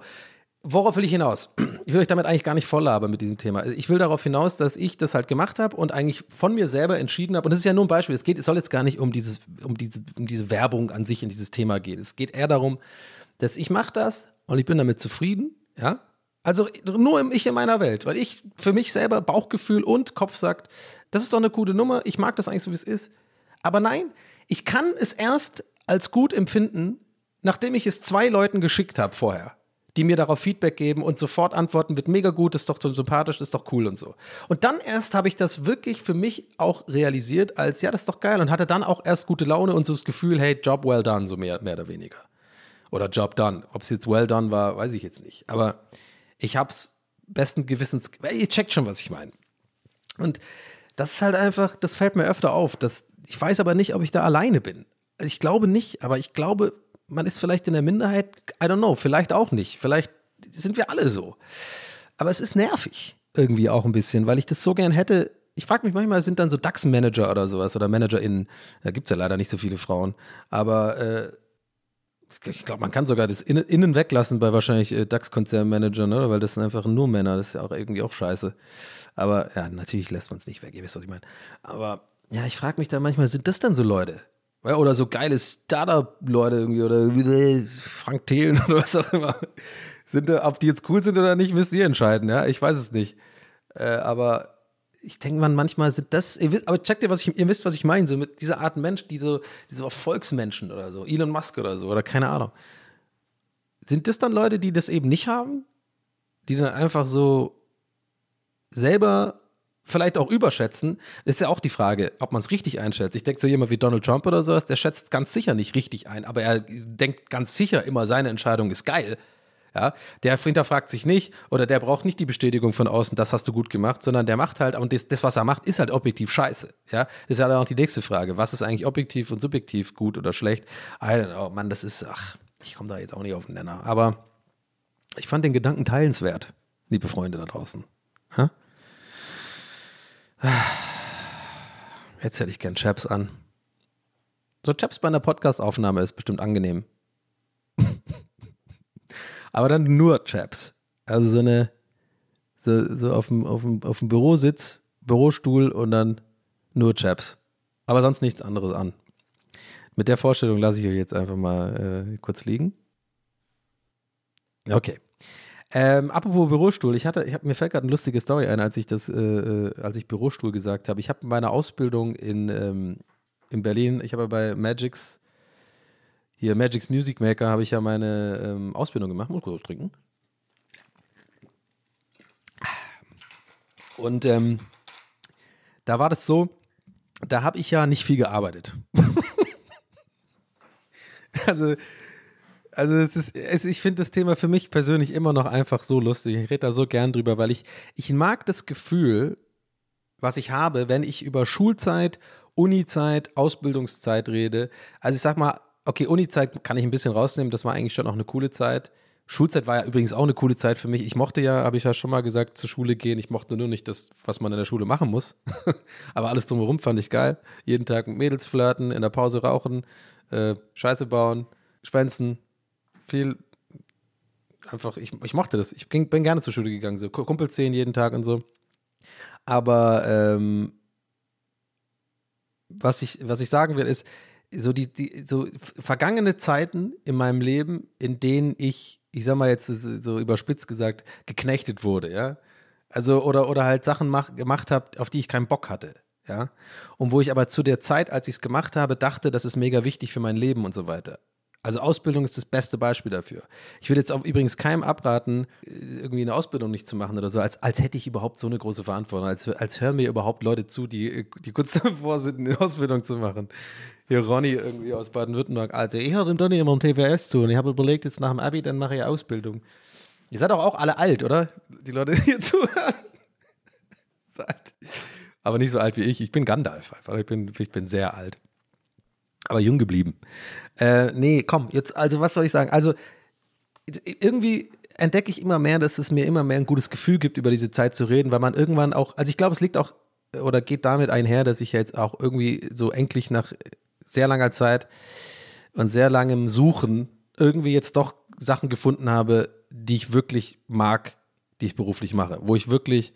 Worauf 0.64 0.96
will 0.96 1.04
ich 1.04 1.12
hinaus? 1.12 1.54
Ich 1.86 1.94
will 1.94 2.02
euch 2.02 2.08
damit 2.08 2.28
eigentlich 2.28 2.44
gar 2.44 2.54
nicht 2.54 2.68
voll 2.68 2.84
labern 2.84 3.10
mit 3.10 3.22
diesem 3.22 3.38
Thema. 3.38 3.66
Ich 3.66 3.90
will 3.90 3.98
darauf 3.98 4.22
hinaus, 4.22 4.58
dass 4.58 4.78
ich 4.78 4.98
das 4.98 5.16
halt 5.16 5.28
gemacht 5.28 5.58
habe 5.58 5.76
und 5.76 5.92
eigentlich 5.92 6.24
von 6.30 6.54
mir 6.54 6.68
selber 6.68 7.00
entschieden 7.00 7.36
habe. 7.36 7.46
Und 7.46 7.50
das 7.50 7.60
ist 7.60 7.66
ja 7.66 7.74
nur 7.74 7.86
ein 7.86 7.88
Beispiel. 7.88 8.14
Es 8.14 8.24
geht, 8.24 8.38
es 8.38 8.46
soll 8.46 8.56
jetzt 8.56 8.70
gar 8.70 8.84
nicht 8.84 9.00
um 9.00 9.12
dieses, 9.12 9.40
um 9.64 9.76
diese, 9.76 10.04
um 10.18 10.28
diese 10.28 10.52
Werbung 10.52 10.92
an 10.92 11.06
sich 11.06 11.24
in 11.24 11.30
dieses 11.30 11.50
Thema 11.50 11.80
gehen. 11.80 12.00
Es 12.00 12.16
geht 12.16 12.36
eher 12.36 12.48
darum, 12.48 12.78
dass 13.40 13.58
ich 13.58 13.72
mache 13.72 13.92
das 13.92 14.30
und 14.46 14.60
ich 14.60 14.66
bin 14.66 14.78
damit 14.78 15.00
zufrieden, 15.00 15.56
ja. 15.76 16.00
Also 16.44 16.68
nur 16.86 17.20
im 17.20 17.32
Ich 17.32 17.46
in 17.46 17.54
meiner 17.54 17.80
Welt, 17.80 18.06
weil 18.06 18.18
ich 18.18 18.44
für 18.56 18.74
mich 18.74 18.92
selber 18.92 19.22
Bauchgefühl 19.22 19.84
und 19.84 20.16
Kopf 20.16 20.36
sagt, 20.36 20.70
das 21.12 21.22
ist 21.24 21.34
doch 21.34 21.38
eine 21.38 21.52
coole 21.52 21.74
Nummer, 21.74 22.02
ich 22.06 22.18
mag 22.18 22.36
das 22.36 22.48
eigentlich 22.48 22.64
so, 22.64 22.72
wie 22.72 22.76
es 22.76 22.84
ist. 22.84 23.12
Aber 23.62 23.80
nein, 23.80 24.12
ich 24.48 24.66
kann 24.66 24.86
es 25.00 25.14
erst 25.14 25.64
als 25.86 26.10
gut 26.10 26.34
empfinden, 26.34 27.00
nachdem 27.42 27.76
ich 27.76 27.86
es 27.86 28.02
zwei 28.02 28.28
Leuten 28.28 28.60
geschickt 28.60 28.98
habe 28.98 29.16
vorher, 29.16 29.56
die 29.98 30.04
mir 30.04 30.16
darauf 30.16 30.40
Feedback 30.40 30.78
geben 30.78 31.04
und 31.04 31.20
sofort 31.20 31.54
antworten, 31.54 31.96
wird 31.96 32.08
mega 32.08 32.30
gut, 32.30 32.56
ist 32.56 32.70
doch 32.70 32.80
so 32.82 32.90
sympathisch, 32.90 33.42
ist 33.42 33.54
doch 33.54 33.72
cool 33.72 33.88
und 33.88 33.98
so. 33.98 34.16
Und 34.48 34.64
dann 34.64 34.80
erst 34.80 35.14
habe 35.14 35.28
ich 35.28 35.36
das 35.36 35.66
wirklich 35.66 36.02
für 36.02 36.14
mich 36.14 36.48
auch 36.58 36.88
realisiert 36.88 37.58
als, 37.58 37.82
ja, 37.82 37.92
das 37.92 38.02
ist 38.02 38.10
doch 38.10 38.20
geil 38.20 38.40
und 38.40 38.50
hatte 38.50 38.66
dann 38.66 38.84
auch 38.84 39.06
erst 39.06 39.28
gute 39.28 39.46
Laune 39.46 39.74
und 39.74 39.86
so 39.86 39.94
das 39.94 40.06
Gefühl, 40.06 40.40
hey, 40.40 40.60
Job 40.62 40.86
well 40.86 41.04
done, 41.04 41.28
so 41.28 41.36
mehr, 41.36 41.62
mehr 41.62 41.74
oder 41.74 41.88
weniger. 41.88 42.18
Oder 42.90 43.08
Job 43.08 43.36
done. 43.36 43.64
Ob 43.74 43.82
es 43.82 43.90
jetzt 43.90 44.08
well 44.08 44.28
done 44.28 44.52
war, 44.52 44.78
weiß 44.78 44.94
ich 44.94 45.04
jetzt 45.04 45.24
nicht. 45.24 45.50
Aber 45.50 45.88
ich 46.38 46.58
habe 46.58 46.70
es 46.70 46.98
besten 47.28 47.66
Gewissens, 47.66 48.12
ihr 48.32 48.50
checkt 48.50 48.74
schon, 48.74 48.86
was 48.86 49.00
ich 49.00 49.10
meine. 49.10 49.32
Und 50.18 50.40
das 50.96 51.14
ist 51.14 51.22
halt 51.22 51.36
einfach, 51.36 51.76
das 51.76 51.96
fällt 51.96 52.16
mir 52.16 52.26
öfter 52.26 52.52
auf. 52.54 52.76
Das, 52.76 53.06
ich 53.26 53.40
weiß 53.40 53.60
aber 53.60 53.76
nicht, 53.76 53.96
ob 53.96 54.04
ich 54.04 54.12
da 54.12 54.24
alleine 54.24 54.62
bin. 54.62 54.86
Also 55.18 55.28
Ich 55.28 55.40
glaube 55.40 55.68
nicht, 55.68 56.04
aber 56.04 56.18
ich 56.18 56.34
glaube, 56.34 56.74
man 57.12 57.26
ist 57.26 57.38
vielleicht 57.38 57.68
in 57.68 57.74
der 57.74 57.82
Minderheit, 57.82 58.38
I 58.64 58.66
don't 58.66 58.78
know, 58.78 58.96
vielleicht 58.96 59.34
auch 59.34 59.52
nicht. 59.52 59.78
Vielleicht 59.78 60.12
sind 60.50 60.78
wir 60.78 60.90
alle 60.90 61.10
so. 61.10 61.36
Aber 62.18 62.30
es 62.30 62.42
ist 62.42 62.56
nervig 62.56 63.18
irgendwie 63.36 63.70
auch 63.70 63.86
ein 63.86 63.92
bisschen, 63.92 64.28
weil 64.28 64.40
ich 64.40 64.46
das 64.46 64.64
so 64.64 64.74
gern 64.74 64.92
hätte. 64.92 65.32
Ich 65.56 65.66
frage 65.66 65.86
mich 65.86 65.94
manchmal, 65.94 66.22
sind 66.22 66.40
dann 66.40 66.50
so 66.50 66.58
DAX-Manager 66.58 67.30
oder 67.30 67.48
sowas 67.48 67.76
oder 67.76 67.88
ManagerInnen, 67.88 68.48
da 68.84 68.92
gibt 68.92 69.08
es 69.08 69.10
ja 69.10 69.16
leider 69.16 69.38
nicht 69.38 69.50
so 69.50 69.58
viele 69.58 69.78
Frauen, 69.78 70.16
aber 70.50 70.98
äh, 70.98 71.32
ich 72.46 72.64
glaube, 72.64 72.80
man 72.80 72.92
kann 72.92 73.06
sogar 73.06 73.28
das 73.28 73.42
Innen, 73.42 73.66
Innen 73.66 73.94
weglassen 73.94 74.40
bei 74.40 74.54
wahrscheinlich 74.54 74.94
äh, 74.94 75.06
DAX-Konzernmanagern, 75.06 76.10
ne? 76.10 76.30
weil 76.30 76.40
das 76.40 76.54
sind 76.54 76.64
einfach 76.64 76.86
nur 76.86 77.08
Männer, 77.10 77.36
das 77.36 77.50
ist 77.50 77.54
ja 77.54 77.62
auch 77.62 77.72
irgendwie 77.72 78.02
auch 78.02 78.14
scheiße. 78.14 78.56
Aber 79.16 79.52
ja, 79.56 79.68
natürlich 79.68 80.10
lässt 80.10 80.32
man 80.32 80.38
es 80.38 80.48
nicht 80.48 80.64
weg, 80.64 80.74
ihr 80.74 80.84
wisst, 80.84 80.96
was 80.96 81.04
ich 81.04 81.10
meine. 81.10 81.22
Aber 81.62 82.08
ja, 82.30 82.46
ich 82.46 82.56
frage 82.56 82.80
mich 82.80 82.88
da 82.88 83.02
manchmal, 83.02 83.28
sind 83.28 83.48
das 83.50 83.60
dann 83.60 83.74
so 83.74 83.84
Leute? 83.84 84.22
Oder 84.64 84.94
so 84.94 85.08
geile 85.08 85.40
Startup-Leute 85.40 86.58
irgendwie 86.58 86.84
oder 86.84 87.10
Frank 87.80 88.28
Thelen 88.28 88.62
oder 88.68 88.78
was 88.78 88.96
auch 88.96 89.12
immer. 89.12 89.36
Sind, 90.06 90.30
ob 90.30 90.60
die 90.60 90.68
jetzt 90.68 90.88
cool 90.90 91.02
sind 91.02 91.18
oder 91.18 91.36
nicht, 91.36 91.54
müsst 91.54 91.74
ihr 91.74 91.86
entscheiden, 91.86 92.30
ja. 92.30 92.46
Ich 92.46 92.62
weiß 92.62 92.78
es 92.78 92.92
nicht. 92.92 93.18
Äh, 93.74 93.86
aber 93.86 94.62
ich 95.02 95.18
denke 95.18 95.40
man 95.40 95.56
manchmal 95.56 95.92
sind 95.92 96.14
das, 96.14 96.40
wisst, 96.40 96.68
aber 96.68 96.82
checkt 96.82 97.02
ihr, 97.02 97.10
was 97.10 97.22
ich, 97.22 97.38
ihr 97.38 97.48
wisst, 97.48 97.66
was 97.66 97.74
ich 97.74 97.84
meine, 97.84 98.08
so 98.08 98.18
mit 98.18 98.40
dieser 98.42 98.60
Art 98.60 98.78
Mensch, 98.78 99.08
diese, 99.08 99.42
diese 99.70 99.84
Erfolgsmenschen 99.84 100.72
oder 100.72 100.92
so, 100.92 101.06
Elon 101.06 101.30
Musk 101.30 101.58
oder 101.58 101.78
so, 101.78 101.90
oder 101.90 102.04
keine 102.04 102.30
Ahnung. 102.30 102.52
Sind 103.88 104.08
das 104.08 104.20
dann 104.20 104.32
Leute, 104.32 104.60
die 104.60 104.72
das 104.72 104.90
eben 104.90 105.10
nicht 105.10 105.28
haben? 105.28 105.66
Die 106.48 106.56
dann 106.56 106.74
einfach 106.74 107.08
so 107.08 107.60
selber 108.70 109.41
vielleicht 109.84 110.18
auch 110.18 110.30
überschätzen, 110.30 111.00
ist 111.26 111.42
ja 111.42 111.48
auch 111.48 111.60
die 111.60 111.70
Frage, 111.70 112.14
ob 112.20 112.32
man 112.32 112.40
es 112.40 112.52
richtig 112.52 112.80
einschätzt. 112.80 113.16
Ich 113.16 113.24
denke, 113.24 113.42
so 113.42 113.48
jemand 113.48 113.72
wie 113.72 113.78
Donald 113.78 114.06
Trump 114.06 114.26
oder 114.26 114.44
sowas, 114.44 114.66
der 114.66 114.76
schätzt 114.76 115.12
ganz 115.12 115.34
sicher 115.34 115.54
nicht 115.54 115.76
richtig 115.76 116.08
ein, 116.08 116.26
aber 116.26 116.44
er 116.44 116.60
denkt 116.60 117.30
ganz 117.30 117.56
sicher 117.56 117.84
immer, 117.84 118.06
seine 118.06 118.30
Entscheidung 118.30 118.72
ist 118.72 118.86
geil. 118.86 119.18
Ja, 119.74 119.94
der 120.24 120.36
hinterfragt 120.36 120.90
sich 120.90 121.06
nicht 121.06 121.34
oder 121.50 121.66
der 121.66 121.80
braucht 121.80 122.04
nicht 122.04 122.20
die 122.20 122.26
Bestätigung 122.26 122.74
von 122.74 122.90
außen, 122.90 123.16
das 123.16 123.32
hast 123.32 123.48
du 123.48 123.54
gut 123.54 123.70
gemacht, 123.70 124.04
sondern 124.04 124.26
der 124.26 124.36
macht 124.36 124.60
halt, 124.60 124.76
und 124.76 124.92
das, 124.92 125.08
das 125.08 125.24
was 125.24 125.38
er 125.38 125.46
macht, 125.46 125.66
ist 125.66 125.80
halt 125.80 125.92
objektiv 125.92 126.30
scheiße. 126.30 126.74
Ja, 126.92 127.06
das 127.06 127.12
ist 127.30 127.40
ja 127.40 127.48
dann 127.48 127.56
auch 127.56 127.66
die 127.66 127.76
nächste 127.76 128.02
Frage. 128.02 128.36
Was 128.36 128.52
ist 128.52 128.64
eigentlich 128.64 128.86
objektiv 128.86 129.32
und 129.32 129.40
subjektiv 129.40 129.96
gut 129.96 130.18
oder 130.18 130.34
schlecht? 130.34 130.66
I 131.02 131.06
don't 131.06 131.32
know, 131.32 131.50
Mann, 131.50 131.70
das 131.70 131.86
ist, 131.86 132.04
ach, 132.04 132.36
ich 132.62 132.76
komme 132.76 132.90
da 132.90 132.98
jetzt 132.98 133.14
auch 133.14 133.24
nicht 133.24 133.34
auf 133.34 133.46
den 133.46 133.56
Nenner. 133.56 133.86
Aber 133.86 134.26
ich 135.16 135.28
fand 135.30 135.46
den 135.46 135.54
Gedanken 135.54 135.86
teilenswert, 135.86 136.54
liebe 136.90 137.08
Freunde 137.08 137.38
da 137.38 137.46
draußen. 137.46 137.86
Hä? 138.36 138.50
Jetzt 142.24 142.40
hätte 142.40 142.50
ich 142.50 142.60
gern 142.60 142.76
Chaps 142.76 143.06
an. 143.06 143.30
So 144.66 144.74
Chaps 144.74 145.00
bei 145.00 145.08
einer 145.08 145.20
Podcast-Aufnahme 145.20 146.02
ist 146.02 146.14
bestimmt 146.14 146.40
angenehm. 146.40 146.86
Aber 149.52 149.70
dann 149.70 149.84
nur 149.84 150.24
Chaps. 150.24 150.74
Also 151.06 151.30
so 151.30 151.40
eine, 151.40 151.72
so, 152.56 152.84
so 152.84 153.14
auf 153.14 153.28
dem, 153.28 153.46
auf 153.46 153.62
dem, 153.62 153.84
auf 153.84 154.00
dem 154.00 154.08
Bürositz, 154.08 154.84
Bürostuhl 155.02 155.72
und 155.72 155.92
dann 155.92 156.22
nur 156.74 156.94
Chaps. 156.96 157.38
Aber 157.86 158.02
sonst 158.02 158.22
nichts 158.22 158.42
anderes 158.42 158.72
an. 158.72 158.94
Mit 159.96 160.08
der 160.08 160.18
Vorstellung 160.18 160.58
lasse 160.58 160.80
ich 160.80 160.88
euch 160.88 160.96
jetzt 160.96 161.14
einfach 161.14 161.36
mal 161.36 162.14
äh, 162.14 162.18
kurz 162.20 162.46
liegen. 162.46 162.74
Okay. 164.70 165.00
Ähm, 165.74 166.12
apropos 166.12 166.50
Bürostuhl, 166.50 166.96
ich 166.96 167.06
hatte, 167.06 167.24
ich 167.24 167.34
hab, 167.34 167.44
mir 167.44 167.56
fällt 167.56 167.72
gerade 167.72 167.86
eine 167.86 167.92
lustige 167.92 168.20
Story 168.20 168.48
ein, 168.48 168.60
als 168.60 168.76
ich 168.76 168.86
das, 168.86 169.08
äh, 169.08 169.14
äh, 169.14 169.82
als 169.82 169.96
ich 169.96 170.08
Bürostuhl 170.08 170.52
gesagt 170.52 170.90
habe. 170.90 171.00
Ich 171.00 171.08
habe 171.08 171.26
meine 171.26 171.50
Ausbildung 171.50 172.16
in, 172.16 172.50
ähm, 172.50 172.98
in 173.50 173.64
Berlin, 173.64 174.02
ich 174.04 174.12
habe 174.12 174.28
bei 174.28 174.54
Magix, 174.56 175.20
hier 176.36 176.56
Magix 176.56 176.90
Music 176.90 177.22
Maker, 177.22 177.50
habe 177.50 177.64
ich 177.64 177.72
ja 177.72 177.80
meine 177.80 178.42
ähm, 178.44 178.76
Ausbildung 178.76 179.10
gemacht. 179.10 179.30
Muss 179.30 179.44
kurz 179.44 179.64
trinken. 179.64 179.92
Und 183.96 184.26
ähm, 184.26 184.60
da 185.86 186.00
war 186.00 186.10
das 186.10 186.26
so, 186.26 186.50
da 187.28 187.44
habe 187.44 187.60
ich 187.60 187.72
ja 187.72 187.86
nicht 187.86 188.04
viel 188.04 188.18
gearbeitet. 188.18 188.76
also 191.46 191.76
also 192.74 192.96
es 192.96 193.16
ist, 193.16 193.36
es, 193.36 193.66
ich 193.66 193.82
finde 193.82 194.02
das 194.02 194.12
Thema 194.12 194.36
für 194.36 194.48
mich 194.48 194.72
persönlich 194.72 195.14
immer 195.14 195.34
noch 195.34 195.46
einfach 195.46 195.84
so 195.84 196.00
lustig. 196.00 196.36
Ich 196.36 196.50
rede 196.50 196.60
da 196.60 196.72
so 196.72 196.88
gern 196.88 197.14
drüber, 197.14 197.38
weil 197.38 197.52
ich, 197.52 197.66
ich 197.96 198.12
mag 198.14 198.46
das 198.46 198.66
Gefühl, 198.66 199.38
was 200.20 200.38
ich 200.38 200.52
habe, 200.52 200.88
wenn 200.88 201.04
ich 201.04 201.24
über 201.24 201.46
Schulzeit 201.46 202.20
Uni-Zeit, 202.56 203.36
Ausbildungszeit 203.38 204.30
rede. 204.30 204.70
Also 205.00 205.16
ich 205.16 205.22
sag 205.22 205.38
mal, 205.38 205.60
okay, 205.86 206.06
Uni-Zeit 206.08 206.64
kann 206.64 206.78
ich 206.78 206.84
ein 206.84 206.92
bisschen 206.92 207.14
rausnehmen, 207.14 207.52
das 207.52 207.66
war 207.66 207.74
eigentlich 207.74 207.94
schon 207.94 208.08
auch 208.08 208.14
eine 208.14 208.26
coole 208.26 208.52
Zeit. 208.52 208.92
Schulzeit 209.26 209.66
war 209.66 209.78
ja 209.78 209.86
übrigens 209.86 210.12
auch 210.12 210.24
eine 210.24 210.34
coole 210.34 210.58
Zeit 210.58 210.78
für 210.78 210.90
mich. 210.90 211.06
Ich 211.06 211.16
mochte 211.16 211.40
ja, 211.40 211.64
habe 211.64 211.78
ich 211.78 211.86
ja 211.86 211.94
schon 211.94 212.12
mal 212.12 212.22
gesagt, 212.22 212.58
zur 212.58 212.70
Schule 212.70 212.98
gehen. 212.98 213.18
Ich 213.18 213.30
mochte 213.30 213.56
nur 213.56 213.70
nicht 213.70 213.88
das, 213.88 214.10
was 214.26 214.42
man 214.42 214.52
in 214.52 214.58
der 214.58 214.66
Schule 214.66 214.86
machen 214.86 215.10
muss. 215.10 215.38
Aber 216.14 216.28
alles 216.28 216.48
drumherum 216.48 216.80
fand 216.80 217.00
ich 217.00 217.10
geil. 217.10 217.38
Jeden 217.64 217.86
Tag 217.86 218.08
mit 218.08 218.18
Mädels 218.18 218.46
flirten, 218.46 218.92
in 218.92 219.02
der 219.02 219.10
Pause 219.10 219.42
rauchen, 219.42 219.86
äh, 220.32 220.56
Scheiße 220.74 221.06
bauen, 221.06 221.48
schwänzen, 221.82 222.40
viel. 223.12 223.38
Einfach, 224.68 224.98
ich, 224.98 225.12
ich 225.24 225.34
mochte 225.34 225.58
das. 225.58 225.74
Ich 225.74 225.90
ging, 225.90 226.10
bin 226.10 226.24
gerne 226.24 226.42
zur 226.42 226.54
Schule 226.54 226.70
gegangen, 226.70 226.98
so 226.98 227.10
Kumpels 227.10 227.56
sehen 227.56 227.74
jeden 227.74 227.94
Tag 227.94 228.14
und 228.14 228.24
so. 228.24 228.44
Aber 229.46 230.08
ähm, 230.08 230.74
was, 232.70 233.02
ich, 233.02 233.20
was 233.28 233.42
ich 233.42 233.50
sagen 233.50 233.78
will, 233.78 233.88
ist, 233.88 234.06
so 234.54 234.74
die, 234.74 234.92
die 234.92 235.26
so 235.26 235.48
vergangene 235.62 236.38
Zeiten 236.38 236.94
in 237.06 237.16
meinem 237.16 237.42
Leben, 237.42 237.88
in 238.00 238.20
denen 238.20 238.56
ich 238.58 239.02
ich 239.12 239.26
sag 239.26 239.36
mal 239.36 239.50
jetzt 239.50 239.68
so 239.68 240.20
überspitzt 240.20 240.68
gesagt, 240.68 241.04
geknechtet 241.26 241.84
wurde, 241.84 242.12
ja. 242.12 242.38
Also, 242.90 243.24
oder, 243.24 243.50
oder 243.50 243.64
halt 243.64 243.86
Sachen 243.86 244.10
mach, 244.10 244.36
gemacht 244.36 244.72
habe, 244.72 245.00
auf 245.00 245.10
die 245.10 245.20
ich 245.20 245.28
keinen 245.28 245.48
Bock 245.48 245.70
hatte, 245.70 245.96
ja. 246.28 246.50
Und 246.98 247.12
wo 247.12 247.22
ich 247.22 247.32
aber 247.32 247.48
zu 247.48 247.64
der 247.64 247.80
Zeit, 247.80 248.10
als 248.10 248.28
ich 248.28 248.36
es 248.36 248.42
gemacht 248.42 248.76
habe, 248.76 248.96
dachte, 248.96 249.32
das 249.32 249.46
ist 249.46 249.56
mega 249.56 249.84
wichtig 249.84 250.14
für 250.14 250.20
mein 250.20 250.38
Leben 250.38 250.66
und 250.66 250.74
so 250.74 250.88
weiter. 250.88 251.20
Also 251.64 251.80
Ausbildung 251.80 252.26
ist 252.26 252.38
das 252.38 252.46
beste 252.46 252.78
Beispiel 252.78 253.12
dafür. 253.12 253.44
Ich 253.82 253.90
würde 253.90 254.00
jetzt 254.00 254.12
auch 254.12 254.26
übrigens 254.26 254.58
keinem 254.58 254.82
abraten, 254.82 255.46
irgendwie 255.64 256.24
eine 256.24 256.34
Ausbildung 256.34 256.72
nicht 256.72 256.88
zu 256.88 256.96
machen 256.96 257.18
oder 257.18 257.30
so, 257.30 257.40
als, 257.40 257.62
als 257.62 257.80
hätte 257.82 257.98
ich 257.98 258.08
überhaupt 258.08 258.40
so 258.40 258.48
eine 258.48 258.58
große 258.58 258.84
Verantwortung, 258.84 259.28
als, 259.28 259.48
als 259.48 259.80
hören 259.80 259.98
mir 259.98 260.10
überhaupt 260.10 260.44
Leute 260.44 260.66
zu, 260.66 260.88
die, 260.88 261.28
die 261.46 261.52
kurz 261.52 261.74
davor 261.84 262.20
sind, 262.20 262.40
eine 262.40 262.60
Ausbildung 262.60 263.04
zu 263.04 263.18
machen 263.18 263.50
hier 264.12 264.26
Ronny 264.26 264.52
irgendwie 264.52 264.94
aus 264.94 265.10
Baden-Württemberg. 265.10 265.74
Also 265.74 265.98
ich 265.98 266.12
höre 266.12 266.26
dem 266.26 266.36
Donny 266.36 266.60
immer 266.60 266.74
im 266.74 266.82
TWS 266.82 267.30
zu 267.30 267.44
und 267.44 267.50
ich 267.50 267.56
habe 267.56 267.70
überlegt, 267.70 268.04
jetzt 268.04 268.20
nach 268.20 268.30
dem 268.30 268.42
Abi, 268.42 268.62
dann 268.62 268.78
mache 268.78 268.96
ich 268.96 269.04
Ausbildung. 269.04 269.62
Ihr 270.30 270.38
seid 270.38 270.52
doch 270.52 270.60
auch 270.60 270.76
alle 270.76 270.98
alt, 270.98 271.24
oder? 271.24 271.48
Die 271.70 271.92
Leute, 271.92 272.14
die 272.16 272.22
hier 272.24 272.42
zuhören. 272.42 272.94
Aber 275.44 275.58
nicht 275.60 275.72
so 275.72 275.80
alt 275.80 275.96
wie 275.96 276.02
ich. 276.02 276.20
Ich 276.20 276.32
bin 276.32 276.44
Gandalf 276.44 276.92
einfach. 276.92 277.16
Ich 277.16 277.26
bin, 277.26 277.54
ich 277.58 277.72
bin 277.72 277.88
sehr 277.88 278.14
alt. 278.14 278.38
Aber 279.48 279.62
jung 279.62 279.80
geblieben. 279.80 280.20
Äh, 280.82 281.12
nee, 281.14 281.44
komm, 281.44 281.68
jetzt, 281.72 281.96
also 281.96 282.20
was 282.20 282.34
soll 282.34 282.46
ich 282.46 282.52
sagen? 282.52 282.72
Also 282.72 282.96
irgendwie 284.04 284.72
entdecke 284.96 285.30
ich 285.30 285.40
immer 285.40 285.60
mehr, 285.60 285.78
dass 285.78 286.00
es 286.00 286.10
mir 286.10 286.26
immer 286.26 286.44
mehr 286.44 286.58
ein 286.58 286.66
gutes 286.66 286.90
Gefühl 286.90 287.20
gibt, 287.20 287.38
über 287.38 287.52
diese 287.52 287.70
Zeit 287.70 287.94
zu 287.94 288.06
reden, 288.06 288.32
weil 288.32 288.40
man 288.40 288.56
irgendwann 288.56 288.92
auch, 288.94 289.16
also 289.16 289.30
ich 289.30 289.38
glaube, 289.38 289.54
es 289.54 289.62
liegt 289.62 289.78
auch 289.78 289.94
oder 290.42 290.60
geht 290.60 290.86
damit 290.86 291.12
einher, 291.12 291.44
dass 291.44 291.62
ich 291.62 291.72
jetzt 291.72 291.96
auch 291.96 292.20
irgendwie 292.20 292.68
so 292.74 292.92
endlich 292.92 293.30
nach 293.30 293.54
sehr 294.06 294.28
langer 294.28 294.52
Zeit 294.52 294.88
und 295.74 295.90
sehr 295.90 296.10
langem 296.10 296.50
Suchen 296.50 297.10
irgendwie 297.38 297.74
jetzt 297.74 297.96
doch 297.96 298.16
Sachen 298.40 298.70
gefunden 298.70 299.10
habe, 299.10 299.50
die 299.70 299.96
ich 299.96 300.14
wirklich 300.14 300.58
mag, 300.68 301.16
die 301.60 301.68
ich 301.68 301.76
beruflich 301.76 302.16
mache, 302.16 302.40
wo 302.42 302.56
ich 302.56 302.70
wirklich, 302.70 303.14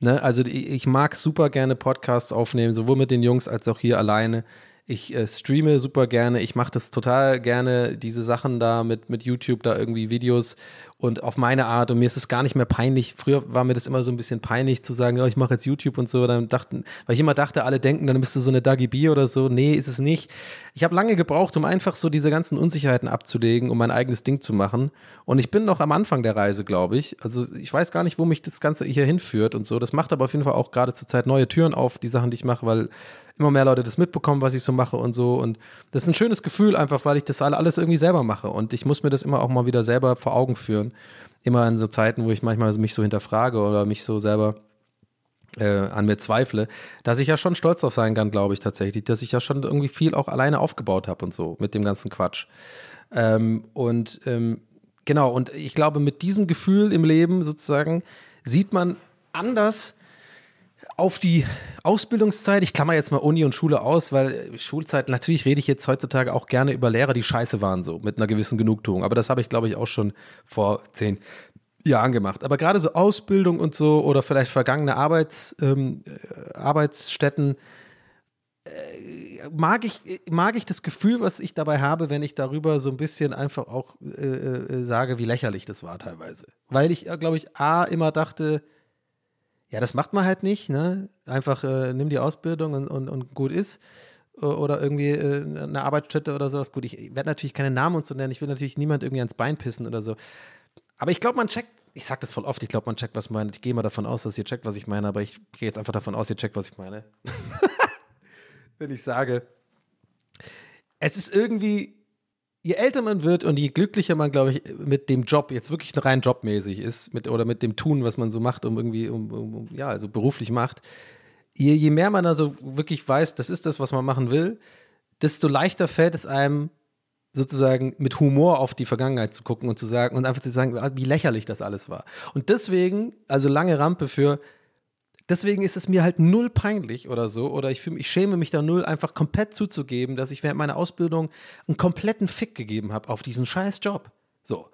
ne, 0.00 0.22
also 0.22 0.42
ich 0.44 0.86
mag 0.88 1.14
super 1.14 1.50
gerne 1.50 1.76
Podcasts 1.76 2.32
aufnehmen, 2.32 2.72
sowohl 2.72 2.96
mit 2.96 3.12
den 3.12 3.22
Jungs 3.22 3.46
als 3.46 3.68
auch 3.68 3.78
hier 3.78 3.98
alleine. 3.98 4.44
Ich 4.86 5.14
äh, 5.14 5.26
streame 5.26 5.80
super 5.80 6.06
gerne. 6.06 6.42
Ich 6.42 6.56
mache 6.56 6.70
das 6.70 6.90
total 6.90 7.40
gerne, 7.40 7.96
diese 7.96 8.22
Sachen 8.22 8.60
da 8.60 8.84
mit, 8.84 9.08
mit 9.08 9.22
YouTube, 9.22 9.62
da 9.62 9.78
irgendwie 9.78 10.10
Videos 10.10 10.56
und 10.98 11.22
auf 11.22 11.38
meine 11.38 11.64
Art. 11.64 11.90
Und 11.90 12.00
mir 12.00 12.04
ist 12.04 12.18
es 12.18 12.28
gar 12.28 12.42
nicht 12.42 12.54
mehr 12.54 12.66
peinlich. 12.66 13.14
Früher 13.16 13.42
war 13.46 13.64
mir 13.64 13.72
das 13.72 13.86
immer 13.86 14.02
so 14.02 14.12
ein 14.12 14.18
bisschen 14.18 14.40
peinlich 14.40 14.82
zu 14.82 14.92
sagen, 14.92 15.16
ja, 15.16 15.26
ich 15.26 15.38
mache 15.38 15.54
jetzt 15.54 15.64
YouTube 15.64 15.96
und 15.96 16.06
so. 16.06 16.26
Dann 16.26 16.50
dachten, 16.50 16.84
weil 17.06 17.14
ich 17.14 17.20
immer 17.20 17.32
dachte, 17.32 17.64
alle 17.64 17.80
denken, 17.80 18.06
dann 18.06 18.20
bist 18.20 18.36
du 18.36 18.40
so 18.40 18.50
eine 18.50 18.60
Dagi 18.60 18.86
B 18.86 19.08
oder 19.08 19.26
so. 19.26 19.48
Nee, 19.48 19.72
ist 19.72 19.88
es 19.88 20.00
nicht. 20.00 20.30
Ich 20.74 20.84
habe 20.84 20.94
lange 20.94 21.16
gebraucht, 21.16 21.56
um 21.56 21.64
einfach 21.64 21.96
so 21.96 22.10
diese 22.10 22.28
ganzen 22.28 22.58
Unsicherheiten 22.58 23.08
abzulegen, 23.08 23.70
um 23.70 23.78
mein 23.78 23.90
eigenes 23.90 24.22
Ding 24.22 24.42
zu 24.42 24.52
machen. 24.52 24.90
Und 25.24 25.38
ich 25.38 25.50
bin 25.50 25.64
noch 25.64 25.80
am 25.80 25.92
Anfang 25.92 26.22
der 26.22 26.36
Reise, 26.36 26.62
glaube 26.62 26.98
ich. 26.98 27.16
Also 27.22 27.46
ich 27.56 27.72
weiß 27.72 27.90
gar 27.90 28.04
nicht, 28.04 28.18
wo 28.18 28.26
mich 28.26 28.42
das 28.42 28.60
Ganze 28.60 28.84
hier 28.84 29.06
hinführt 29.06 29.54
und 29.54 29.66
so. 29.66 29.78
Das 29.78 29.94
macht 29.94 30.12
aber 30.12 30.26
auf 30.26 30.32
jeden 30.32 30.44
Fall 30.44 30.52
auch 30.52 30.72
gerade 30.72 30.92
zur 30.92 31.08
Zeit 31.08 31.26
neue 31.26 31.48
Türen 31.48 31.72
auf, 31.72 31.96
die 31.96 32.08
Sachen, 32.08 32.30
die 32.30 32.34
ich 32.34 32.44
mache, 32.44 32.66
weil 32.66 32.90
immer 33.38 33.50
mehr 33.50 33.64
Leute 33.64 33.82
das 33.82 33.98
mitbekommen, 33.98 34.42
was 34.42 34.54
ich 34.54 34.62
so 34.62 34.72
mache 34.72 34.96
und 34.96 35.12
so. 35.12 35.34
Und 35.34 35.58
das 35.90 36.04
ist 36.04 36.08
ein 36.08 36.14
schönes 36.14 36.42
Gefühl 36.42 36.76
einfach, 36.76 37.04
weil 37.04 37.16
ich 37.16 37.24
das 37.24 37.42
alles 37.42 37.78
irgendwie 37.78 37.96
selber 37.96 38.22
mache. 38.22 38.48
Und 38.48 38.72
ich 38.72 38.84
muss 38.84 39.02
mir 39.02 39.10
das 39.10 39.22
immer 39.22 39.40
auch 39.40 39.48
mal 39.48 39.66
wieder 39.66 39.82
selber 39.82 40.16
vor 40.16 40.34
Augen 40.34 40.56
führen. 40.56 40.94
Immer 41.42 41.66
in 41.66 41.76
so 41.76 41.86
Zeiten, 41.88 42.24
wo 42.24 42.30
ich 42.30 42.42
manchmal 42.42 42.72
mich 42.74 42.94
so 42.94 43.02
hinterfrage 43.02 43.58
oder 43.58 43.84
mich 43.86 44.04
so 44.04 44.18
selber 44.18 44.56
äh, 45.58 45.88
an 45.88 46.06
mir 46.06 46.16
zweifle, 46.16 46.68
dass 47.02 47.18
ich 47.18 47.28
ja 47.28 47.36
schon 47.36 47.54
stolz 47.54 47.84
auf 47.84 47.94
sein 47.94 48.14
kann, 48.14 48.30
glaube 48.30 48.54
ich 48.54 48.60
tatsächlich, 48.60 49.04
dass 49.04 49.22
ich 49.22 49.32
ja 49.32 49.40
schon 49.40 49.62
irgendwie 49.62 49.88
viel 49.88 50.14
auch 50.14 50.28
alleine 50.28 50.58
aufgebaut 50.60 51.08
habe 51.08 51.24
und 51.24 51.34
so 51.34 51.56
mit 51.60 51.74
dem 51.74 51.84
ganzen 51.84 52.10
Quatsch. 52.10 52.46
Ähm, 53.12 53.64
und 53.72 54.20
ähm, 54.26 54.60
genau, 55.04 55.30
und 55.30 55.52
ich 55.54 55.74
glaube, 55.74 56.00
mit 56.00 56.22
diesem 56.22 56.46
Gefühl 56.46 56.92
im 56.92 57.04
Leben 57.04 57.44
sozusagen 57.44 58.02
sieht 58.44 58.72
man 58.72 58.96
anders 59.32 59.94
auf 60.96 61.18
die 61.18 61.44
Ausbildungszeit, 61.82 62.62
ich 62.62 62.72
klammer 62.72 62.94
jetzt 62.94 63.10
mal 63.10 63.18
Uni 63.18 63.44
und 63.44 63.54
Schule 63.54 63.80
aus, 63.80 64.12
weil 64.12 64.58
Schulzeit, 64.58 65.08
natürlich 65.08 65.44
rede 65.44 65.58
ich 65.58 65.66
jetzt 65.66 65.86
heutzutage 65.88 66.32
auch 66.32 66.46
gerne 66.46 66.72
über 66.72 66.90
Lehrer, 66.90 67.12
die 67.12 67.22
scheiße 67.22 67.60
waren, 67.60 67.82
so 67.82 67.98
mit 67.98 68.16
einer 68.16 68.26
gewissen 68.26 68.58
Genugtuung. 68.58 69.04
Aber 69.04 69.14
das 69.14 69.30
habe 69.30 69.40
ich, 69.40 69.48
glaube 69.48 69.68
ich, 69.68 69.76
auch 69.76 69.86
schon 69.86 70.12
vor 70.44 70.82
zehn 70.92 71.18
Jahren 71.84 72.12
gemacht. 72.12 72.44
Aber 72.44 72.56
gerade 72.56 72.80
so 72.80 72.92
Ausbildung 72.94 73.60
und 73.60 73.74
so 73.74 74.02
oder 74.04 74.22
vielleicht 74.22 74.50
vergangene 74.50 74.96
Arbeits, 74.96 75.54
ähm, 75.60 76.02
äh, 76.06 76.54
Arbeitsstätten, 76.54 77.56
äh, 78.64 79.48
mag, 79.52 79.84
ich, 79.84 80.00
mag 80.30 80.56
ich 80.56 80.64
das 80.64 80.82
Gefühl, 80.82 81.20
was 81.20 81.40
ich 81.40 81.54
dabei 81.54 81.80
habe, 81.80 82.08
wenn 82.08 82.22
ich 82.22 82.34
darüber 82.34 82.80
so 82.80 82.90
ein 82.90 82.96
bisschen 82.96 83.34
einfach 83.34 83.66
auch 83.66 83.96
äh, 84.00 84.24
äh 84.24 84.84
sage, 84.84 85.18
wie 85.18 85.26
lächerlich 85.26 85.66
das 85.66 85.82
war 85.82 85.98
teilweise. 85.98 86.46
Weil 86.68 86.90
ich, 86.90 87.08
äh, 87.10 87.18
glaube 87.18 87.36
ich, 87.36 87.56
A, 87.56 87.84
immer 87.84 88.12
dachte, 88.12 88.62
ja, 89.68 89.80
das 89.80 89.94
macht 89.94 90.12
man 90.12 90.24
halt 90.24 90.42
nicht, 90.42 90.68
ne? 90.68 91.08
Einfach 91.26 91.64
äh, 91.64 91.92
nimm 91.92 92.08
die 92.08 92.18
Ausbildung 92.18 92.74
und, 92.74 92.88
und, 92.88 93.08
und 93.08 93.34
gut 93.34 93.50
ist. 93.50 93.80
Oder 94.40 94.82
irgendwie 94.82 95.10
äh, 95.10 95.42
eine 95.62 95.84
Arbeitsstätte 95.84 96.34
oder 96.34 96.50
sowas. 96.50 96.72
Gut, 96.72 96.84
ich 96.84 97.14
werde 97.14 97.28
natürlich 97.28 97.54
keine 97.54 97.70
Namen 97.70 97.96
und 97.96 98.06
so 98.06 98.14
nennen. 98.14 98.32
Ich 98.32 98.40
will 98.40 98.48
natürlich 98.48 98.76
niemand 98.76 99.02
irgendwie 99.02 99.20
ans 99.20 99.34
Bein 99.34 99.56
pissen 99.56 99.86
oder 99.86 100.02
so. 100.02 100.16
Aber 100.98 101.10
ich 101.10 101.20
glaube, 101.20 101.36
man 101.36 101.46
checkt, 101.46 101.68
ich 101.92 102.04
sage 102.04 102.20
das 102.20 102.30
voll 102.30 102.44
oft, 102.44 102.62
ich 102.62 102.68
glaube, 102.68 102.86
man 102.86 102.96
checkt, 102.96 103.14
was 103.14 103.30
man 103.30 103.44
meint. 103.44 103.56
Ich 103.56 103.62
gehe 103.62 103.74
mal 103.74 103.82
davon 103.82 104.06
aus, 104.06 104.24
dass 104.24 104.36
ihr 104.36 104.44
checkt, 104.44 104.64
was 104.64 104.76
ich 104.76 104.86
meine, 104.86 105.06
aber 105.06 105.22
ich 105.22 105.36
gehe 105.52 105.66
jetzt 105.66 105.78
einfach 105.78 105.92
davon 105.92 106.14
aus, 106.14 106.30
ihr 106.30 106.36
checkt, 106.36 106.56
was 106.56 106.68
ich 106.68 106.78
meine. 106.78 107.04
Wenn 108.78 108.90
ich 108.90 109.02
sage, 109.02 109.46
es 110.98 111.16
ist 111.16 111.34
irgendwie 111.34 112.03
je 112.64 112.74
älter 112.74 113.02
man 113.02 113.22
wird 113.22 113.44
und 113.44 113.58
je 113.58 113.68
glücklicher 113.68 114.16
man, 114.16 114.32
glaube 114.32 114.52
ich, 114.52 114.62
mit 114.78 115.10
dem 115.10 115.24
Job, 115.24 115.52
jetzt 115.52 115.70
wirklich 115.70 115.92
rein 116.02 116.22
jobmäßig 116.22 116.78
ist, 116.78 117.12
mit, 117.12 117.28
oder 117.28 117.44
mit 117.44 117.62
dem 117.62 117.76
Tun, 117.76 118.04
was 118.04 118.16
man 118.16 118.30
so 118.30 118.40
macht, 118.40 118.64
um 118.64 118.78
irgendwie, 118.78 119.08
um, 119.10 119.30
um, 119.30 119.68
ja, 119.70 119.88
also 119.88 120.08
beruflich 120.08 120.50
macht, 120.50 120.80
je, 121.54 121.74
je 121.74 121.90
mehr 121.90 122.08
man 122.08 122.24
also 122.24 122.54
wirklich 122.62 123.06
weiß, 123.06 123.34
das 123.34 123.50
ist 123.50 123.66
das, 123.66 123.78
was 123.80 123.92
man 123.92 124.04
machen 124.04 124.30
will, 124.30 124.58
desto 125.20 125.46
leichter 125.46 125.88
fällt 125.88 126.14
es 126.14 126.24
einem, 126.24 126.70
sozusagen 127.34 127.94
mit 127.98 128.18
Humor 128.20 128.60
auf 128.60 128.74
die 128.74 128.86
Vergangenheit 128.86 129.34
zu 129.34 129.42
gucken 129.42 129.68
und 129.68 129.78
zu 129.78 129.86
sagen 129.86 130.16
und 130.16 130.24
einfach 130.24 130.40
zu 130.40 130.50
sagen, 130.50 130.78
wie 130.96 131.04
lächerlich 131.04 131.44
das 131.44 131.60
alles 131.60 131.90
war. 131.90 132.04
Und 132.32 132.48
deswegen, 132.48 133.12
also 133.28 133.48
lange 133.48 133.78
Rampe 133.78 134.08
für, 134.08 134.40
Deswegen 135.28 135.62
ist 135.62 135.76
es 135.76 135.88
mir 135.88 136.02
halt 136.02 136.18
null 136.18 136.50
peinlich 136.50 137.08
oder 137.08 137.30
so, 137.30 137.50
oder 137.50 137.70
ich, 137.70 137.80
fühl, 137.80 137.98
ich 137.98 138.10
schäme 138.10 138.36
mich 138.36 138.50
da 138.50 138.60
null, 138.60 138.84
einfach 138.84 139.14
komplett 139.14 139.54
zuzugeben, 139.54 140.16
dass 140.16 140.30
ich 140.30 140.42
während 140.42 140.58
meiner 140.58 140.76
Ausbildung 140.76 141.30
einen 141.66 141.78
kompletten 141.78 142.28
Fick 142.28 142.54
gegeben 142.54 142.92
habe 142.92 143.08
auf 143.08 143.22
diesen 143.22 143.46
scheiß 143.46 143.80
Job. 143.82 144.10
So. 144.42 144.68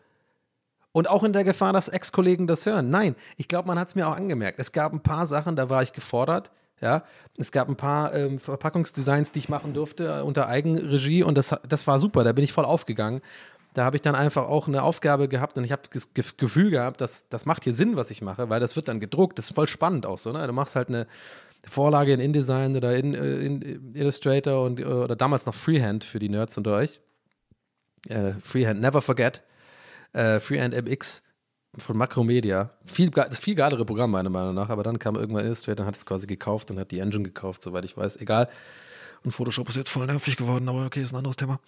Und 0.93 1.09
auch 1.09 1.23
in 1.23 1.33
der 1.33 1.45
Gefahr, 1.45 1.73
dass 1.73 1.87
Ex-Kollegen 1.87 2.49
das 2.49 2.67
hören. 2.67 2.91
Nein, 2.91 3.15
ich 3.37 3.47
glaube, 3.47 3.69
man 3.69 3.79
hat 3.79 3.89
es 3.89 3.95
mir 3.95 4.09
auch 4.09 4.17
angemerkt. 4.17 4.59
Es 4.59 4.73
gab 4.73 4.93
ein 4.93 5.03
paar 5.03 5.27
Sachen, 5.27 5.55
da 5.55 5.71
war 5.71 5.85
ich 5.85 5.93
gefordert. 5.93 6.51
Ja, 6.81 7.05
es 7.37 7.53
gab 7.53 7.69
ein 7.69 7.77
paar 7.77 8.15
ähm, 8.15 8.39
Verpackungsdesigns, 8.39 9.33
die 9.33 9.41
ich 9.41 9.49
machen 9.51 9.75
durfte 9.75 10.21
äh, 10.21 10.23
unter 10.23 10.49
Eigenregie 10.49 11.23
und 11.23 11.37
das, 11.37 11.55
das 11.69 11.87
war 11.87 11.99
super. 11.99 12.25
Da 12.25 12.33
bin 12.33 12.43
ich 12.43 12.55
voll 12.55 12.65
aufgegangen 12.65 13.21
da 13.75 13.85
habe 13.85 13.97
ich 13.97 14.03
dann 14.03 14.15
einfach 14.15 14.49
auch 14.49 14.67
eine 14.69 14.83
Aufgabe 14.83 15.29
gehabt 15.29 15.57
und 15.57 15.65
ich 15.65 15.73
habe 15.73 15.83
das 15.93 16.15
Gefühl 16.15 16.71
gehabt, 16.71 17.01
dass 17.01 17.29
das 17.29 17.47
macht 17.47 17.65
hier 17.65 17.75
Sinn, 17.75 17.97
was 17.97 18.11
ich 18.11 18.23
mache, 18.23 18.51
weil 18.51 18.61
das 18.61 18.77
wird 18.77 18.89
dann 18.89 19.01
gedruckt. 19.01 19.39
Das 19.39 19.47
ist 19.47 19.55
voll 19.55 19.69
spannend 19.69 20.07
auch 20.07 20.19
so. 20.19 20.33
Ne? 20.33 20.47
Du 20.47 20.53
machst 20.53 20.75
halt 20.77 20.89
eine 20.89 21.07
Vorlage 21.65 22.13
in 22.13 22.21
InDesign 22.21 22.77
oder 22.77 22.97
in, 22.97 23.15
äh, 23.15 23.39
in 23.39 23.95
Illustrator 23.95 24.65
und, 24.65 24.85
oder 24.85 25.15
damals 25.15 25.47
noch 25.47 25.55
Freehand 25.55 26.05
für 26.05 26.19
die 26.19 26.29
Nerds 26.29 26.57
unter 26.59 26.75
euch. 26.75 27.01
Äh, 28.09 28.33
Freehand, 28.43 28.81
never 28.81 29.01
forget. 29.03 29.43
Äh, 30.13 30.41
Freehand 30.41 30.75
MX 30.75 31.23
von 31.79 31.97
Macromedia. 31.97 32.71
Viel, 32.85 33.11
das 33.11 33.39
viel 33.39 33.55
geilere 33.55 33.85
Programm, 33.85 34.11
meiner 34.11 34.31
Meinung 34.31 34.55
nach, 34.55 34.71
aber 34.71 34.83
dann 34.83 34.99
kam 34.99 35.15
irgendwann 35.15 35.45
Illustrator 35.45 35.85
und 35.85 35.89
hat 35.89 35.97
es 35.97 36.07
quasi 36.07 36.27
gekauft 36.27 36.71
und 36.71 36.81
hat 36.81 36.91
die 36.91 36.99
Engine 36.99 37.23
gekauft, 37.23 37.63
soweit 37.63 37.85
ich 37.85 37.97
weiß. 37.97 38.17
Egal. 38.17 38.49
Und 39.23 39.33
Photoshop 39.33 39.69
ist 39.69 39.77
jetzt 39.77 39.91
voll 39.91 40.07
nervig 40.07 40.37
geworden, 40.37 40.69
aber 40.69 40.87
okay, 40.87 41.03
ist 41.03 41.13
ein 41.13 41.17
anderes 41.17 41.37
Thema. 41.37 41.61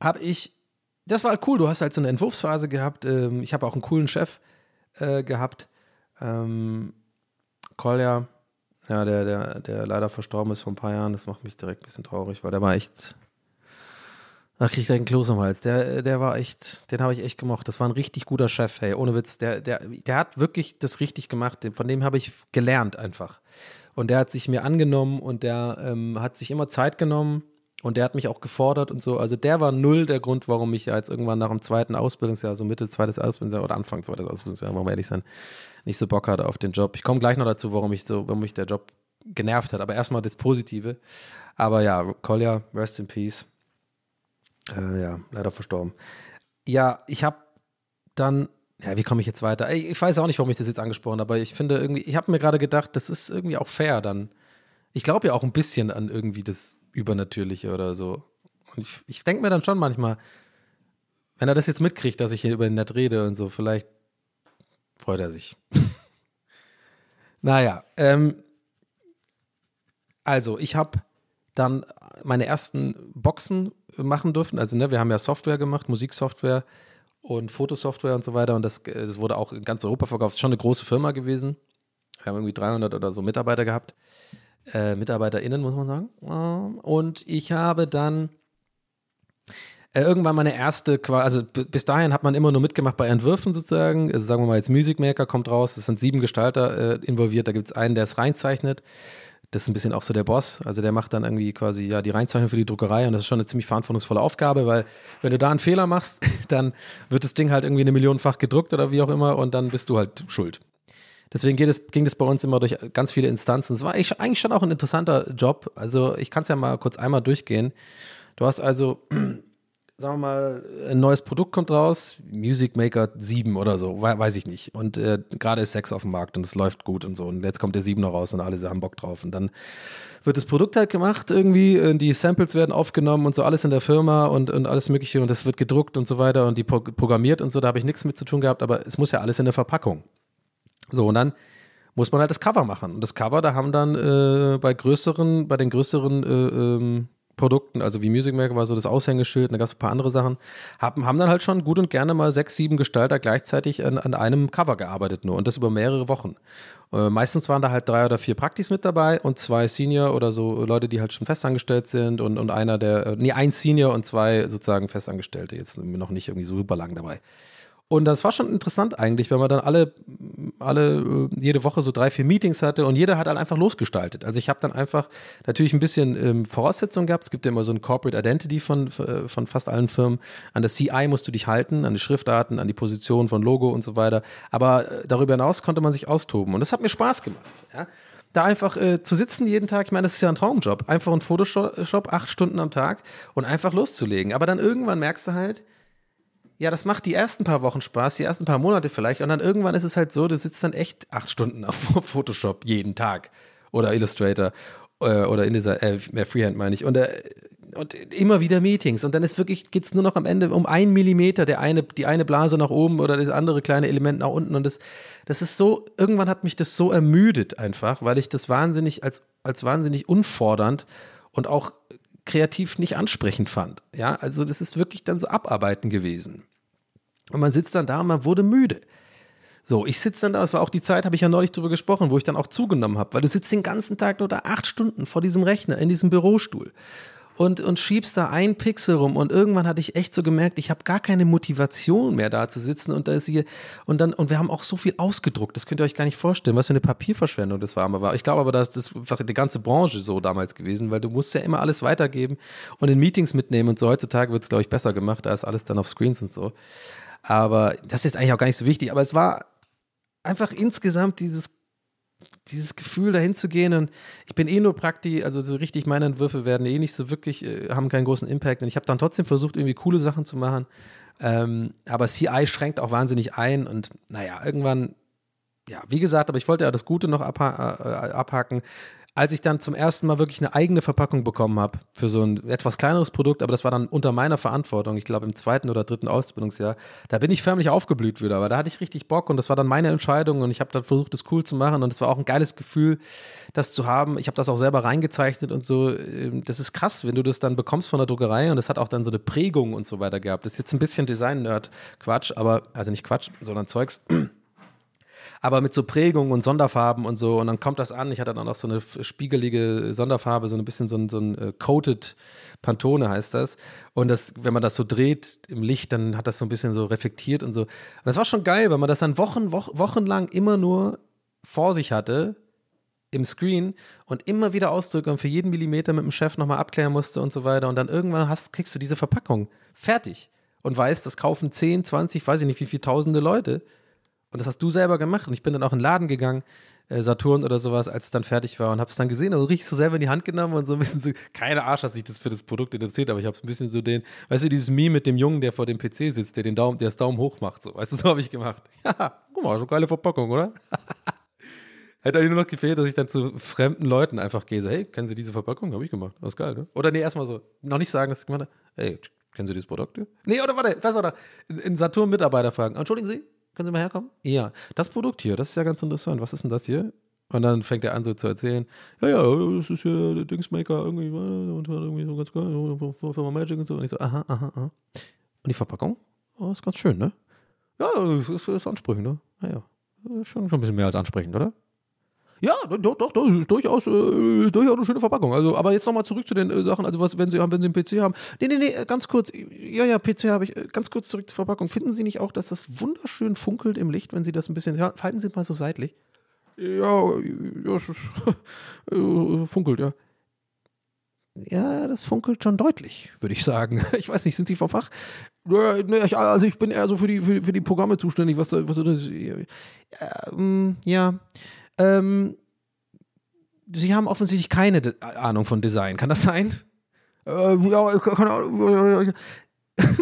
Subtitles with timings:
[0.00, 0.52] Habe ich
[1.10, 1.58] das war halt cool.
[1.58, 3.04] Du hast halt so eine Entwurfsphase gehabt.
[3.04, 4.40] Ähm, ich habe auch einen coolen Chef
[4.98, 5.68] äh, gehabt.
[6.20, 6.92] Ähm,
[7.76, 8.26] Kolja,
[8.88, 11.82] Ja, der, der, der leider verstorben ist vor ein paar Jahren, das macht mich direkt
[11.82, 13.16] ein bisschen traurig, weil der war echt.
[14.58, 15.60] Da krieg ich direkt einen Kloß am Hals.
[15.60, 17.66] Der, der war echt, den habe ich echt gemocht.
[17.66, 19.38] Das war ein richtig guter Chef, hey, ohne Witz.
[19.38, 21.66] Der, der, der hat wirklich das richtig gemacht.
[21.72, 23.40] Von dem habe ich gelernt einfach.
[23.94, 27.42] Und der hat sich mir angenommen und der ähm, hat sich immer Zeit genommen
[27.82, 29.18] und der hat mich auch gefordert und so.
[29.18, 32.64] Also der war null der Grund, warum ich jetzt irgendwann nach dem zweiten Ausbildungsjahr, so
[32.64, 35.22] Mitte zweites Ausbildungsjahr oder Anfang zweites Ausbildungsjahr, wollen wir ehrlich sein,
[35.84, 36.94] nicht so Bock hatte auf den Job.
[36.96, 38.92] Ich komme gleich noch dazu, warum ich so, warum mich der Job
[39.24, 39.80] genervt hat.
[39.80, 40.96] Aber erstmal das Positive.
[41.56, 43.46] Aber ja, Kolja, rest in peace.
[44.76, 45.92] Äh, ja, leider verstorben.
[46.66, 47.36] Ja, ich habe
[48.14, 48.48] dann,
[48.82, 49.72] ja, wie komme ich jetzt weiter?
[49.72, 52.16] Ich, weiß auch nicht, warum ich das jetzt angesprochen habe, aber ich finde irgendwie, ich
[52.16, 54.30] habe mir gerade gedacht, das ist irgendwie auch fair dann.
[54.92, 58.22] Ich glaube ja auch ein bisschen an irgendwie das Übernatürliche oder so.
[58.76, 60.16] Und ich, ich denke mir dann schon manchmal,
[61.38, 63.88] wenn er das jetzt mitkriegt, dass ich hier über den Net rede und so, vielleicht
[64.98, 65.56] freut er sich.
[67.40, 68.42] naja, ähm,
[70.24, 71.00] also ich habe
[71.54, 71.84] dann
[72.22, 74.58] meine ersten Boxen machen dürfen.
[74.58, 76.64] Also ne, wir haben ja Software gemacht, Musiksoftware
[77.22, 78.54] und Fotosoftware und so weiter.
[78.54, 80.34] Und das, das wurde auch in ganz Europa verkauft.
[80.34, 81.56] Ist schon eine große Firma gewesen.
[82.18, 83.94] Wir haben irgendwie 300 oder so Mitarbeiter gehabt.
[84.72, 86.08] Äh, MitarbeiterInnen, muss man sagen.
[86.22, 88.30] Ähm, und ich habe dann
[89.92, 94.12] äh, irgendwann meine erste, also bis dahin hat man immer nur mitgemacht bei Entwürfen sozusagen.
[94.12, 97.48] Also sagen wir mal jetzt Music Maker kommt raus, es sind sieben Gestalter äh, involviert,
[97.48, 98.82] da gibt es einen, der es reinzeichnet.
[99.50, 100.62] Das ist ein bisschen auch so der Boss.
[100.64, 103.26] Also der macht dann irgendwie quasi ja die Reinzeichnung für die Druckerei und das ist
[103.26, 104.84] schon eine ziemlich verantwortungsvolle Aufgabe, weil
[105.22, 106.72] wenn du da einen Fehler machst, dann
[107.08, 109.90] wird das Ding halt irgendwie eine Millionenfach gedruckt oder wie auch immer und dann bist
[109.90, 110.60] du halt schuld.
[111.32, 113.74] Deswegen es, ging das bei uns immer durch ganz viele Instanzen.
[113.74, 115.70] Es war eigentlich schon auch ein interessanter Job.
[115.76, 117.72] Also ich kann es ja mal kurz einmal durchgehen.
[118.36, 119.06] Du hast also
[120.00, 124.46] sagen wir mal, ein neues Produkt kommt raus, Music Maker 7 oder so, weiß ich
[124.46, 124.74] nicht.
[124.74, 127.26] Und äh, gerade ist Sex auf dem Markt und es läuft gut und so.
[127.26, 129.24] Und jetzt kommt der 7 noch raus und alle haben Bock drauf.
[129.24, 129.50] Und dann
[130.24, 133.70] wird das Produkt halt gemacht irgendwie, äh, die Samples werden aufgenommen und so alles in
[133.70, 136.64] der Firma und, und alles Mögliche und das wird gedruckt und so weiter und die
[136.64, 139.20] programmiert und so, da habe ich nichts mit zu tun gehabt, aber es muss ja
[139.20, 140.02] alles in der Verpackung.
[140.92, 141.32] So, und dann
[141.94, 142.94] muss man halt das Cover machen.
[142.94, 147.08] Und das Cover, da haben dann äh, bei größeren, bei den größeren äh, ähm,
[147.40, 149.90] Produkten, also wie Music Maker war so das Aushängeschild, und da gab es ein paar
[149.90, 150.36] andere Sachen,
[150.78, 154.14] haben, haben dann halt schon gut und gerne mal sechs, sieben Gestalter gleichzeitig an, an
[154.14, 156.36] einem Cover gearbeitet nur und das über mehrere Wochen.
[156.92, 160.32] Äh, meistens waren da halt drei oder vier Praktis mit dabei und zwei Senior oder
[160.32, 163.94] so Leute, die halt schon festangestellt sind und, und einer der, äh, nee, ein Senior
[163.94, 167.20] und zwei sozusagen Festangestellte, jetzt noch nicht irgendwie super lang dabei.
[167.92, 169.92] Und das war schon interessant eigentlich, wenn man dann alle,
[170.60, 174.24] alle, äh, jede Woche so drei, vier Meetings hatte und jeder hat dann einfach losgestaltet.
[174.24, 175.08] Also ich habe dann einfach
[175.44, 177.24] natürlich ein bisschen ähm, Voraussetzungen gehabt.
[177.24, 180.20] Es gibt ja immer so ein Corporate Identity von, äh, von fast allen Firmen.
[180.54, 183.70] An der CI musst du dich halten, an die Schriftarten, an die Position von Logo
[183.70, 184.22] und so weiter.
[184.52, 186.54] Aber äh, darüber hinaus konnte man sich austoben.
[186.54, 187.42] Und das hat mir Spaß gemacht.
[187.74, 187.88] Ja?
[188.32, 191.12] da einfach äh, zu sitzen jeden Tag, ich meine, das ist ja ein Traumjob, einfach
[191.12, 193.02] ein Photoshop acht Stunden am Tag
[193.34, 194.32] und einfach loszulegen.
[194.32, 195.64] Aber dann irgendwann merkst du halt,
[196.60, 199.22] ja, das macht die ersten paar Wochen Spaß, die ersten paar Monate vielleicht.
[199.22, 202.66] Und dann irgendwann ist es halt so, du sitzt dann echt acht Stunden auf Photoshop
[202.66, 203.30] jeden Tag
[203.72, 204.52] oder Illustrator
[205.00, 206.84] äh, oder in dieser äh, Freehand meine ich.
[206.84, 207.22] Und, äh,
[207.74, 209.04] und immer wieder Meetings.
[209.04, 211.82] Und dann ist wirklich, geht es nur noch am Ende um einen Millimeter, der eine,
[211.82, 214.54] die eine Blase nach oben oder das andere kleine Element nach unten.
[214.54, 214.80] Und das,
[215.24, 219.22] das ist so, irgendwann hat mich das so ermüdet einfach, weil ich das wahnsinnig als,
[219.44, 220.84] als wahnsinnig unfordernd
[221.32, 221.72] und auch
[222.26, 223.82] kreativ nicht ansprechend fand.
[223.94, 226.44] Ja, also das ist wirklich dann so Abarbeiten gewesen.
[227.32, 228.80] Und man sitzt dann da und man wurde müde.
[229.62, 231.68] So, ich sitze dann da, das war auch die Zeit, habe ich ja neulich drüber
[231.68, 234.40] gesprochen, wo ich dann auch zugenommen habe, weil du sitzt den ganzen Tag nur da
[234.44, 236.72] acht Stunden vor diesem Rechner, in diesem Bürostuhl
[237.40, 240.68] und, und schiebst da ein Pixel rum und irgendwann hatte ich echt so gemerkt, ich
[240.68, 243.44] habe gar keine Motivation mehr da zu sitzen und da ist hier
[243.86, 246.18] und dann und wir haben auch so viel ausgedruckt, das könnt ihr euch gar nicht
[246.18, 247.84] vorstellen, was für eine Papierverschwendung das war.
[247.84, 251.08] Aber ich glaube aber, dass das war die ganze Branche so damals gewesen, weil du
[251.08, 252.36] musst ja immer alles weitergeben
[252.78, 255.44] und in Meetings mitnehmen und so heutzutage wird es glaube ich besser gemacht, da ist
[255.44, 256.52] alles dann auf Screens und so.
[257.22, 258.90] Aber das ist eigentlich auch gar nicht so wichtig.
[258.90, 259.46] Aber es war
[260.22, 261.50] einfach insgesamt dieses,
[262.48, 263.72] dieses Gefühl, dahin zu gehen.
[263.72, 263.90] Und
[264.26, 267.44] ich bin eh nur praktisch, also so richtig meine Entwürfe werden eh nicht so wirklich,
[267.44, 268.62] äh, haben keinen großen Impact.
[268.62, 270.66] Und ich habe dann trotzdem versucht, irgendwie coole Sachen zu machen.
[271.20, 273.66] Ähm, aber CI schränkt auch wahnsinnig ein.
[273.66, 274.94] Und naja, irgendwann
[275.70, 278.62] ja, wie gesagt, aber ich wollte ja das Gute noch abha äh, abhaken
[279.14, 282.48] als ich dann zum ersten Mal wirklich eine eigene Verpackung bekommen habe für so ein
[282.48, 285.84] etwas kleineres Produkt, aber das war dann unter meiner Verantwortung, ich glaube im zweiten oder
[285.84, 286.76] dritten Ausbildungsjahr,
[287.08, 289.56] da bin ich förmlich aufgeblüht wieder, aber da hatte ich richtig Bock und das war
[289.56, 292.08] dann meine Entscheidung und ich habe dann versucht, das cool zu machen und es war
[292.08, 292.98] auch ein geiles Gefühl,
[293.52, 294.18] das zu haben.
[294.18, 295.90] Ich habe das auch selber reingezeichnet und so.
[295.90, 298.78] Ähm, das ist krass, wenn du das dann bekommst von der Druckerei und das hat
[298.78, 300.46] auch dann so eine Prägung und so weiter gehabt.
[300.46, 304.02] Das ist jetzt ein bisschen Design-Nerd-Quatsch, aber, also nicht Quatsch, sondern Zeugs.
[305.40, 307.40] Aber mit so Prägungen und Sonderfarben und so.
[307.40, 308.12] Und dann kommt das an.
[308.12, 311.38] Ich hatte dann auch so eine spiegelige Sonderfarbe, so ein bisschen so ein, so ein
[311.38, 312.14] äh, Coated
[312.60, 313.56] Pantone heißt das.
[313.94, 316.74] Und das, wenn man das so dreht im Licht, dann hat das so ein bisschen
[316.74, 317.62] so reflektiert und so.
[317.62, 317.68] Und
[318.04, 320.98] das war schon geil, weil man das dann Wochen, Wochen, wochenlang immer nur
[321.42, 322.36] vor sich hatte
[323.10, 323.74] im Screen
[324.04, 327.32] und immer wieder ausdrücke und für jeden Millimeter mit dem Chef nochmal abklären musste und
[327.32, 327.68] so weiter.
[327.68, 330.30] Und dann irgendwann hast, kriegst du diese Verpackung fertig
[330.62, 333.62] und weißt, das kaufen 10, 20, weiß ich nicht, wie viele tausende Leute.
[334.32, 335.26] Und das hast du selber gemacht.
[335.26, 336.42] Und ich bin dann auch in den Laden gegangen,
[336.90, 339.32] äh, Saturn oder sowas, als es dann fertig war und habe es dann gesehen.
[339.32, 341.84] Also richtig so selber in die Hand genommen und so ein bisschen so, keine Arsch
[341.84, 344.02] hat sich das für das Produkt interessiert, aber ich habe es ein bisschen so den,
[344.28, 346.78] weißt du, dieses Meme mit dem Jungen, der vor dem PC sitzt, der den Daumen,
[346.78, 347.62] der das Daumen hoch macht.
[347.62, 348.62] So, weißt du, so habe ich gemacht.
[348.84, 350.52] Ja, guck mal, so geile Verpackung, oder?
[352.02, 354.84] Hätte eigentlich nur noch gefehlt, dass ich dann zu fremden Leuten einfach gehe, so, hey,
[354.84, 355.72] kennen Sie diese Verpackung?
[355.74, 356.14] Habe ich gemacht.
[356.20, 356.66] Das ist geil, ne?
[356.74, 358.98] Oder nee, erstmal so, noch nicht sagen, dass ich gemacht habe, hey,
[359.32, 360.00] kennen Sie dieses Produkt?
[360.24, 361.14] Nee, oder warte, was oder?
[361.48, 362.74] In Saturn Mitarbeiter fragen.
[362.76, 363.22] Entschuldigen Sie,
[363.54, 364.10] können Sie mal herkommen?
[364.22, 366.20] Ja, das Produkt hier, das ist ja ganz interessant.
[366.20, 366.92] Was ist denn das hier?
[367.32, 368.66] Und dann fängt er an so zu erzählen,
[369.00, 373.58] ja, ja, das ist ja der Dingsmaker irgendwie, und irgendwie so ganz geil, Firma Magic
[373.58, 373.74] und so.
[373.74, 374.64] Und ich so, aha, aha, aha.
[374.64, 375.96] Und die Verpackung?
[376.38, 377.12] Oh, ist ganz schön, ne?
[377.78, 377.88] Ja,
[378.28, 379.18] ist, ist ansprechend, ne?
[379.40, 379.62] Naja,
[380.24, 381.52] schon, schon ein bisschen mehr als ansprechend, oder?
[382.40, 385.34] Ja, doch, doch, doch, ist durchaus, äh, durchaus eine schöne Verpackung.
[385.34, 386.86] Also, aber jetzt nochmal zurück zu den äh, Sachen.
[386.86, 388.14] Also, was, wenn Sie haben, wenn Sie einen PC haben.
[388.40, 389.30] Nee, nee, nee, ganz kurz.
[389.34, 390.56] Ja, ja, PC habe ich.
[390.56, 391.68] Äh, ganz kurz zurück zur Verpackung.
[391.68, 394.76] Finden Sie nicht auch, dass das wunderschön funkelt im Licht, wenn Sie das ein bisschen.
[394.76, 395.94] Ja, falten Sie mal so seitlich.
[396.56, 397.12] Ja,
[397.64, 397.76] ja,
[398.92, 399.92] äh, funkelt, ja.
[401.34, 403.84] Ja, das funkelt schon deutlich, würde ich sagen.
[403.96, 404.90] Ich weiß nicht, sind Sie vom Fach?
[405.46, 408.76] Ich, also ich bin eher so für die, für, für die Programme zuständig, was, was
[408.76, 409.08] das.
[409.08, 409.36] Ja,
[410.84, 411.14] ja.
[411.80, 412.36] Ähm,
[413.72, 415.96] Sie haben offensichtlich keine De Ahnung von Design.
[415.96, 416.60] Kann das sein?
[417.24, 419.14] Äh, ja, keine Ahnung.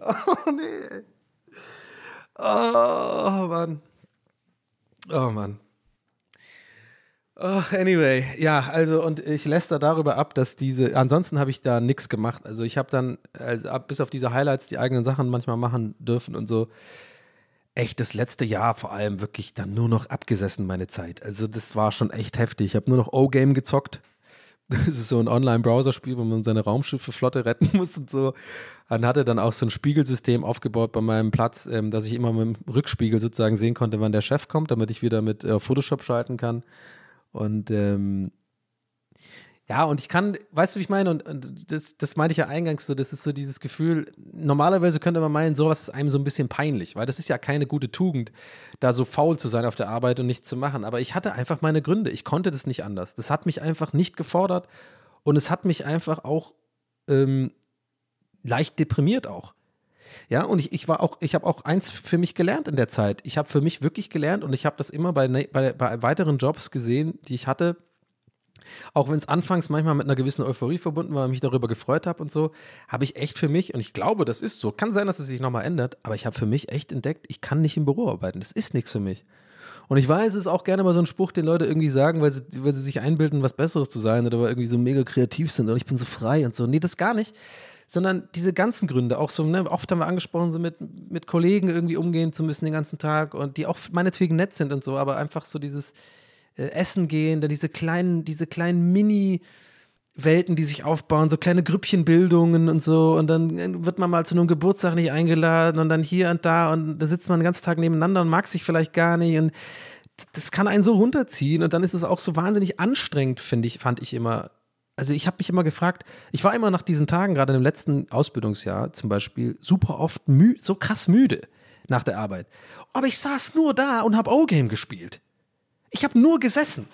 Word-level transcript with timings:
oh, 0.00 0.50
nee. 0.50 1.02
Oh, 2.38 3.46
Mann. 3.48 3.80
Oh, 5.10 5.30
Mann. 5.30 5.58
Oh, 7.36 7.62
anyway, 7.72 8.24
ja, 8.38 8.68
also 8.70 9.02
und 9.04 9.18
ich 9.18 9.46
lässt 9.46 9.72
da 9.72 9.78
darüber 9.80 10.16
ab, 10.16 10.34
dass 10.34 10.54
diese, 10.54 10.96
ansonsten 10.96 11.40
habe 11.40 11.50
ich 11.50 11.60
da 11.60 11.80
nichts 11.80 12.08
gemacht. 12.08 12.46
Also 12.46 12.62
ich 12.62 12.78
habe 12.78 12.90
dann, 12.90 13.18
also 13.32 13.68
bis 13.88 14.00
auf 14.00 14.10
diese 14.10 14.32
Highlights, 14.32 14.68
die 14.68 14.78
eigenen 14.78 15.02
Sachen 15.02 15.28
manchmal 15.28 15.56
machen 15.56 15.96
dürfen 15.98 16.36
und 16.36 16.46
so, 16.46 16.68
echt 17.74 18.00
das 18.00 18.14
letzte 18.14 18.44
Jahr 18.44 18.74
vor 18.74 18.92
allem 18.92 19.20
wirklich 19.20 19.54
dann 19.54 19.74
nur 19.74 19.88
noch 19.88 20.06
abgesessen, 20.06 20.66
meine 20.66 20.86
Zeit. 20.86 21.22
Also 21.22 21.46
das 21.46 21.74
war 21.74 21.92
schon 21.92 22.10
echt 22.10 22.38
heftig. 22.38 22.68
Ich 22.68 22.76
habe 22.76 22.90
nur 22.90 22.98
noch 22.98 23.12
O-Game 23.12 23.54
gezockt. 23.54 24.02
Das 24.68 24.88
ist 24.88 25.08
so 25.08 25.20
ein 25.20 25.28
Online-Browser-Spiel, 25.28 26.16
wo 26.16 26.24
man 26.24 26.44
seine 26.44 26.60
Raumschiffe-Flotte 26.60 27.44
retten 27.44 27.68
muss 27.76 27.98
und 27.98 28.08
so. 28.08 28.32
Dann 28.88 29.04
hatte 29.04 29.22
dann 29.22 29.38
auch 29.38 29.52
so 29.52 29.66
ein 29.66 29.70
Spiegelsystem 29.70 30.44
aufgebaut 30.44 30.92
bei 30.92 31.02
meinem 31.02 31.30
Platz, 31.30 31.66
ähm, 31.66 31.90
dass 31.90 32.06
ich 32.06 32.14
immer 32.14 32.32
mit 32.32 32.56
dem 32.56 32.72
Rückspiegel 32.72 33.20
sozusagen 33.20 33.58
sehen 33.58 33.74
konnte, 33.74 34.00
wann 34.00 34.12
der 34.12 34.22
Chef 34.22 34.48
kommt, 34.48 34.70
damit 34.70 34.90
ich 34.90 35.02
wieder 35.02 35.20
mit 35.20 35.44
äh, 35.44 35.60
Photoshop 35.60 36.02
schalten 36.02 36.38
kann. 36.38 36.62
Und 37.32 37.70
ähm, 37.70 38.30
ja, 39.72 39.84
und 39.84 40.00
ich 40.00 40.10
kann, 40.10 40.36
weißt 40.50 40.74
du, 40.74 40.80
wie 40.80 40.82
ich 40.82 40.90
meine? 40.90 41.08
Und, 41.08 41.26
und, 41.26 41.72
das, 41.72 41.96
das 41.96 42.16
meinte 42.16 42.32
ich 42.32 42.36
ja 42.36 42.46
eingangs 42.46 42.84
so, 42.84 42.94
das 42.94 43.14
ist 43.14 43.22
so 43.22 43.32
dieses 43.32 43.58
Gefühl, 43.58 44.12
normalerweise 44.18 45.00
könnte 45.00 45.18
man 45.18 45.32
meinen, 45.32 45.54
sowas 45.54 45.80
ist 45.80 45.88
einem 45.88 46.10
so 46.10 46.18
ein 46.18 46.24
bisschen 46.24 46.50
peinlich, 46.50 46.94
weil 46.94 47.06
das 47.06 47.18
ist 47.18 47.28
ja 47.30 47.38
keine 47.38 47.66
gute 47.66 47.90
Tugend, 47.90 48.32
da 48.80 48.92
so 48.92 49.06
faul 49.06 49.38
zu 49.38 49.48
sein 49.48 49.64
auf 49.64 49.74
der 49.74 49.88
Arbeit 49.88 50.20
und 50.20 50.26
nichts 50.26 50.46
zu 50.46 50.58
machen. 50.58 50.84
Aber 50.84 51.00
ich 51.00 51.14
hatte 51.14 51.32
einfach 51.32 51.62
meine 51.62 51.80
Gründe. 51.80 52.10
Ich 52.10 52.22
konnte 52.22 52.50
das 52.50 52.66
nicht 52.66 52.84
anders. 52.84 53.14
Das 53.14 53.30
hat 53.30 53.46
mich 53.46 53.62
einfach 53.62 53.94
nicht 53.94 54.14
gefordert 54.18 54.68
und 55.22 55.36
es 55.36 55.48
hat 55.48 55.64
mich 55.64 55.86
einfach 55.86 56.22
auch 56.22 56.52
ähm, 57.08 57.52
leicht 58.42 58.78
deprimiert 58.78 59.26
auch. 59.26 59.54
Ja, 60.28 60.44
und 60.44 60.58
ich, 60.58 60.74
ich 60.74 60.86
war 60.86 61.00
auch, 61.00 61.16
ich 61.20 61.34
habe 61.34 61.46
auch 61.46 61.64
eins 61.64 61.88
für 61.88 62.18
mich 62.18 62.34
gelernt 62.34 62.68
in 62.68 62.76
der 62.76 62.88
Zeit. 62.88 63.22
Ich 63.24 63.38
habe 63.38 63.48
für 63.48 63.62
mich 63.62 63.80
wirklich 63.80 64.10
gelernt 64.10 64.44
und 64.44 64.52
ich 64.52 64.66
habe 64.66 64.76
das 64.76 64.90
immer 64.90 65.14
bei, 65.14 65.28
ne, 65.28 65.48
bei, 65.50 65.72
bei 65.72 66.02
weiteren 66.02 66.36
Jobs 66.36 66.70
gesehen, 66.70 67.18
die 67.26 67.36
ich 67.36 67.46
hatte 67.46 67.78
auch 68.94 69.08
wenn 69.08 69.18
es 69.18 69.28
anfangs 69.28 69.68
manchmal 69.68 69.94
mit 69.94 70.06
einer 70.06 70.14
gewissen 70.14 70.42
Euphorie 70.42 70.78
verbunden 70.78 71.14
war, 71.14 71.28
mich 71.28 71.40
darüber 71.40 71.68
gefreut 71.68 72.06
habe 72.06 72.22
und 72.22 72.30
so, 72.30 72.52
habe 72.88 73.04
ich 73.04 73.16
echt 73.16 73.38
für 73.38 73.48
mich, 73.48 73.74
und 73.74 73.80
ich 73.80 73.92
glaube, 73.92 74.24
das 74.24 74.40
ist 74.40 74.58
so, 74.58 74.72
kann 74.72 74.92
sein, 74.92 75.06
dass 75.06 75.18
es 75.18 75.26
sich 75.26 75.40
nochmal 75.40 75.64
ändert, 75.64 75.98
aber 76.02 76.14
ich 76.14 76.26
habe 76.26 76.38
für 76.38 76.46
mich 76.46 76.70
echt 76.70 76.92
entdeckt, 76.92 77.26
ich 77.28 77.40
kann 77.40 77.60
nicht 77.60 77.76
im 77.76 77.84
Büro 77.84 78.08
arbeiten. 78.08 78.40
Das 78.40 78.52
ist 78.52 78.74
nichts 78.74 78.92
für 78.92 79.00
mich. 79.00 79.24
Und 79.88 79.98
ich 79.98 80.08
weiß, 80.08 80.28
es 80.28 80.40
ist 80.40 80.46
auch 80.46 80.64
gerne 80.64 80.84
mal 80.84 80.94
so 80.94 81.00
ein 81.00 81.06
Spruch, 81.06 81.32
den 81.32 81.44
Leute 81.44 81.66
irgendwie 81.66 81.88
sagen, 81.88 82.22
weil 82.22 82.30
sie, 82.30 82.42
weil 82.56 82.72
sie 82.72 82.80
sich 82.80 83.00
einbilden, 83.00 83.42
was 83.42 83.52
Besseres 83.52 83.90
zu 83.90 84.00
sein 84.00 84.26
oder 84.26 84.40
weil 84.40 84.48
irgendwie 84.48 84.66
so 84.68 84.78
mega 84.78 85.02
kreativ 85.02 85.52
sind 85.52 85.68
und 85.68 85.76
ich 85.76 85.86
bin 85.86 85.98
so 85.98 86.04
frei 86.04 86.46
und 86.46 86.54
so. 86.54 86.66
Nee, 86.66 86.80
das 86.80 86.96
gar 86.96 87.14
nicht. 87.14 87.36
Sondern 87.86 88.28
diese 88.34 88.54
ganzen 88.54 88.88
Gründe, 88.88 89.18
auch 89.18 89.28
so, 89.28 89.44
ne, 89.44 89.70
oft 89.70 89.90
haben 89.90 89.98
wir 89.98 90.06
angesprochen, 90.06 90.50
so 90.50 90.58
mit, 90.58 90.76
mit 91.10 91.26
Kollegen 91.26 91.68
irgendwie 91.68 91.96
umgehen 91.96 92.32
zu 92.32 92.42
müssen 92.42 92.64
den 92.64 92.72
ganzen 92.72 92.98
Tag 92.98 93.34
und 93.34 93.58
die 93.58 93.66
auch 93.66 93.76
meinetwegen 93.90 94.34
nett 94.34 94.54
sind 94.54 94.72
und 94.72 94.82
so, 94.82 94.96
aber 94.96 95.18
einfach 95.18 95.44
so 95.44 95.58
dieses, 95.58 95.92
äh, 96.56 96.70
essen 96.70 97.08
gehen, 97.08 97.40
dann 97.40 97.48
diese 97.48 97.68
kleinen, 97.68 98.24
diese 98.24 98.46
kleinen 98.46 98.92
Mini- 98.92 99.40
Welten, 100.14 100.56
die 100.56 100.64
sich 100.64 100.84
aufbauen, 100.84 101.30
so 101.30 101.38
kleine 101.38 101.62
Grüppchenbildungen 101.62 102.68
und 102.68 102.82
so. 102.82 103.16
Und 103.16 103.28
dann 103.28 103.58
äh, 103.58 103.84
wird 103.84 103.98
man 103.98 104.10
mal 104.10 104.26
zu 104.26 104.34
einem 104.34 104.46
Geburtstag 104.46 104.94
nicht 104.94 105.10
eingeladen 105.10 105.78
und 105.78 105.88
dann 105.88 106.02
hier 106.02 106.30
und 106.30 106.44
da 106.44 106.72
und 106.72 106.98
da 106.98 107.06
sitzt 107.06 107.28
man 107.28 107.40
den 107.40 107.44
ganzen 107.44 107.64
Tag 107.64 107.78
nebeneinander 107.78 108.20
und 108.20 108.28
mag 108.28 108.46
sich 108.46 108.62
vielleicht 108.62 108.92
gar 108.92 109.16
nicht. 109.16 109.38
Und 109.38 109.52
das 110.34 110.50
kann 110.50 110.68
einen 110.68 110.82
so 110.82 110.92
runterziehen 110.94 111.62
und 111.62 111.72
dann 111.72 111.82
ist 111.82 111.94
es 111.94 112.04
auch 112.04 112.18
so 112.18 112.36
wahnsinnig 112.36 112.78
anstrengend, 112.78 113.40
finde 113.40 113.68
ich, 113.68 113.78
fand 113.78 114.02
ich 114.02 114.12
immer. 114.12 114.50
Also 114.96 115.14
ich 115.14 115.26
habe 115.26 115.38
mich 115.38 115.48
immer 115.48 115.64
gefragt, 115.64 116.04
ich 116.32 116.44
war 116.44 116.54
immer 116.54 116.70
nach 116.70 116.82
diesen 116.82 117.06
Tagen, 117.06 117.34
gerade 117.34 117.54
im 117.54 117.62
letzten 117.62 118.10
Ausbildungsjahr 118.10 118.92
zum 118.92 119.08
Beispiel, 119.08 119.56
super 119.58 119.98
oft 119.98 120.20
so 120.58 120.74
krass 120.74 121.08
müde 121.08 121.40
nach 121.88 122.02
der 122.02 122.18
Arbeit. 122.18 122.46
Aber 122.92 123.06
ich 123.06 123.18
saß 123.18 123.54
nur 123.54 123.72
da 123.72 124.02
und 124.02 124.14
habe 124.14 124.30
O-Game 124.30 124.68
gespielt. 124.68 125.22
Ich 125.92 126.04
habe 126.04 126.18
nur 126.18 126.40
gesessen 126.40 126.88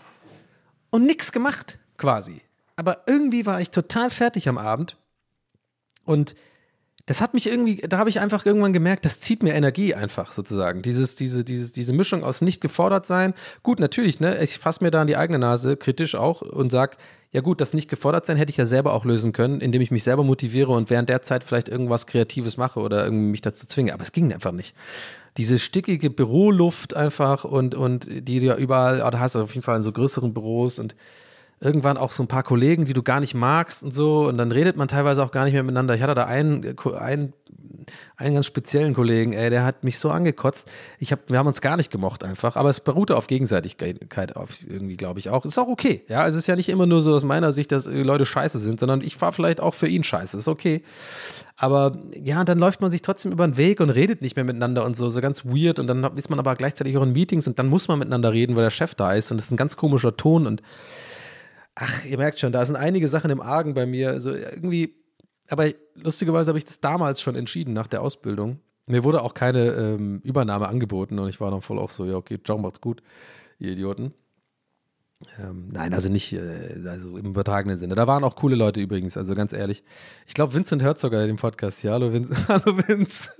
und 0.90 1.06
nichts 1.06 1.32
gemacht, 1.32 1.78
quasi. 1.96 2.42
Aber 2.76 3.04
irgendwie 3.06 3.46
war 3.46 3.60
ich 3.60 3.70
total 3.70 4.10
fertig 4.10 4.48
am 4.48 4.58
Abend 4.58 4.96
und 6.04 6.34
das 7.06 7.22
hat 7.22 7.32
mich 7.32 7.46
irgendwie, 7.46 7.76
da 7.76 7.96
habe 7.96 8.10
ich 8.10 8.20
einfach 8.20 8.44
irgendwann 8.44 8.74
gemerkt, 8.74 9.06
das 9.06 9.18
zieht 9.18 9.42
mir 9.42 9.54
Energie 9.54 9.94
einfach 9.94 10.30
sozusagen. 10.30 10.82
Dieses, 10.82 11.16
diese, 11.16 11.42
dieses, 11.42 11.72
diese 11.72 11.94
Mischung 11.94 12.22
aus 12.22 12.42
nicht 12.42 12.60
gefordert 12.60 13.06
sein. 13.06 13.32
Gut, 13.62 13.80
natürlich, 13.80 14.20
ne? 14.20 14.42
Ich 14.42 14.58
fasse 14.58 14.84
mir 14.84 14.90
da 14.90 15.00
an 15.00 15.06
die 15.06 15.16
eigene 15.16 15.38
Nase, 15.38 15.78
kritisch 15.78 16.16
auch, 16.16 16.42
und 16.42 16.70
sag, 16.70 16.98
ja 17.30 17.40
gut, 17.42 17.60
das 17.60 17.74
nicht 17.74 17.88
gefordert 17.88 18.24
sein 18.24 18.36
hätte 18.36 18.50
ich 18.50 18.56
ja 18.56 18.66
selber 18.66 18.94
auch 18.94 19.04
lösen 19.04 19.32
können, 19.32 19.60
indem 19.60 19.82
ich 19.82 19.90
mich 19.90 20.02
selber 20.02 20.24
motiviere 20.24 20.72
und 20.72 20.88
während 20.88 21.08
der 21.08 21.22
Zeit 21.22 21.44
vielleicht 21.44 21.68
irgendwas 21.68 22.06
Kreatives 22.06 22.56
mache 22.56 22.80
oder 22.80 23.04
irgendwie 23.04 23.30
mich 23.32 23.42
dazu 23.42 23.66
zwinge. 23.66 23.92
Aber 23.92 24.02
es 24.02 24.12
ging 24.12 24.32
einfach 24.32 24.52
nicht 24.52 24.74
diese 25.38 25.58
stickige 25.60 26.10
Büroluft 26.10 26.94
einfach 26.94 27.44
und, 27.44 27.74
und 27.74 28.08
die 28.10 28.40
ja 28.40 28.56
überall, 28.56 29.02
oh, 29.02 29.10
da 29.10 29.20
hast 29.20 29.36
du 29.36 29.42
auf 29.42 29.54
jeden 29.54 29.62
Fall 29.62 29.76
in 29.76 29.82
so 29.82 29.92
größeren 29.92 30.34
Büros 30.34 30.78
und 30.78 30.96
irgendwann 31.60 31.96
auch 31.96 32.12
so 32.12 32.22
ein 32.22 32.28
paar 32.28 32.42
Kollegen, 32.42 32.84
die 32.84 32.92
du 32.92 33.02
gar 33.02 33.20
nicht 33.20 33.34
magst 33.34 33.82
und 33.82 33.92
so 33.92 34.28
und 34.28 34.38
dann 34.38 34.52
redet 34.52 34.76
man 34.76 34.88
teilweise 34.88 35.22
auch 35.24 35.30
gar 35.30 35.44
nicht 35.44 35.54
mehr 35.54 35.62
miteinander. 35.62 35.94
Ich 35.94 36.02
hatte 36.02 36.14
da 36.14 36.24
einen, 36.24 36.76
einen 36.98 37.32
einen 38.16 38.34
ganz 38.34 38.46
speziellen 38.46 38.94
Kollegen, 38.94 39.32
ey, 39.32 39.50
der 39.50 39.64
hat 39.64 39.84
mich 39.84 39.98
so 39.98 40.10
angekotzt. 40.10 40.68
Ich 40.98 41.12
hab, 41.12 41.30
wir 41.30 41.38
haben 41.38 41.46
uns 41.46 41.60
gar 41.60 41.76
nicht 41.76 41.90
gemocht 41.90 42.24
einfach, 42.24 42.56
aber 42.56 42.68
es 42.68 42.80
beruhte 42.80 43.16
auf 43.16 43.26
Gegenseitigkeit 43.26 44.36
auf 44.36 44.58
irgendwie, 44.66 44.96
glaube 44.96 45.20
ich 45.20 45.30
auch. 45.30 45.44
Ist 45.44 45.58
auch 45.58 45.68
okay. 45.68 46.04
Ja, 46.08 46.26
es 46.26 46.34
ist 46.34 46.46
ja 46.46 46.56
nicht 46.56 46.68
immer 46.68 46.86
nur 46.86 47.00
so 47.00 47.14
aus 47.14 47.24
meiner 47.24 47.52
Sicht, 47.52 47.72
dass 47.72 47.86
Leute 47.86 48.26
scheiße 48.26 48.58
sind, 48.58 48.80
sondern 48.80 49.00
ich 49.00 49.20
war 49.20 49.32
vielleicht 49.32 49.60
auch 49.60 49.74
für 49.74 49.88
ihn 49.88 50.02
scheiße. 50.02 50.36
Ist 50.36 50.48
okay. 50.48 50.82
Aber 51.56 51.98
ja, 52.14 52.44
dann 52.44 52.58
läuft 52.58 52.80
man 52.80 52.90
sich 52.90 53.02
trotzdem 53.02 53.32
über 53.32 53.46
den 53.46 53.56
Weg 53.56 53.80
und 53.80 53.90
redet 53.90 54.22
nicht 54.22 54.36
mehr 54.36 54.44
miteinander 54.44 54.84
und 54.84 54.96
so, 54.96 55.10
so 55.10 55.20
ganz 55.20 55.44
weird. 55.44 55.78
Und 55.78 55.86
dann 55.86 56.04
ist 56.16 56.30
man 56.30 56.38
aber 56.38 56.54
gleichzeitig 56.56 56.96
auch 56.96 57.02
in 57.02 57.12
Meetings 57.12 57.46
und 57.48 57.58
dann 57.58 57.68
muss 57.68 57.88
man 57.88 57.98
miteinander 57.98 58.32
reden, 58.32 58.56
weil 58.56 58.64
der 58.64 58.70
Chef 58.70 58.94
da 58.94 59.12
ist. 59.12 59.30
Und 59.30 59.38
das 59.38 59.46
ist 59.46 59.52
ein 59.52 59.56
ganz 59.56 59.76
komischer 59.76 60.16
Ton. 60.16 60.46
Und 60.46 60.62
ach, 61.78 62.04
ihr 62.04 62.18
merkt 62.18 62.40
schon, 62.40 62.52
da 62.52 62.64
sind 62.64 62.76
einige 62.76 63.08
Sachen 63.08 63.30
im 63.30 63.40
Argen 63.40 63.74
bei 63.74 63.86
mir. 63.86 64.10
Also 64.10 64.30
irgendwie, 64.30 64.94
aber 65.48 65.66
lustigerweise 65.94 66.48
habe 66.50 66.58
ich 66.58 66.64
das 66.64 66.80
damals 66.80 67.20
schon 67.20 67.36
entschieden 67.36 67.72
nach 67.72 67.86
der 67.86 68.02
Ausbildung. 68.02 68.60
Mir 68.86 69.04
wurde 69.04 69.22
auch 69.22 69.34
keine 69.34 69.66
ähm, 69.68 70.20
Übernahme 70.24 70.68
angeboten 70.68 71.18
und 71.18 71.28
ich 71.28 71.40
war 71.40 71.50
dann 71.50 71.60
voll 71.60 71.78
auch 71.78 71.90
so, 71.90 72.04
ja, 72.04 72.16
okay, 72.16 72.38
John 72.44 72.62
macht's 72.62 72.80
gut, 72.80 73.02
ihr 73.58 73.72
Idioten. 73.72 74.14
Ähm, 75.38 75.68
nein, 75.72 75.94
also 75.94 76.08
nicht, 76.10 76.32
äh, 76.32 76.88
also 76.88 77.16
im 77.18 77.26
übertragenen 77.26 77.76
Sinne. 77.76 77.94
Da 77.96 78.06
waren 78.06 78.24
auch 78.24 78.36
coole 78.36 78.56
Leute 78.56 78.80
übrigens, 78.80 79.16
also 79.16 79.34
ganz 79.34 79.52
ehrlich. 79.52 79.84
Ich 80.26 80.34
glaube, 80.34 80.54
Vincent 80.54 80.82
hört 80.82 81.00
sogar 81.00 81.26
den 81.26 81.36
Podcast. 81.36 81.82
Ja, 81.82 81.92
hallo, 81.92 82.12
Vin 82.12 82.28
hallo 82.48 82.78
Vince. 82.86 83.30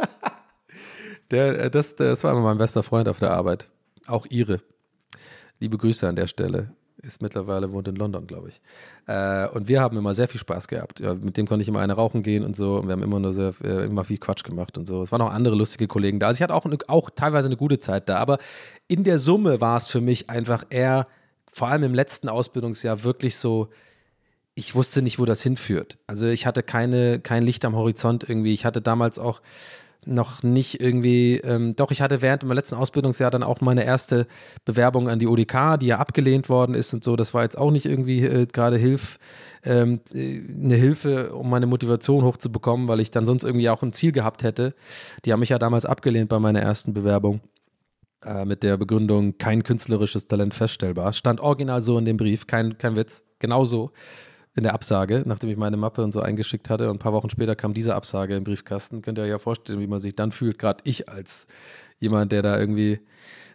der, 1.31 1.59
äh, 1.59 1.71
das, 1.71 1.95
das 1.97 2.25
war 2.25 2.33
immer 2.33 2.43
mein 2.43 2.59
bester 2.59 2.83
Freund 2.83 3.09
auf 3.09 3.21
der 3.21 3.31
Arbeit. 3.31 3.69
Auch 4.07 4.27
ihre. 4.29 4.61
Liebe 5.61 5.79
Grüße 5.79 6.07
an 6.07 6.17
der 6.17 6.27
Stelle. 6.27 6.73
Ist 7.01 7.23
mittlerweile, 7.23 7.71
wohnt 7.73 7.87
in 7.87 7.95
London, 7.95 8.27
glaube 8.27 8.49
ich. 8.49 8.61
Äh, 9.07 9.47
und 9.49 9.69
wir 9.69 9.81
haben 9.81 9.97
immer 9.97 10.15
sehr 10.15 10.27
viel 10.27 10.41
Spaß 10.41 10.67
gehabt. 10.67 10.99
Ja, 10.99 11.15
mit 11.15 11.37
dem 11.37 11.47
konnte 11.47 11.63
ich 11.63 11.69
immer 11.69 11.81
eine 11.81 11.93
rauchen 11.93 12.25
gehen 12.25 12.45
und 12.45 12.57
so. 12.57 12.79
Und 12.79 12.89
wir 12.89 12.93
haben 12.93 13.05
immer 13.05 13.21
nur 13.21 13.33
sehr, 13.33 13.55
äh, 13.63 13.85
immer 13.85 14.03
viel 14.03 14.19
Quatsch 14.19 14.43
gemacht 14.43 14.77
und 14.77 14.87
so. 14.87 15.03
Es 15.03 15.13
waren 15.13 15.23
auch 15.23 15.31
andere 15.31 15.55
lustige 15.55 15.87
Kollegen 15.87 16.19
da. 16.19 16.27
Also 16.27 16.39
ich 16.39 16.43
hatte 16.43 16.55
auch, 16.55 16.67
auch 16.89 17.11
teilweise 17.11 17.47
eine 17.47 17.57
gute 17.57 17.79
Zeit 17.79 18.09
da. 18.09 18.17
Aber 18.17 18.39
in 18.89 19.05
der 19.05 19.21
Summe 19.21 19.61
war 19.61 19.77
es 19.77 19.87
für 19.87 20.01
mich 20.01 20.29
einfach 20.29 20.65
eher 20.71 21.07
vor 21.47 21.69
allem 21.69 21.85
im 21.85 21.95
letzten 21.95 22.29
Ausbildungsjahr 22.29 23.05
wirklich 23.05 23.37
so, 23.37 23.69
ich 24.55 24.75
wusste 24.75 25.01
nicht, 25.03 25.21
wo 25.21 25.25
das 25.25 25.41
hinführt. 25.41 25.99
Also 26.09 26.27
ich 26.27 26.47
hatte 26.47 26.65
keine, 26.65 27.21
kein 27.21 27.45
Licht 27.45 27.65
am 27.65 27.77
Horizont 27.77 28.29
irgendwie. 28.29 28.53
Ich 28.55 28.65
hatte 28.65 28.83
damals 28.83 29.21
auch 29.21 29.41
noch 30.09 30.43
nicht 30.43 30.81
irgendwie, 30.81 31.37
ähm, 31.37 31.77
doch, 31.77 31.91
ich 31.91 32.01
hatte 32.01 32.23
während 32.23 32.43
meinem 32.43 32.57
letzten 32.57 32.77
Ausbildungsjahr 32.77 33.31
dann 33.31 33.43
auch 33.43 33.61
meine 33.61 33.85
erste 33.85 34.27
Bewerbung 34.65 35.09
an 35.09 35.19
die 35.19 35.27
ODK, 35.27 35.79
die 35.79 35.87
ja 35.87 35.99
abgelehnt 35.99 36.49
worden 36.49 36.75
ist 36.75 36.93
und 36.95 37.05
so. 37.05 37.15
Das 37.15 37.35
war 37.35 37.43
jetzt 37.43 37.59
auch 37.59 37.71
nicht 37.71 37.87
irgendwie 37.87 38.25
äh, 38.25 38.47
gerade 38.47 38.77
Hilf, 38.77 39.19
ähm, 39.65 40.01
äh, 40.15 40.41
eine 40.49 40.77
Hilfe, 40.77 41.35
um 41.35 41.51
meine 41.51 41.67
Motivation 41.67 42.25
hochzubekommen, 42.25 42.89
weil 42.89 43.01
ich 43.01 43.11
dann 43.11 43.27
sonst 43.27 43.45
irgendwie 43.45 43.69
auch 43.69 43.83
ein 43.83 43.93
Ziel 43.93 44.13
gehabt 44.13 44.43
hätte. 44.43 44.75
Die 45.25 45.33
haben 45.33 45.41
mich 45.41 45.51
ja 45.51 45.59
damals 45.59 45.85
abgelehnt 45.85 46.29
bei 46.29 46.39
meiner 46.39 46.61
ersten 46.61 46.95
Bewerbung 46.95 47.41
äh, 48.25 48.45
mit 48.45 48.63
der 48.63 48.77
Begründung, 48.77 49.39
kein 49.39 49.63
künstlerisches 49.63 50.25
Talent 50.25 50.55
feststellbar. 50.55 51.13
Stand 51.13 51.41
original 51.41 51.83
so 51.83 51.99
in 51.99 52.05
dem 52.05 52.17
Brief, 52.17 52.47
kein, 52.47 52.79
kein 52.79 52.97
Witz, 52.97 53.25
genauso 53.39 53.93
in 54.59 54.65
der 54.65 54.75
Absage, 54.75 55.23
nachdem 55.25 55.51
ich 55.51 55.57
meine 55.57 55.77
Mappe 55.77 56.03
und 56.05 56.13
so 56.13 56.21
eingeschickt 56.21 56.69
hatte. 56.69 56.91
Und 56.91 56.97
ein 56.97 56.99
paar 56.99 57.13
Wochen 57.13 57.31
später 57.31 57.57
kam 57.57 57.73
diese 57.73 57.95
Absage 57.95 58.37
im 58.37 58.45
Briefkasten. 58.45 59.01
Könnt 59.01 59.19
ihr 59.19 59.25
euch 59.25 59.31
ja 59.31 59.39
vorstellen, 59.39 59.81
wie 59.81 59.87
man 59.87 60.01
sich 60.01 60.15
dann 60.15 60.33
fühlt, 60.33 60.59
gerade 60.59 60.83
ich 60.85 61.09
als 61.09 61.47
jemand, 61.99 62.33
der 62.33 62.43
da 62.43 62.59
irgendwie 62.59 63.01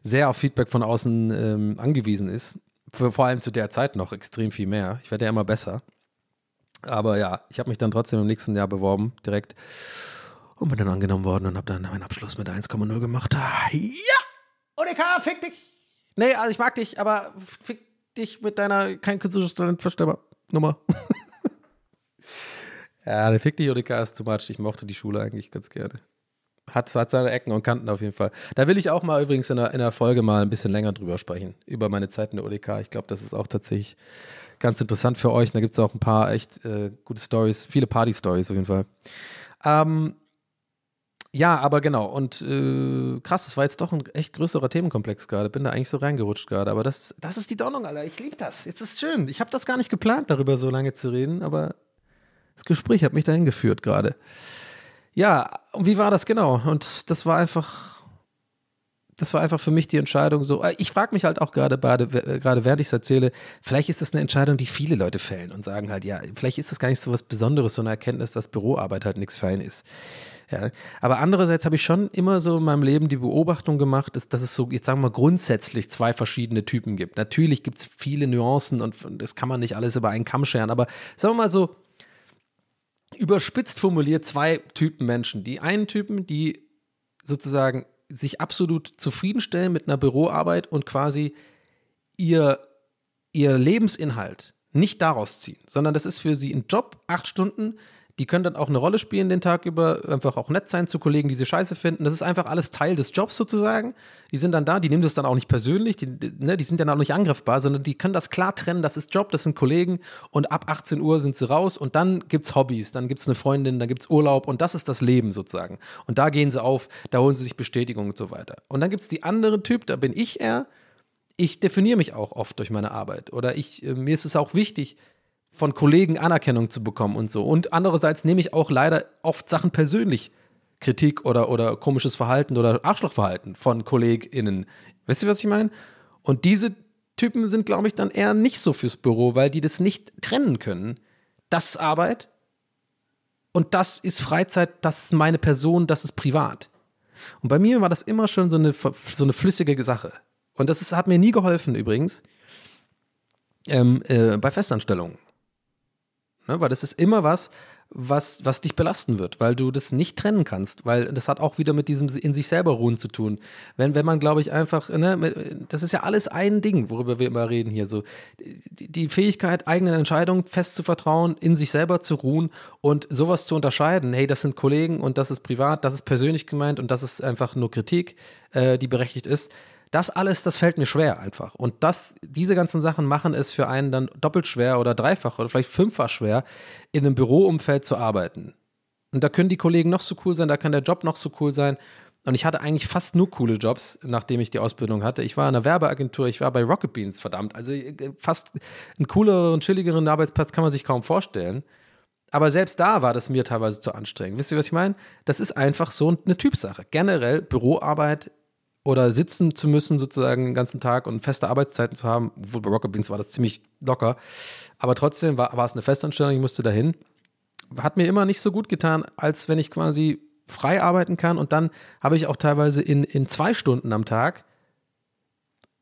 sehr 0.01 0.29
auf 0.29 0.37
Feedback 0.37 0.69
von 0.69 0.81
außen 0.81 1.31
ähm, 1.31 1.79
angewiesen 1.79 2.29
ist. 2.29 2.57
Für, 2.91 3.11
vor 3.11 3.25
allem 3.25 3.41
zu 3.41 3.51
der 3.51 3.69
Zeit 3.69 3.95
noch 3.95 4.13
extrem 4.13 4.51
viel 4.51 4.67
mehr. 4.67 4.99
Ich 5.03 5.11
werde 5.11 5.25
ja 5.25 5.29
immer 5.29 5.43
besser. 5.43 5.81
Aber 6.81 7.17
ja, 7.17 7.41
ich 7.49 7.59
habe 7.59 7.69
mich 7.69 7.77
dann 7.77 7.91
trotzdem 7.91 8.19
im 8.19 8.27
nächsten 8.27 8.55
Jahr 8.55 8.67
beworben, 8.67 9.13
direkt. 9.25 9.55
Und 10.55 10.69
bin 10.69 10.77
dann 10.77 10.89
angenommen 10.89 11.23
worden 11.23 11.45
und 11.45 11.57
habe 11.57 11.65
dann 11.65 11.83
meinen 11.83 12.03
Abschluss 12.03 12.37
mit 12.37 12.49
1,0 12.49 12.99
gemacht. 12.99 13.33
Ja! 13.33 13.79
ODK, 14.75 15.21
fick 15.21 15.41
dich. 15.41 15.53
Nee, 16.15 16.33
also 16.35 16.51
ich 16.51 16.59
mag 16.59 16.75
dich, 16.75 16.99
aber 16.99 17.33
fick 17.39 17.79
dich 18.17 18.41
mit 18.41 18.59
deiner 18.59 18.95
kein 18.97 19.19
künstlerisches 19.19 19.55
Talent 19.55 19.81
verstellbar 19.81 20.19
Nummer. 20.51 20.77
ja, 23.05 23.29
der 23.29 23.39
fick 23.39 23.57
dich 23.57 23.69
ODK 23.69 23.89
ist 24.01 24.17
too 24.17 24.23
much. 24.23 24.49
Ich 24.49 24.59
mochte 24.59 24.85
die 24.85 24.93
Schule 24.93 25.21
eigentlich 25.21 25.51
ganz 25.51 25.69
gerne. 25.69 25.99
Hat, 26.69 26.93
hat 26.95 27.11
seine 27.11 27.29
Ecken 27.29 27.51
und 27.51 27.63
Kanten 27.63 27.89
auf 27.89 28.01
jeden 28.01 28.13
Fall. 28.13 28.31
Da 28.55 28.67
will 28.67 28.77
ich 28.77 28.89
auch 28.89 29.03
mal 29.03 29.21
übrigens 29.21 29.49
in 29.49 29.57
der, 29.57 29.73
in 29.73 29.79
der 29.79 29.91
Folge 29.91 30.21
mal 30.21 30.41
ein 30.41 30.49
bisschen 30.49 30.71
länger 30.71 30.93
drüber 30.93 31.17
sprechen, 31.17 31.55
über 31.65 31.89
meine 31.89 32.09
Zeit 32.09 32.31
in 32.31 32.37
der 32.37 32.45
ODK. 32.45 32.79
Ich 32.81 32.89
glaube, 32.89 33.07
das 33.07 33.21
ist 33.21 33.33
auch 33.33 33.47
tatsächlich 33.47 33.97
ganz 34.59 34.79
interessant 34.79 35.17
für 35.17 35.31
euch. 35.31 35.51
Da 35.51 35.59
gibt 35.59 35.73
es 35.73 35.79
auch 35.79 35.93
ein 35.93 35.99
paar 35.99 36.31
echt 36.31 36.63
äh, 36.65 36.91
gute 37.03 37.21
Stories, 37.21 37.65
viele 37.65 37.85
Party-Stories 37.85 38.49
auf 38.49 38.55
jeden 38.55 38.65
Fall. 38.65 38.85
Ähm, 39.65 40.15
ja, 41.35 41.57
aber 41.57 41.81
genau. 41.81 42.05
Und 42.05 42.41
äh, 42.43 43.19
krass, 43.21 43.45
das 43.45 43.57
war 43.57 43.63
jetzt 43.63 43.81
doch 43.81 43.91
ein 43.91 44.05
echt 44.13 44.33
größerer 44.33 44.69
Themenkomplex 44.69 45.27
gerade. 45.27 45.49
Bin 45.49 45.63
da 45.63 45.71
eigentlich 45.71 45.89
so 45.89 45.97
reingerutscht 45.97 46.47
gerade. 46.47 46.69
Aber 46.69 46.83
das, 46.83 47.15
das 47.19 47.37
ist 47.37 47.49
die 47.49 47.57
Donnung, 47.57 47.87
Alter. 47.87 48.05
Ich 48.05 48.19
liebe 48.19 48.35
das. 48.35 48.65
Jetzt 48.65 48.81
ist 48.81 48.99
schön. 48.99 49.27
Ich 49.27 49.39
habe 49.39 49.49
das 49.49 49.65
gar 49.65 49.77
nicht 49.77 49.89
geplant, 49.89 50.29
darüber 50.29 50.57
so 50.57 50.69
lange 50.69 50.93
zu 50.93 51.09
reden, 51.09 51.41
aber 51.41 51.73
das 52.55 52.65
Gespräch 52.65 53.03
hat 53.03 53.13
mich 53.13 53.23
dahin 53.23 53.45
geführt 53.45 53.81
gerade. 53.81 54.15
Ja, 55.15 55.49
und 55.71 55.87
wie 55.87 55.97
war 55.97 56.11
das 56.11 56.27
genau? 56.27 56.61
Und 56.65 57.09
das 57.09 57.25
war 57.25 57.37
einfach, 57.37 58.03
das 59.17 59.33
war 59.33 59.41
einfach 59.41 59.59
für 59.59 59.71
mich 59.71 59.87
die 59.87 59.97
Entscheidung 59.97 60.43
so. 60.43 60.63
Äh, 60.63 60.75
ich 60.77 60.91
frage 60.91 61.15
mich 61.15 61.25
halt 61.25 61.41
auch 61.41 61.51
gerade, 61.51 61.75
äh, 61.75 62.39
gerade 62.39 62.63
während 62.63 62.79
ich 62.79 62.87
es 62.87 62.93
erzähle, 62.93 63.31
vielleicht 63.63 63.89
ist 63.89 64.01
das 64.01 64.13
eine 64.13 64.21
Entscheidung, 64.21 64.57
die 64.57 64.67
viele 64.67 64.95
Leute 64.95 65.17
fällen 65.17 65.51
und 65.51 65.65
sagen 65.65 65.91
halt, 65.91 66.05
ja, 66.05 66.21
vielleicht 66.35 66.59
ist 66.59 66.71
das 66.71 66.77
gar 66.77 66.89
nicht 66.89 66.99
so 66.99 67.11
was 67.11 67.23
Besonderes, 67.23 67.73
so 67.73 67.81
eine 67.81 67.89
Erkenntnis, 67.89 68.31
dass 68.31 68.47
Büroarbeit 68.47 69.05
halt 69.05 69.17
nichts 69.17 69.39
für 69.39 69.47
einen 69.47 69.61
ist. 69.61 69.83
Ja. 70.53 70.69
Aber 71.01 71.19
andererseits 71.19 71.65
habe 71.65 71.75
ich 71.75 71.81
schon 71.81 72.09
immer 72.09 72.39
so 72.39 72.57
in 72.57 72.63
meinem 72.63 72.83
Leben 72.83 73.09
die 73.09 73.17
Beobachtung 73.17 73.77
gemacht, 73.77 74.15
dass, 74.15 74.29
dass 74.29 74.41
es 74.41 74.55
so, 74.55 74.69
jetzt 74.71 74.85
sagen 74.85 74.99
wir 74.99 75.09
mal, 75.09 75.13
grundsätzlich 75.13 75.89
zwei 75.89 76.13
verschiedene 76.13 76.63
Typen 76.63 76.95
gibt. 76.95 77.17
Natürlich 77.17 77.63
gibt 77.63 77.79
es 77.79 77.85
viele 77.85 78.27
Nuancen 78.27 78.81
und, 78.81 78.95
das 79.21 79.35
kann 79.35 79.49
man 79.49 79.59
nicht 79.59 79.75
alles 79.75 79.95
über 79.95 80.09
einen 80.09 80.25
Kamm 80.25 80.45
scheren, 80.45 80.69
aber 80.69 80.87
sagen 81.15 81.33
wir 81.33 81.43
mal 81.43 81.49
so, 81.49 81.75
überspitzt 83.17 83.79
formuliert 83.79 84.25
zwei 84.25 84.57
Typen 84.73 85.07
Menschen. 85.07 85.43
Die 85.43 85.59
einen 85.59 85.87
Typen, 85.87 86.27
die 86.27 86.67
sozusagen 87.23 87.85
sich 88.09 88.41
absolut 88.41 88.87
zufriedenstellen 88.87 89.73
mit 89.73 89.87
einer 89.87 89.97
Büroarbeit 89.97 90.67
und 90.67 90.85
quasi 90.85 91.33
ihr, 92.17 92.59
ihr 93.31 93.57
Lebensinhalt 93.57 94.53
nicht 94.71 95.01
daraus 95.01 95.39
ziehen, 95.39 95.59
sondern 95.67 95.93
das 95.93 96.05
ist 96.05 96.19
für 96.19 96.35
sie 96.35 96.53
ein 96.53 96.65
Job, 96.69 97.01
acht 97.07 97.27
Stunden, 97.27 97.75
die 98.19 98.27
können 98.27 98.43
dann 98.43 98.55
auch 98.55 98.69
eine 98.69 98.77
Rolle 98.77 98.99
spielen 98.99 99.27
den 99.27 99.41
Tag 99.41 99.65
über, 99.65 100.01
einfach 100.07 100.37
auch 100.37 100.49
nett 100.49 100.67
sein 100.67 100.85
zu 100.85 100.99
Kollegen, 100.99 101.29
die 101.29 101.35
sie 101.35 101.47
scheiße 101.47 101.75
finden. 101.75 102.03
Das 102.03 102.13
ist 102.13 102.21
einfach 102.21 102.45
alles 102.45 102.69
Teil 102.69 102.95
des 102.95 103.11
Jobs 103.11 103.35
sozusagen. 103.35 103.95
Die 104.31 104.37
sind 104.37 104.51
dann 104.51 104.65
da, 104.65 104.79
die 104.79 104.89
nehmen 104.89 105.01
das 105.01 105.15
dann 105.15 105.25
auch 105.25 105.33
nicht 105.33 105.47
persönlich, 105.47 105.95
die, 105.95 106.07
ne, 106.37 106.55
die 106.55 106.63
sind 106.63 106.79
dann 106.79 106.89
auch 106.89 106.97
nicht 106.97 107.13
angreifbar, 107.13 107.59
sondern 107.59 107.81
die 107.81 107.95
können 107.95 108.13
das 108.13 108.29
klar 108.29 108.53
trennen, 108.53 108.83
das 108.83 108.97
ist 108.97 109.13
Job, 109.15 109.31
das 109.31 109.43
sind 109.43 109.55
Kollegen 109.55 109.99
und 110.29 110.51
ab 110.51 110.65
18 110.67 111.01
Uhr 111.01 111.21
sind 111.21 111.35
sie 111.35 111.49
raus 111.49 111.75
und 111.75 111.95
dann 111.95 112.27
gibt 112.27 112.45
es 112.45 112.53
Hobbys, 112.53 112.91
dann 112.91 113.07
gibt 113.07 113.19
es 113.19 113.27
eine 113.27 113.35
Freundin, 113.35 113.79
dann 113.79 113.87
gibt 113.87 114.03
es 114.03 114.09
Urlaub 114.11 114.47
und 114.47 114.61
das 114.61 114.75
ist 114.75 114.89
das 114.89 115.01
Leben 115.01 115.31
sozusagen. 115.31 115.79
Und 116.05 116.19
da 116.19 116.29
gehen 116.29 116.51
sie 116.51 116.61
auf, 116.61 116.89
da 117.09 117.19
holen 117.19 117.35
sie 117.35 117.43
sich 117.43 117.57
Bestätigung 117.57 118.09
und 118.09 118.17
so 118.17 118.29
weiter. 118.29 118.57
Und 118.67 118.81
dann 118.81 118.91
gibt 118.91 119.01
es 119.01 119.07
die 119.07 119.23
andere 119.23 119.63
Typ, 119.63 119.87
da 119.87 119.95
bin 119.95 120.13
ich 120.15 120.39
eher, 120.39 120.67
ich 121.35 121.59
definiere 121.59 121.97
mich 121.97 122.13
auch 122.13 122.31
oft 122.33 122.59
durch 122.59 122.69
meine 122.69 122.91
Arbeit 122.91 123.33
oder 123.33 123.55
ich, 123.57 123.83
äh, 123.83 123.95
mir 123.95 124.13
ist 124.13 124.25
es 124.25 124.35
auch 124.35 124.53
wichtig, 124.53 124.97
von 125.53 125.73
Kollegen 125.73 126.17
Anerkennung 126.17 126.69
zu 126.69 126.83
bekommen 126.83 127.15
und 127.15 127.31
so. 127.31 127.43
Und 127.43 127.73
andererseits 127.73 128.23
nehme 128.25 128.41
ich 128.41 128.53
auch 128.53 128.71
leider 128.71 129.05
oft 129.21 129.49
Sachen 129.49 129.71
persönlich. 129.71 130.31
Kritik 130.79 131.25
oder, 131.25 131.49
oder 131.49 131.77
komisches 131.77 132.15
Verhalten 132.15 132.57
oder 132.57 132.83
Arschlochverhalten 132.83 133.55
von 133.55 133.85
KollegInnen. 133.85 134.65
Wisst 135.05 135.23
ihr, 135.23 135.29
was 135.29 135.39
ich 135.39 135.47
meine? 135.47 135.69
Und 136.23 136.43
diese 136.43 136.75
Typen 137.15 137.47
sind, 137.47 137.65
glaube 137.65 137.87
ich, 137.87 137.95
dann 137.95 138.11
eher 138.11 138.33
nicht 138.33 138.59
so 138.59 138.73
fürs 138.73 138.97
Büro, 138.97 139.35
weil 139.35 139.49
die 139.49 139.61
das 139.61 139.79
nicht 139.79 140.11
trennen 140.21 140.59
können. 140.59 140.99
Das 141.49 141.69
ist 141.69 141.77
Arbeit 141.77 142.27
und 143.53 143.73
das 143.73 143.99
ist 143.99 144.19
Freizeit, 144.19 144.71
das 144.81 145.05
ist 145.05 145.13
meine 145.13 145.37
Person, 145.37 145.87
das 145.87 146.03
ist 146.03 146.13
privat. 146.13 146.69
Und 147.41 147.49
bei 147.49 147.59
mir 147.59 147.79
war 147.79 147.89
das 147.89 148.01
immer 148.01 148.27
schon 148.27 148.49
so 148.49 148.57
eine, 148.57 148.73
so 148.73 149.23
eine 149.23 149.33
flüssige 149.33 149.81
Sache. 149.83 150.11
Und 150.55 150.69
das 150.69 150.81
ist, 150.81 150.91
hat 150.91 151.07
mir 151.07 151.19
nie 151.19 151.31
geholfen 151.31 151.75
übrigens 151.75 152.23
ähm, 153.67 154.01
äh, 154.07 154.37
bei 154.37 154.51
Festanstellungen. 154.51 155.17
Ne? 156.47 156.59
Weil 156.59 156.69
das 156.69 156.83
ist 156.83 156.93
immer 156.99 157.23
was, 157.23 157.49
was, 157.95 158.43
was 158.43 158.61
dich 158.61 158.75
belasten 158.75 159.19
wird, 159.19 159.39
weil 159.39 159.55
du 159.55 159.69
das 159.69 159.91
nicht 159.91 160.17
trennen 160.17 160.43
kannst, 160.43 160.85
weil 160.85 161.11
das 161.13 161.27
hat 161.27 161.39
auch 161.39 161.59
wieder 161.59 161.73
mit 161.73 161.87
diesem 161.87 162.09
in 162.09 162.33
sich 162.33 162.47
selber 162.47 162.71
ruhen 162.71 162.97
zu 162.97 163.07
tun. 163.07 163.39
Wenn, 163.77 163.93
wenn 163.93 164.05
man, 164.05 164.19
glaube 164.19 164.41
ich, 164.41 164.51
einfach, 164.51 164.89
ne, 164.89 165.65
das 165.69 165.83
ist 165.83 165.91
ja 165.91 166.01
alles 166.01 166.27
ein 166.27 166.61
Ding, 166.61 166.89
worüber 166.89 167.19
wir 167.19 167.27
immer 167.27 167.49
reden 167.49 167.69
hier, 167.69 167.85
so 167.85 168.03
die, 168.71 168.91
die 168.91 169.09
Fähigkeit, 169.09 169.67
eigenen 169.67 169.93
Entscheidungen 169.93 170.43
fest 170.45 170.75
zu 170.75 170.81
vertrauen, 170.81 171.35
in 171.39 171.55
sich 171.55 171.69
selber 171.69 171.99
zu 171.99 172.15
ruhen 172.15 172.49
und 172.81 173.07
sowas 173.11 173.45
zu 173.45 173.55
unterscheiden. 173.55 174.13
Hey, 174.13 174.25
das 174.25 174.41
sind 174.41 174.55
Kollegen 174.55 174.99
und 174.99 175.19
das 175.19 175.29
ist 175.29 175.41
privat, 175.41 175.85
das 175.85 175.93
ist 175.93 176.03
persönlich 176.03 176.47
gemeint 176.47 176.79
und 176.79 176.89
das 176.89 177.03
ist 177.03 177.23
einfach 177.23 177.55
nur 177.55 177.69
Kritik, 177.69 178.15
äh, 178.51 178.79
die 178.79 178.87
berechtigt 178.87 179.27
ist 179.27 179.51
das 179.93 180.09
alles, 180.09 180.41
das 180.41 180.57
fällt 180.57 180.79
mir 180.79 180.87
schwer 180.87 181.19
einfach. 181.19 181.53
Und 181.53 181.75
das, 181.81 182.15
diese 182.25 182.55
ganzen 182.55 182.81
Sachen 182.81 183.05
machen 183.05 183.35
es 183.35 183.51
für 183.51 183.67
einen 183.67 183.91
dann 183.91 184.09
doppelt 184.19 184.47
schwer 184.47 184.79
oder 184.79 184.95
dreifach 184.95 185.37
oder 185.37 185.49
vielleicht 185.49 185.69
fünffach 185.69 186.09
schwer, 186.09 186.43
in 186.91 187.05
einem 187.05 187.13
Büroumfeld 187.13 187.85
zu 187.85 187.95
arbeiten. 187.95 188.55
Und 189.11 189.23
da 189.23 189.29
können 189.29 189.49
die 189.49 189.57
Kollegen 189.57 189.91
noch 189.91 190.01
so 190.01 190.15
cool 190.25 190.33
sein, 190.33 190.47
da 190.47 190.57
kann 190.57 190.71
der 190.71 190.81
Job 190.81 191.03
noch 191.03 191.15
so 191.15 191.31
cool 191.39 191.53
sein. 191.53 191.77
Und 192.25 192.33
ich 192.33 192.43
hatte 192.43 192.61
eigentlich 192.61 192.87
fast 192.87 193.15
nur 193.15 193.29
coole 193.29 193.55
Jobs, 193.55 193.99
nachdem 194.03 194.39
ich 194.39 194.49
die 194.49 194.57
Ausbildung 194.57 195.03
hatte. 195.03 195.21
Ich 195.21 195.37
war 195.37 195.47
in 195.47 195.55
einer 195.55 195.63
Werbeagentur, 195.63 196.27
ich 196.27 196.41
war 196.41 196.49
bei 196.49 196.63
Rocket 196.63 196.91
Beans, 196.91 197.19
verdammt. 197.19 197.55
Also 197.55 197.73
äh, 197.73 197.93
fast 198.17 198.53
einen 198.97 199.07
cooleren, 199.07 199.59
chilligeren 199.59 200.07
Arbeitsplatz 200.07 200.51
kann 200.53 200.63
man 200.63 200.71
sich 200.71 200.83
kaum 200.83 201.03
vorstellen. 201.03 201.63
Aber 202.31 202.49
selbst 202.49 202.79
da 202.79 203.03
war 203.03 203.13
das 203.13 203.29
mir 203.29 203.43
teilweise 203.43 203.79
zu 203.79 203.93
anstrengend. 203.93 204.39
Wisst 204.39 204.51
ihr, 204.51 204.57
was 204.57 204.65
ich 204.65 204.71
meine? 204.71 204.95
Das 205.25 205.39
ist 205.39 205.51
einfach 205.55 205.91
so 205.91 206.17
eine 206.25 206.35
Typsache. 206.35 206.83
Generell 206.89 207.43
Büroarbeit 207.43 208.31
oder 208.83 209.11
sitzen 209.11 209.55
zu 209.55 209.67
müssen, 209.67 209.97
sozusagen 209.97 210.45
den 210.45 210.53
ganzen 210.53 210.79
Tag 210.79 211.07
und 211.07 211.23
feste 211.23 211.49
Arbeitszeiten 211.49 211.95
zu 211.95 212.07
haben. 212.07 212.31
Obwohl 212.35 212.61
bei 212.61 212.69
Rocket 212.69 212.91
Beans 212.91 213.09
war 213.09 213.17
das 213.17 213.31
ziemlich 213.31 213.61
locker. 213.79 214.17
Aber 214.77 214.95
trotzdem 214.95 215.37
war, 215.37 215.55
war 215.55 215.65
es 215.65 215.73
eine 215.73 215.81
Festanstellung, 215.81 216.33
ich 216.33 216.41
musste 216.41 216.63
dahin. 216.63 216.95
Hat 217.77 217.97
mir 217.97 218.05
immer 218.05 218.25
nicht 218.25 218.41
so 218.41 218.51
gut 218.51 218.67
getan, 218.67 219.05
als 219.15 219.47
wenn 219.47 219.57
ich 219.57 219.71
quasi 219.71 220.19
frei 220.47 220.81
arbeiten 220.81 221.15
kann. 221.15 221.37
Und 221.37 221.53
dann 221.53 221.69
habe 222.01 222.17
ich 222.17 222.27
auch 222.27 222.35
teilweise 222.35 222.81
in, 222.81 223.03
in 223.03 223.27
zwei 223.27 223.53
Stunden 223.53 223.93
am 223.93 224.05
Tag 224.05 224.45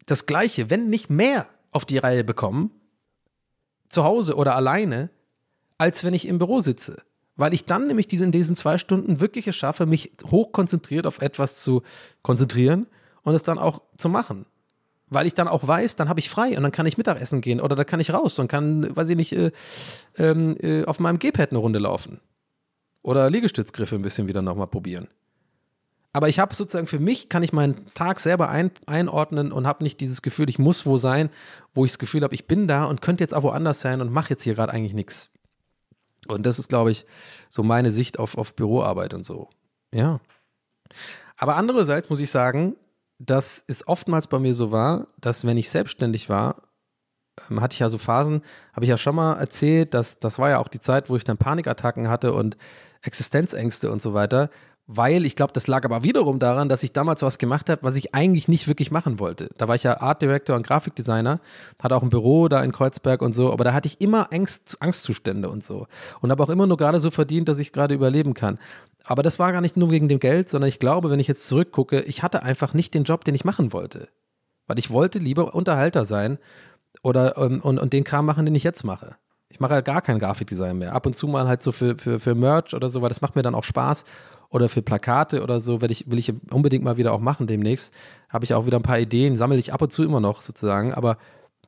das 0.05 0.25
Gleiche, 0.25 0.69
wenn 0.69 0.89
nicht 0.89 1.09
mehr, 1.09 1.47
auf 1.71 1.85
die 1.85 1.97
Reihe 1.97 2.23
bekommen, 2.23 2.71
zu 3.87 4.03
Hause 4.03 4.35
oder 4.35 4.55
alleine, 4.55 5.09
als 5.77 6.03
wenn 6.03 6.13
ich 6.13 6.27
im 6.27 6.37
Büro 6.37 6.59
sitze. 6.59 7.01
Weil 7.41 7.55
ich 7.55 7.65
dann 7.65 7.87
nämlich 7.87 8.07
diese, 8.07 8.23
in 8.23 8.31
diesen 8.31 8.55
zwei 8.55 8.77
Stunden 8.77 9.19
wirklich 9.19 9.47
es 9.47 9.55
schaffe, 9.55 9.87
mich 9.87 10.11
hochkonzentriert 10.29 11.07
auf 11.07 11.23
etwas 11.23 11.63
zu 11.63 11.81
konzentrieren 12.21 12.85
und 13.23 13.33
es 13.33 13.41
dann 13.41 13.57
auch 13.57 13.81
zu 13.97 14.09
machen. 14.09 14.45
Weil 15.07 15.25
ich 15.25 15.33
dann 15.33 15.47
auch 15.47 15.67
weiß, 15.67 15.95
dann 15.95 16.07
habe 16.07 16.19
ich 16.19 16.29
frei 16.29 16.55
und 16.55 16.61
dann 16.61 16.71
kann 16.71 16.85
ich 16.85 16.99
Mittagessen 16.99 17.41
gehen 17.41 17.59
oder 17.59 17.75
da 17.75 17.83
kann 17.83 17.99
ich 17.99 18.13
raus 18.13 18.37
und 18.37 18.47
kann, 18.47 18.95
weiß 18.95 19.09
ich 19.09 19.15
nicht, 19.15 19.33
äh, 19.33 19.51
äh, 20.19 20.85
auf 20.85 20.99
meinem 20.99 21.17
Gehpad 21.17 21.49
eine 21.49 21.57
Runde 21.57 21.79
laufen. 21.79 22.19
Oder 23.01 23.27
Liegestützgriffe 23.31 23.95
ein 23.95 24.03
bisschen 24.03 24.27
wieder 24.27 24.43
nochmal 24.43 24.67
probieren. 24.67 25.07
Aber 26.13 26.29
ich 26.29 26.37
habe 26.37 26.53
sozusagen 26.53 26.85
für 26.85 26.99
mich, 26.99 27.27
kann 27.27 27.41
ich 27.41 27.53
meinen 27.53 27.91
Tag 27.95 28.19
selber 28.19 28.49
ein, 28.49 28.69
einordnen 28.85 29.51
und 29.51 29.65
habe 29.65 29.83
nicht 29.83 29.99
dieses 29.99 30.21
Gefühl, 30.21 30.47
ich 30.47 30.59
muss 30.59 30.85
wo 30.85 30.99
sein, 30.99 31.31
wo 31.73 31.85
ich 31.85 31.91
das 31.93 31.97
Gefühl 31.97 32.21
habe, 32.21 32.35
ich 32.35 32.45
bin 32.45 32.67
da 32.67 32.85
und 32.85 33.01
könnte 33.01 33.23
jetzt 33.23 33.33
auch 33.33 33.41
woanders 33.41 33.81
sein 33.81 33.99
und 33.99 34.11
mache 34.11 34.29
jetzt 34.29 34.43
hier 34.43 34.53
gerade 34.53 34.71
eigentlich 34.71 34.93
nichts. 34.93 35.31
Und 36.31 36.45
das 36.45 36.59
ist, 36.59 36.69
glaube 36.69 36.91
ich, 36.91 37.05
so 37.49 37.63
meine 37.63 37.91
Sicht 37.91 38.19
auf, 38.19 38.37
auf 38.37 38.55
Büroarbeit 38.55 39.13
und 39.13 39.23
so. 39.23 39.49
Ja. 39.93 40.19
Aber 41.37 41.55
andererseits 41.55 42.09
muss 42.09 42.19
ich 42.19 42.31
sagen, 42.31 42.75
dass 43.19 43.63
es 43.67 43.87
oftmals 43.87 44.27
bei 44.27 44.39
mir 44.39 44.53
so 44.53 44.71
war, 44.71 45.07
dass 45.19 45.45
wenn 45.45 45.57
ich 45.57 45.69
selbstständig 45.69 46.29
war, 46.29 46.63
ähm, 47.49 47.61
hatte 47.61 47.73
ich 47.73 47.79
ja 47.79 47.89
so 47.89 47.97
Phasen, 47.97 48.41
habe 48.73 48.85
ich 48.85 48.89
ja 48.89 48.97
schon 48.97 49.15
mal 49.15 49.35
erzählt, 49.35 49.93
dass 49.93 50.19
das 50.19 50.39
war 50.39 50.49
ja 50.49 50.59
auch 50.59 50.67
die 50.67 50.79
Zeit, 50.79 51.09
wo 51.09 51.15
ich 51.15 51.23
dann 51.23 51.37
Panikattacken 51.37 52.09
hatte 52.09 52.33
und 52.33 52.57
Existenzängste 53.03 53.91
und 53.91 54.01
so 54.01 54.13
weiter, 54.13 54.49
weil 54.87 55.25
ich 55.25 55.35
glaube, 55.35 55.53
das 55.53 55.67
lag 55.67 55.85
aber 55.85 56.03
wiederum 56.03 56.39
daran, 56.39 56.67
dass 56.67 56.83
ich 56.83 56.91
damals 56.91 57.21
was 57.21 57.37
gemacht 57.37 57.69
habe, 57.69 57.83
was 57.83 57.95
ich 57.95 58.13
eigentlich 58.13 58.47
nicht 58.47 58.67
wirklich 58.67 58.91
machen 58.91 59.19
wollte. 59.19 59.49
Da 59.57 59.67
war 59.67 59.75
ich 59.75 59.83
ja 59.83 60.01
Art 60.01 60.21
Director 60.21 60.55
und 60.55 60.65
Grafikdesigner, 60.65 61.39
hatte 61.81 61.95
auch 61.95 62.03
ein 62.03 62.09
Büro 62.09 62.47
da 62.47 62.63
in 62.63 62.71
Kreuzberg 62.71 63.21
und 63.21 63.33
so, 63.33 63.53
aber 63.53 63.63
da 63.63 63.73
hatte 63.73 63.87
ich 63.87 64.01
immer 64.01 64.33
Angst, 64.33 64.77
Angstzustände 64.79 65.49
und 65.49 65.63
so 65.63 65.87
und 66.21 66.31
habe 66.31 66.43
auch 66.43 66.49
immer 66.49 66.67
nur 66.67 66.77
gerade 66.77 66.99
so 66.99 67.11
verdient, 67.11 67.47
dass 67.47 67.59
ich 67.59 67.71
gerade 67.71 67.95
überleben 67.95 68.33
kann. 68.33 68.59
Aber 69.03 69.23
das 69.23 69.39
war 69.39 69.51
gar 69.51 69.61
nicht 69.61 69.77
nur 69.77 69.91
wegen 69.91 70.07
dem 70.07 70.19
Geld, 70.19 70.49
sondern 70.49 70.67
ich 70.67 70.79
glaube, 70.79 71.09
wenn 71.09 71.19
ich 71.19 71.27
jetzt 71.27 71.47
zurückgucke, 71.47 72.01
ich 72.01 72.23
hatte 72.23 72.43
einfach 72.43 72.73
nicht 72.73 72.93
den 72.93 73.03
Job, 73.03 73.23
den 73.23 73.35
ich 73.35 73.45
machen 73.45 73.73
wollte. 73.73 74.09
Weil 74.67 74.77
ich 74.77 74.91
wollte 74.91 75.19
lieber 75.19 75.55
Unterhalter 75.55 76.05
sein 76.05 76.37
oder 77.01 77.37
ähm, 77.37 77.61
und, 77.61 77.79
und 77.79 77.93
den 77.93 78.03
Kram 78.03 78.25
machen, 78.25 78.45
den 78.45 78.55
ich 78.55 78.63
jetzt 78.63 78.83
mache. 78.83 79.15
Ich 79.49 79.59
mache 79.59 79.73
ja 79.73 79.81
gar 79.81 80.01
kein 80.01 80.19
Grafikdesign 80.19 80.77
mehr. 80.77 80.93
Ab 80.93 81.05
und 81.05 81.15
zu 81.15 81.27
mal 81.27 81.47
halt 81.47 81.61
so 81.61 81.71
für, 81.71 81.97
für, 81.97 82.19
für 82.19 82.35
Merch 82.35 82.73
oder 82.73 82.89
so, 82.89 83.01
weil 83.01 83.09
das 83.09 83.21
macht 83.21 83.35
mir 83.35 83.41
dann 83.41 83.55
auch 83.55 83.63
Spaß. 83.63 84.05
Oder 84.51 84.69
für 84.69 84.81
Plakate 84.81 85.41
oder 85.41 85.59
so, 85.59 85.81
will 85.81 85.91
ich, 85.91 86.11
will 86.11 86.19
ich 86.19 86.33
unbedingt 86.51 86.83
mal 86.83 86.97
wieder 86.97 87.13
auch 87.13 87.19
machen 87.19 87.47
demnächst. 87.47 87.93
Habe 88.29 88.45
ich 88.45 88.53
auch 88.53 88.65
wieder 88.65 88.77
ein 88.77 88.83
paar 88.83 88.99
Ideen, 88.99 89.35
sammle 89.35 89.57
ich 89.57 89.73
ab 89.73 89.81
und 89.81 89.91
zu 89.91 90.03
immer 90.03 90.19
noch 90.19 90.41
sozusagen, 90.41 90.93
aber 90.93 91.17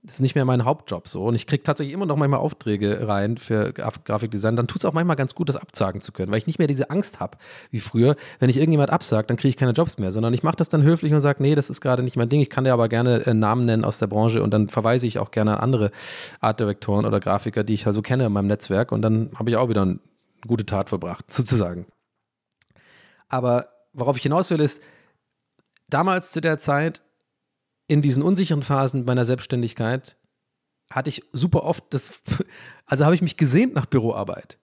ist 0.05 0.19
nicht 0.19 0.35
mehr 0.35 0.43
mein 0.43 0.65
Hauptjob 0.65 1.07
so. 1.07 1.23
Und 1.23 1.35
ich 1.35 1.47
kriege 1.47 1.63
tatsächlich 1.63 1.93
immer 1.93 2.05
noch 2.05 2.17
manchmal 2.17 2.41
Aufträge 2.41 3.07
rein 3.07 3.37
für 3.37 3.71
Graf 3.71 4.03
Grafikdesign. 4.03 4.55
Dann 4.55 4.67
tut 4.67 4.81
es 4.81 4.85
auch 4.85 4.93
manchmal 4.93 5.15
ganz 5.15 5.33
gut, 5.33 5.47
das 5.47 5.55
absagen 5.55 6.01
zu 6.01 6.11
können, 6.11 6.31
weil 6.31 6.39
ich 6.39 6.47
nicht 6.47 6.59
mehr 6.59 6.67
diese 6.67 6.89
Angst 6.89 7.19
habe 7.19 7.37
wie 7.71 7.79
früher. 7.79 8.15
Wenn 8.39 8.49
ich 8.49 8.57
irgendjemand 8.57 8.89
absagt, 8.89 9.29
dann 9.29 9.37
kriege 9.37 9.49
ich 9.49 9.57
keine 9.57 9.71
Jobs 9.71 9.97
mehr, 9.97 10.11
sondern 10.11 10.33
ich 10.33 10.43
mache 10.43 10.57
das 10.57 10.67
dann 10.67 10.83
höflich 10.83 11.13
und 11.13 11.21
sage, 11.21 11.41
nee, 11.41 11.55
das 11.55 11.69
ist 11.69 11.79
gerade 11.79 12.03
nicht 12.03 12.17
mein 12.17 12.27
Ding. 12.27 12.41
Ich 12.41 12.49
kann 12.49 12.65
dir 12.65 12.73
aber 12.73 12.89
gerne 12.89 13.25
äh, 13.25 13.33
Namen 13.33 13.65
nennen 13.65 13.85
aus 13.85 13.99
der 13.99 14.07
Branche 14.07 14.43
und 14.43 14.53
dann 14.53 14.69
verweise 14.69 15.07
ich 15.07 15.19
auch 15.19 15.31
gerne 15.31 15.57
an 15.57 15.63
andere 15.63 15.91
Artdirektoren 16.41 17.05
oder 17.05 17.21
Grafiker, 17.21 17.63
die 17.63 17.73
ich 17.73 17.87
also 17.87 18.01
kenne 18.01 18.25
in 18.25 18.33
meinem 18.33 18.47
Netzwerk. 18.47 18.91
Und 18.91 19.01
dann 19.03 19.31
habe 19.35 19.49
ich 19.49 19.55
auch 19.55 19.69
wieder 19.69 19.83
eine 19.83 19.99
gute 20.45 20.65
Tat 20.65 20.89
verbracht, 20.89 21.25
sozusagen. 21.31 21.85
Aber 23.33 23.69
worauf 23.93 24.15
ich 24.15 24.21
hinaus 24.21 24.51
will, 24.51 24.59
ist, 24.59 24.83
damals 25.89 26.31
zu 26.33 26.39
der 26.39 26.59
Zeit 26.59 27.01
in 27.87 28.03
diesen 28.03 28.21
unsicheren 28.21 28.61
Phasen 28.61 29.05
meiner 29.05 29.25
Selbstständigkeit 29.25 30.17
hatte 30.91 31.09
ich 31.09 31.23
super 31.31 31.63
oft 31.63 31.83
das, 31.89 32.21
also 32.85 33.05
habe 33.05 33.15
ich 33.15 33.23
mich 33.23 33.35
gesehnt 33.35 33.73
nach 33.73 33.87
Büroarbeit. 33.87 34.59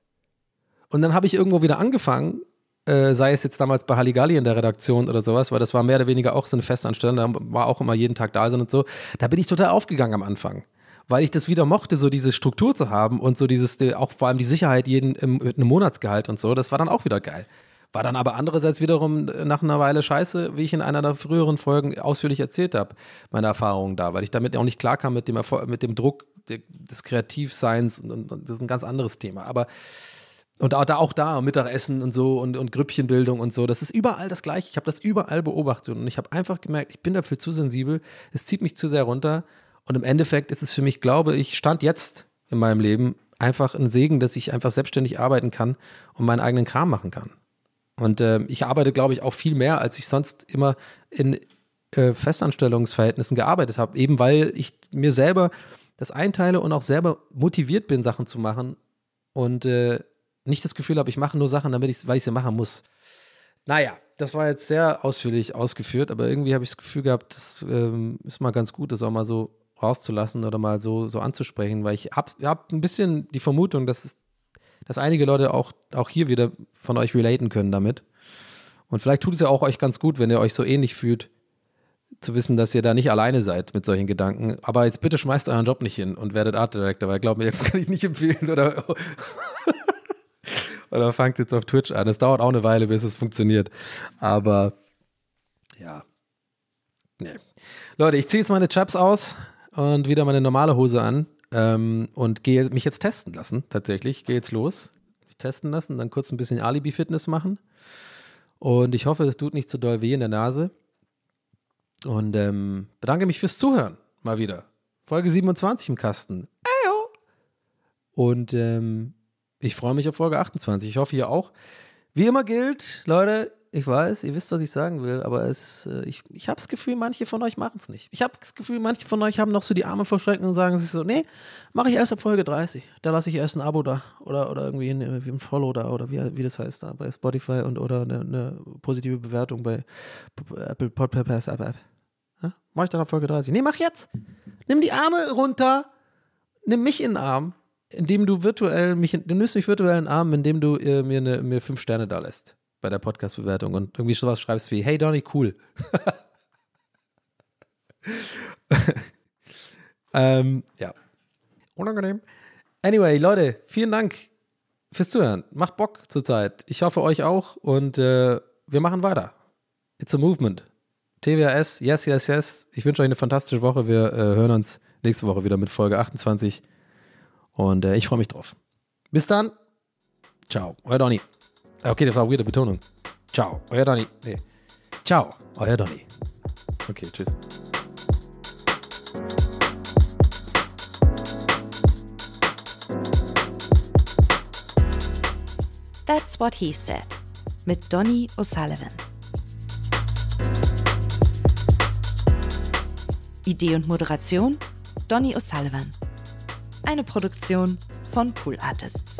Und 0.88 1.02
dann 1.02 1.14
habe 1.14 1.26
ich 1.26 1.34
irgendwo 1.34 1.62
wieder 1.62 1.80
angefangen, 1.80 2.42
äh, 2.86 3.12
sei 3.12 3.32
es 3.32 3.42
jetzt 3.42 3.60
damals 3.60 3.86
bei 3.86 3.96
Halligalli 3.96 4.36
in 4.36 4.44
der 4.44 4.54
Redaktion 4.54 5.08
oder 5.08 5.20
sowas, 5.20 5.50
weil 5.50 5.58
das 5.58 5.74
war 5.74 5.82
mehr 5.82 5.96
oder 5.96 6.06
weniger 6.06 6.36
auch 6.36 6.46
so 6.46 6.56
eine 6.56 6.62
Festanstellung, 6.62 7.16
da 7.16 7.28
war 7.32 7.66
auch 7.66 7.80
immer 7.80 7.94
jeden 7.94 8.14
Tag 8.14 8.32
da 8.32 8.48
sein 8.50 8.60
und 8.60 8.70
so. 8.70 8.84
Da 9.18 9.26
bin 9.26 9.40
ich 9.40 9.48
total 9.48 9.70
aufgegangen 9.70 10.14
am 10.14 10.22
Anfang, 10.22 10.62
weil 11.08 11.24
ich 11.24 11.32
das 11.32 11.48
wieder 11.48 11.64
mochte, 11.64 11.96
so 11.96 12.08
diese 12.08 12.30
Struktur 12.30 12.72
zu 12.72 12.88
haben 12.88 13.18
und 13.18 13.36
so 13.36 13.48
dieses, 13.48 13.82
auch 13.96 14.12
vor 14.12 14.28
allem 14.28 14.38
die 14.38 14.44
Sicherheit 14.44 14.86
jeden 14.86 15.16
mit 15.42 15.56
einem 15.56 15.66
Monatsgehalt 15.66 16.28
und 16.28 16.38
so, 16.38 16.54
das 16.54 16.70
war 16.70 16.78
dann 16.78 16.88
auch 16.88 17.04
wieder 17.04 17.20
geil. 17.20 17.46
War 17.92 18.02
dann 18.02 18.14
aber 18.14 18.36
andererseits 18.36 18.80
wiederum 18.80 19.24
nach 19.24 19.62
einer 19.62 19.80
Weile 19.80 20.02
scheiße, 20.02 20.56
wie 20.56 20.62
ich 20.62 20.72
in 20.72 20.80
einer 20.80 21.02
der 21.02 21.16
früheren 21.16 21.58
Folgen 21.58 21.98
ausführlich 21.98 22.38
erzählt 22.38 22.74
habe, 22.74 22.94
meine 23.30 23.48
Erfahrungen 23.48 23.96
da, 23.96 24.14
weil 24.14 24.22
ich 24.22 24.30
damit 24.30 24.56
auch 24.56 24.62
nicht 24.62 24.78
klarkam 24.78 25.14
mit 25.14 25.26
dem, 25.26 25.36
Erfolg, 25.36 25.68
mit 25.68 25.82
dem 25.82 25.96
Druck 25.96 26.24
des 26.48 27.02
Kreativseins 27.02 27.98
und, 27.98 28.30
und 28.30 28.48
das 28.48 28.56
ist 28.56 28.62
ein 28.62 28.68
ganz 28.68 28.84
anderes 28.84 29.18
Thema. 29.18 29.44
Aber 29.44 29.66
und 30.60 30.74
da, 30.74 30.96
auch 30.96 31.14
da 31.14 31.40
Mittagessen 31.40 32.02
und 32.02 32.12
so 32.12 32.38
und, 32.38 32.56
und 32.56 32.70
Grüppchenbildung 32.70 33.40
und 33.40 33.52
so, 33.52 33.66
das 33.66 33.80
ist 33.80 33.90
überall 33.90 34.28
das 34.28 34.42
Gleiche. 34.42 34.68
Ich 34.70 34.76
habe 34.76 34.84
das 34.84 35.00
überall 35.00 35.42
beobachtet 35.42 35.96
und 35.96 36.06
ich 36.06 36.18
habe 36.18 36.30
einfach 36.32 36.60
gemerkt, 36.60 36.90
ich 36.90 37.00
bin 37.00 37.14
dafür 37.14 37.38
zu 37.38 37.50
sensibel, 37.50 38.02
es 38.32 38.44
zieht 38.44 38.60
mich 38.60 38.76
zu 38.76 38.86
sehr 38.86 39.04
runter 39.04 39.44
und 39.86 39.96
im 39.96 40.04
Endeffekt 40.04 40.52
ist 40.52 40.62
es 40.62 40.74
für 40.74 40.82
mich, 40.82 41.00
glaube 41.00 41.34
ich, 41.34 41.56
stand 41.56 41.82
jetzt 41.82 42.28
in 42.50 42.58
meinem 42.58 42.80
Leben 42.80 43.16
einfach 43.38 43.74
ein 43.74 43.88
Segen, 43.88 44.20
dass 44.20 44.36
ich 44.36 44.52
einfach 44.52 44.70
selbstständig 44.70 45.18
arbeiten 45.18 45.50
kann 45.50 45.76
und 46.12 46.26
meinen 46.26 46.40
eigenen 46.40 46.66
Kram 46.66 46.90
machen 46.90 47.10
kann. 47.10 47.30
Und 48.00 48.20
äh, 48.20 48.40
ich 48.48 48.64
arbeite, 48.64 48.92
glaube 48.92 49.12
ich, 49.12 49.22
auch 49.22 49.34
viel 49.34 49.54
mehr, 49.54 49.80
als 49.80 49.98
ich 49.98 50.08
sonst 50.08 50.50
immer 50.50 50.74
in 51.10 51.38
äh, 51.92 52.14
Festanstellungsverhältnissen 52.14 53.34
gearbeitet 53.34 53.78
habe, 53.78 53.98
eben 53.98 54.18
weil 54.18 54.52
ich 54.54 54.72
mir 54.90 55.12
selber 55.12 55.50
das 55.96 56.10
einteile 56.10 56.60
und 56.60 56.72
auch 56.72 56.82
selber 56.82 57.18
motiviert 57.30 57.88
bin, 57.88 58.02
Sachen 58.02 58.26
zu 58.26 58.38
machen 58.38 58.76
und 59.34 59.66
äh, 59.66 60.00
nicht 60.44 60.64
das 60.64 60.74
Gefühl 60.74 60.98
habe, 60.98 61.10
ich 61.10 61.18
mache 61.18 61.36
nur 61.36 61.48
Sachen, 61.48 61.72
damit 61.72 61.90
ich, 61.90 62.06
weil 62.06 62.16
ich 62.16 62.24
sie 62.24 62.30
machen 62.30 62.56
muss. 62.56 62.82
Naja, 63.66 63.98
das 64.16 64.32
war 64.34 64.48
jetzt 64.48 64.66
sehr 64.66 65.04
ausführlich 65.04 65.54
ausgeführt, 65.54 66.10
aber 66.10 66.26
irgendwie 66.26 66.54
habe 66.54 66.64
ich 66.64 66.70
das 66.70 66.78
Gefühl 66.78 67.02
gehabt, 67.02 67.34
das 67.34 67.62
ähm, 67.68 68.18
ist 68.24 68.40
mal 68.40 68.50
ganz 68.50 68.72
gut, 68.72 68.92
das 68.92 69.02
auch 69.02 69.10
mal 69.10 69.26
so 69.26 69.54
rauszulassen 69.82 70.44
oder 70.44 70.56
mal 70.56 70.80
so, 70.80 71.08
so 71.08 71.20
anzusprechen, 71.20 71.84
weil 71.84 71.94
ich 71.94 72.10
habe 72.12 72.32
hab 72.42 72.72
ein 72.72 72.80
bisschen 72.80 73.28
die 73.28 73.40
Vermutung, 73.40 73.86
dass 73.86 74.04
es 74.04 74.16
dass 74.86 74.98
einige 74.98 75.24
Leute 75.24 75.54
auch, 75.54 75.72
auch 75.94 76.08
hier 76.08 76.28
wieder 76.28 76.52
von 76.72 76.98
euch 76.98 77.14
relaten 77.14 77.48
können 77.48 77.72
damit. 77.72 78.02
Und 78.88 79.00
vielleicht 79.00 79.22
tut 79.22 79.34
es 79.34 79.40
ja 79.40 79.48
auch 79.48 79.62
euch 79.62 79.78
ganz 79.78 79.98
gut, 80.00 80.18
wenn 80.18 80.30
ihr 80.30 80.40
euch 80.40 80.54
so 80.54 80.64
ähnlich 80.64 80.94
fühlt, 80.94 81.30
zu 82.20 82.34
wissen, 82.34 82.56
dass 82.56 82.74
ihr 82.74 82.82
da 82.82 82.92
nicht 82.92 83.10
alleine 83.10 83.42
seid 83.42 83.72
mit 83.72 83.86
solchen 83.86 84.06
Gedanken. 84.06 84.58
Aber 84.62 84.84
jetzt 84.84 85.00
bitte 85.00 85.16
schmeißt 85.16 85.48
euren 85.48 85.64
Job 85.64 85.80
nicht 85.80 85.94
hin 85.94 86.16
und 86.16 86.34
werdet 86.34 86.54
Art 86.54 86.74
Director, 86.74 87.08
weil 87.08 87.20
glaub 87.20 87.38
mir, 87.38 87.44
jetzt 87.44 87.64
kann 87.64 87.80
ich 87.80 87.88
nicht 87.88 88.04
empfehlen 88.04 88.50
oder, 88.50 88.84
oder 90.90 91.12
fangt 91.12 91.38
jetzt 91.38 91.54
auf 91.54 91.64
Twitch 91.64 91.92
an. 91.92 92.08
Es 92.08 92.18
dauert 92.18 92.40
auch 92.40 92.48
eine 92.48 92.64
Weile, 92.64 92.88
bis 92.88 93.04
es 93.04 93.16
funktioniert. 93.16 93.70
Aber 94.18 94.72
ja. 95.78 96.04
Nee. 97.20 97.36
Leute, 97.96 98.16
ich 98.16 98.28
ziehe 98.28 98.40
jetzt 98.40 98.50
meine 98.50 98.68
Chaps 98.68 98.96
aus 98.96 99.36
und 99.72 100.08
wieder 100.08 100.24
meine 100.24 100.40
normale 100.40 100.74
Hose 100.74 101.00
an 101.00 101.26
ähm, 101.52 102.08
und 102.14 102.44
gehe 102.44 102.68
mich 102.70 102.84
jetzt 102.84 103.00
testen 103.00 103.32
lassen, 103.32 103.64
tatsächlich. 103.68 104.24
Gehe 104.24 104.36
jetzt 104.36 104.52
los, 104.52 104.92
mich 105.26 105.36
testen 105.36 105.70
lassen, 105.70 105.98
dann 105.98 106.10
kurz 106.10 106.30
ein 106.30 106.36
bisschen 106.36 106.60
Alibi-Fitness 106.60 107.26
machen. 107.26 107.58
Und 108.58 108.94
ich 108.94 109.06
hoffe, 109.06 109.24
es 109.24 109.36
tut 109.36 109.54
nicht 109.54 109.68
zu 109.68 109.76
so 109.76 109.80
doll 109.80 110.02
weh 110.02 110.12
in 110.12 110.20
der 110.20 110.28
Nase. 110.28 110.70
Und 112.04 112.36
ähm, 112.36 112.88
bedanke 113.00 113.26
mich 113.26 113.40
fürs 113.40 113.58
Zuhören, 113.58 113.96
mal 114.22 114.38
wieder. 114.38 114.64
Folge 115.06 115.30
27 115.30 115.88
im 115.88 115.96
Kasten. 115.96 116.48
Eyo. 116.64 117.08
Und 118.12 118.54
ähm, 118.54 119.14
ich 119.58 119.74
freue 119.74 119.94
mich 119.94 120.08
auf 120.08 120.16
Folge 120.16 120.38
28. 120.38 120.88
Ich 120.88 120.96
hoffe, 120.96 121.16
ihr 121.16 121.28
auch. 121.28 121.52
Wie 122.14 122.26
immer 122.26 122.44
gilt, 122.44 123.02
Leute, 123.06 123.52
ich 123.72 123.86
weiß, 123.86 124.24
ihr 124.24 124.34
wisst, 124.34 124.50
was 124.50 124.60
ich 124.60 124.70
sagen 124.70 125.02
will, 125.04 125.22
aber 125.22 125.44
es, 125.44 125.86
äh, 125.86 126.04
ich, 126.04 126.22
ich 126.30 126.48
habe 126.48 126.56
das 126.56 126.66
Gefühl, 126.66 126.96
manche 126.96 127.24
von 127.24 127.40
euch 127.42 127.56
machen 127.56 127.76
es 127.78 127.88
nicht. 127.88 128.08
Ich 128.10 128.20
habe 128.20 128.34
das 128.40 128.56
Gefühl, 128.56 128.80
manche 128.80 129.06
von 129.06 129.22
euch 129.22 129.38
haben 129.38 129.52
noch 129.52 129.62
so 129.62 129.74
die 129.74 129.84
Arme 129.84 130.04
verschränkt 130.04 130.44
und 130.44 130.54
sagen 130.54 130.78
sich 130.78 130.90
so, 130.90 131.04
nee, 131.04 131.24
mache 131.72 131.88
ich 131.90 131.94
erst 131.94 132.12
ab 132.12 132.20
Folge 132.20 132.42
30. 132.42 132.82
Da 133.02 133.12
lasse 133.12 133.30
ich 133.30 133.36
erst 133.36 133.56
ein 133.56 133.60
Abo 133.60 133.84
da 133.84 134.02
oder, 134.20 134.50
oder 134.50 134.64
irgendwie 134.64 134.90
ein, 134.90 135.02
ein 135.02 135.38
Follow 135.38 135.72
da 135.72 135.88
oder 135.88 136.10
wie, 136.10 136.36
wie 136.36 136.42
das 136.42 136.58
heißt 136.58 136.82
da 136.82 136.94
bei 136.94 137.12
Spotify 137.12 137.62
und 137.64 137.78
oder 137.78 138.02
eine, 138.02 138.20
eine 138.20 138.60
positive 138.82 139.18
Bewertung 139.18 139.62
bei 139.62 139.84
Apple 140.56 140.90
Podcasts 140.90 141.46
App. 141.46 141.60
App. 141.60 141.76
Ja? 142.42 142.52
Mach 142.74 142.84
ich 142.84 142.90
dann 142.90 143.00
ab 143.00 143.10
Folge 143.10 143.28
30. 143.28 143.52
Nee, 143.52 143.62
mach 143.62 143.76
jetzt. 143.76 144.08
Nimm 144.66 144.80
die 144.80 144.90
Arme 144.90 145.30
runter, 145.32 145.84
nimm 146.66 146.82
mich 146.82 147.00
in 147.00 147.12
den 147.12 147.16
Arm, 147.18 147.54
indem 147.90 148.26
du 148.26 148.42
virtuell 148.42 148.96
mich, 148.96 149.12
du 149.12 149.34
nimmst 149.34 149.54
mich 149.54 149.68
virtuell 149.68 149.98
in 149.98 150.04
den 150.06 150.12
Arm, 150.12 150.32
indem 150.32 150.60
du 150.60 150.76
äh, 150.76 151.04
mir, 151.04 151.18
eine, 151.18 151.42
mir 151.42 151.60
fünf 151.60 151.80
Sterne 151.80 152.08
da 152.08 152.18
lässt 152.18 152.56
bei 152.80 152.88
der 152.88 152.98
Podcast-Bewertung 152.98 153.74
und 153.74 153.98
irgendwie 153.98 154.14
sowas 154.14 154.40
schreibst 154.40 154.70
wie, 154.70 154.82
hey 154.82 154.98
Donny, 154.98 155.22
cool. 155.34 155.56
ähm, 160.14 160.64
ja. 160.78 160.94
Unangenehm. 161.74 162.20
Anyway, 162.82 163.18
Leute, 163.18 163.60
vielen 163.66 163.90
Dank 163.90 164.16
fürs 164.92 165.10
Zuhören. 165.10 165.44
Macht 165.52 165.76
Bock 165.76 166.00
zurzeit. 166.08 166.64
Ich 166.66 166.82
hoffe 166.82 167.02
euch 167.02 167.22
auch 167.22 167.56
und 167.56 167.98
äh, 167.98 168.40
wir 168.66 168.80
machen 168.80 169.02
weiter. 169.02 169.34
It's 169.98 170.14
a 170.14 170.18
movement. 170.18 170.64
TWS, 171.20 171.80
yes, 171.80 172.06
yes, 172.06 172.26
yes. 172.28 172.68
Ich 172.72 172.86
wünsche 172.86 173.02
euch 173.02 173.06
eine 173.06 173.16
fantastische 173.16 173.60
Woche. 173.60 173.86
Wir 173.86 174.12
äh, 174.12 174.16
hören 174.16 174.52
uns 174.52 174.80
nächste 175.02 175.26
Woche 175.26 175.44
wieder 175.44 175.58
mit 175.58 175.68
Folge 175.68 175.98
28 175.98 176.62
und 177.52 177.84
äh, 177.84 177.96
ich 177.96 178.08
freue 178.08 178.18
mich 178.18 178.28
drauf. 178.28 178.56
Bis 179.10 179.26
dann. 179.26 179.52
Ciao. 180.48 180.76
Euer 180.84 180.98
Donny. 180.98 181.20
Okay, 181.82 182.04
das 182.04 182.14
war 182.14 182.24
eine 182.24 182.30
weirde 182.30 182.44
Betonung. 182.44 182.78
Ciao. 183.32 183.60
Euer 183.70 183.84
Donny. 183.84 184.06
Nee. 184.24 184.36
Ciao. 185.04 185.30
Euer 185.56 185.76
Donny. 185.76 186.04
Okay, 186.88 187.06
tschüss. 187.10 187.26
That's 196.06 196.38
What 196.38 196.54
He 196.54 196.72
Said 196.72 197.06
mit 197.64 197.90
Donny 197.92 198.26
O'Sullivan. 198.36 198.90
Idee 203.46 203.74
und 203.74 203.88
Moderation 203.88 204.58
Donny 205.08 205.34
O'Sullivan. 205.34 205.90
Eine 206.82 207.04
Produktion 207.04 207.78
von 208.12 208.32
Pool 208.34 208.58
Artists. 208.60 209.19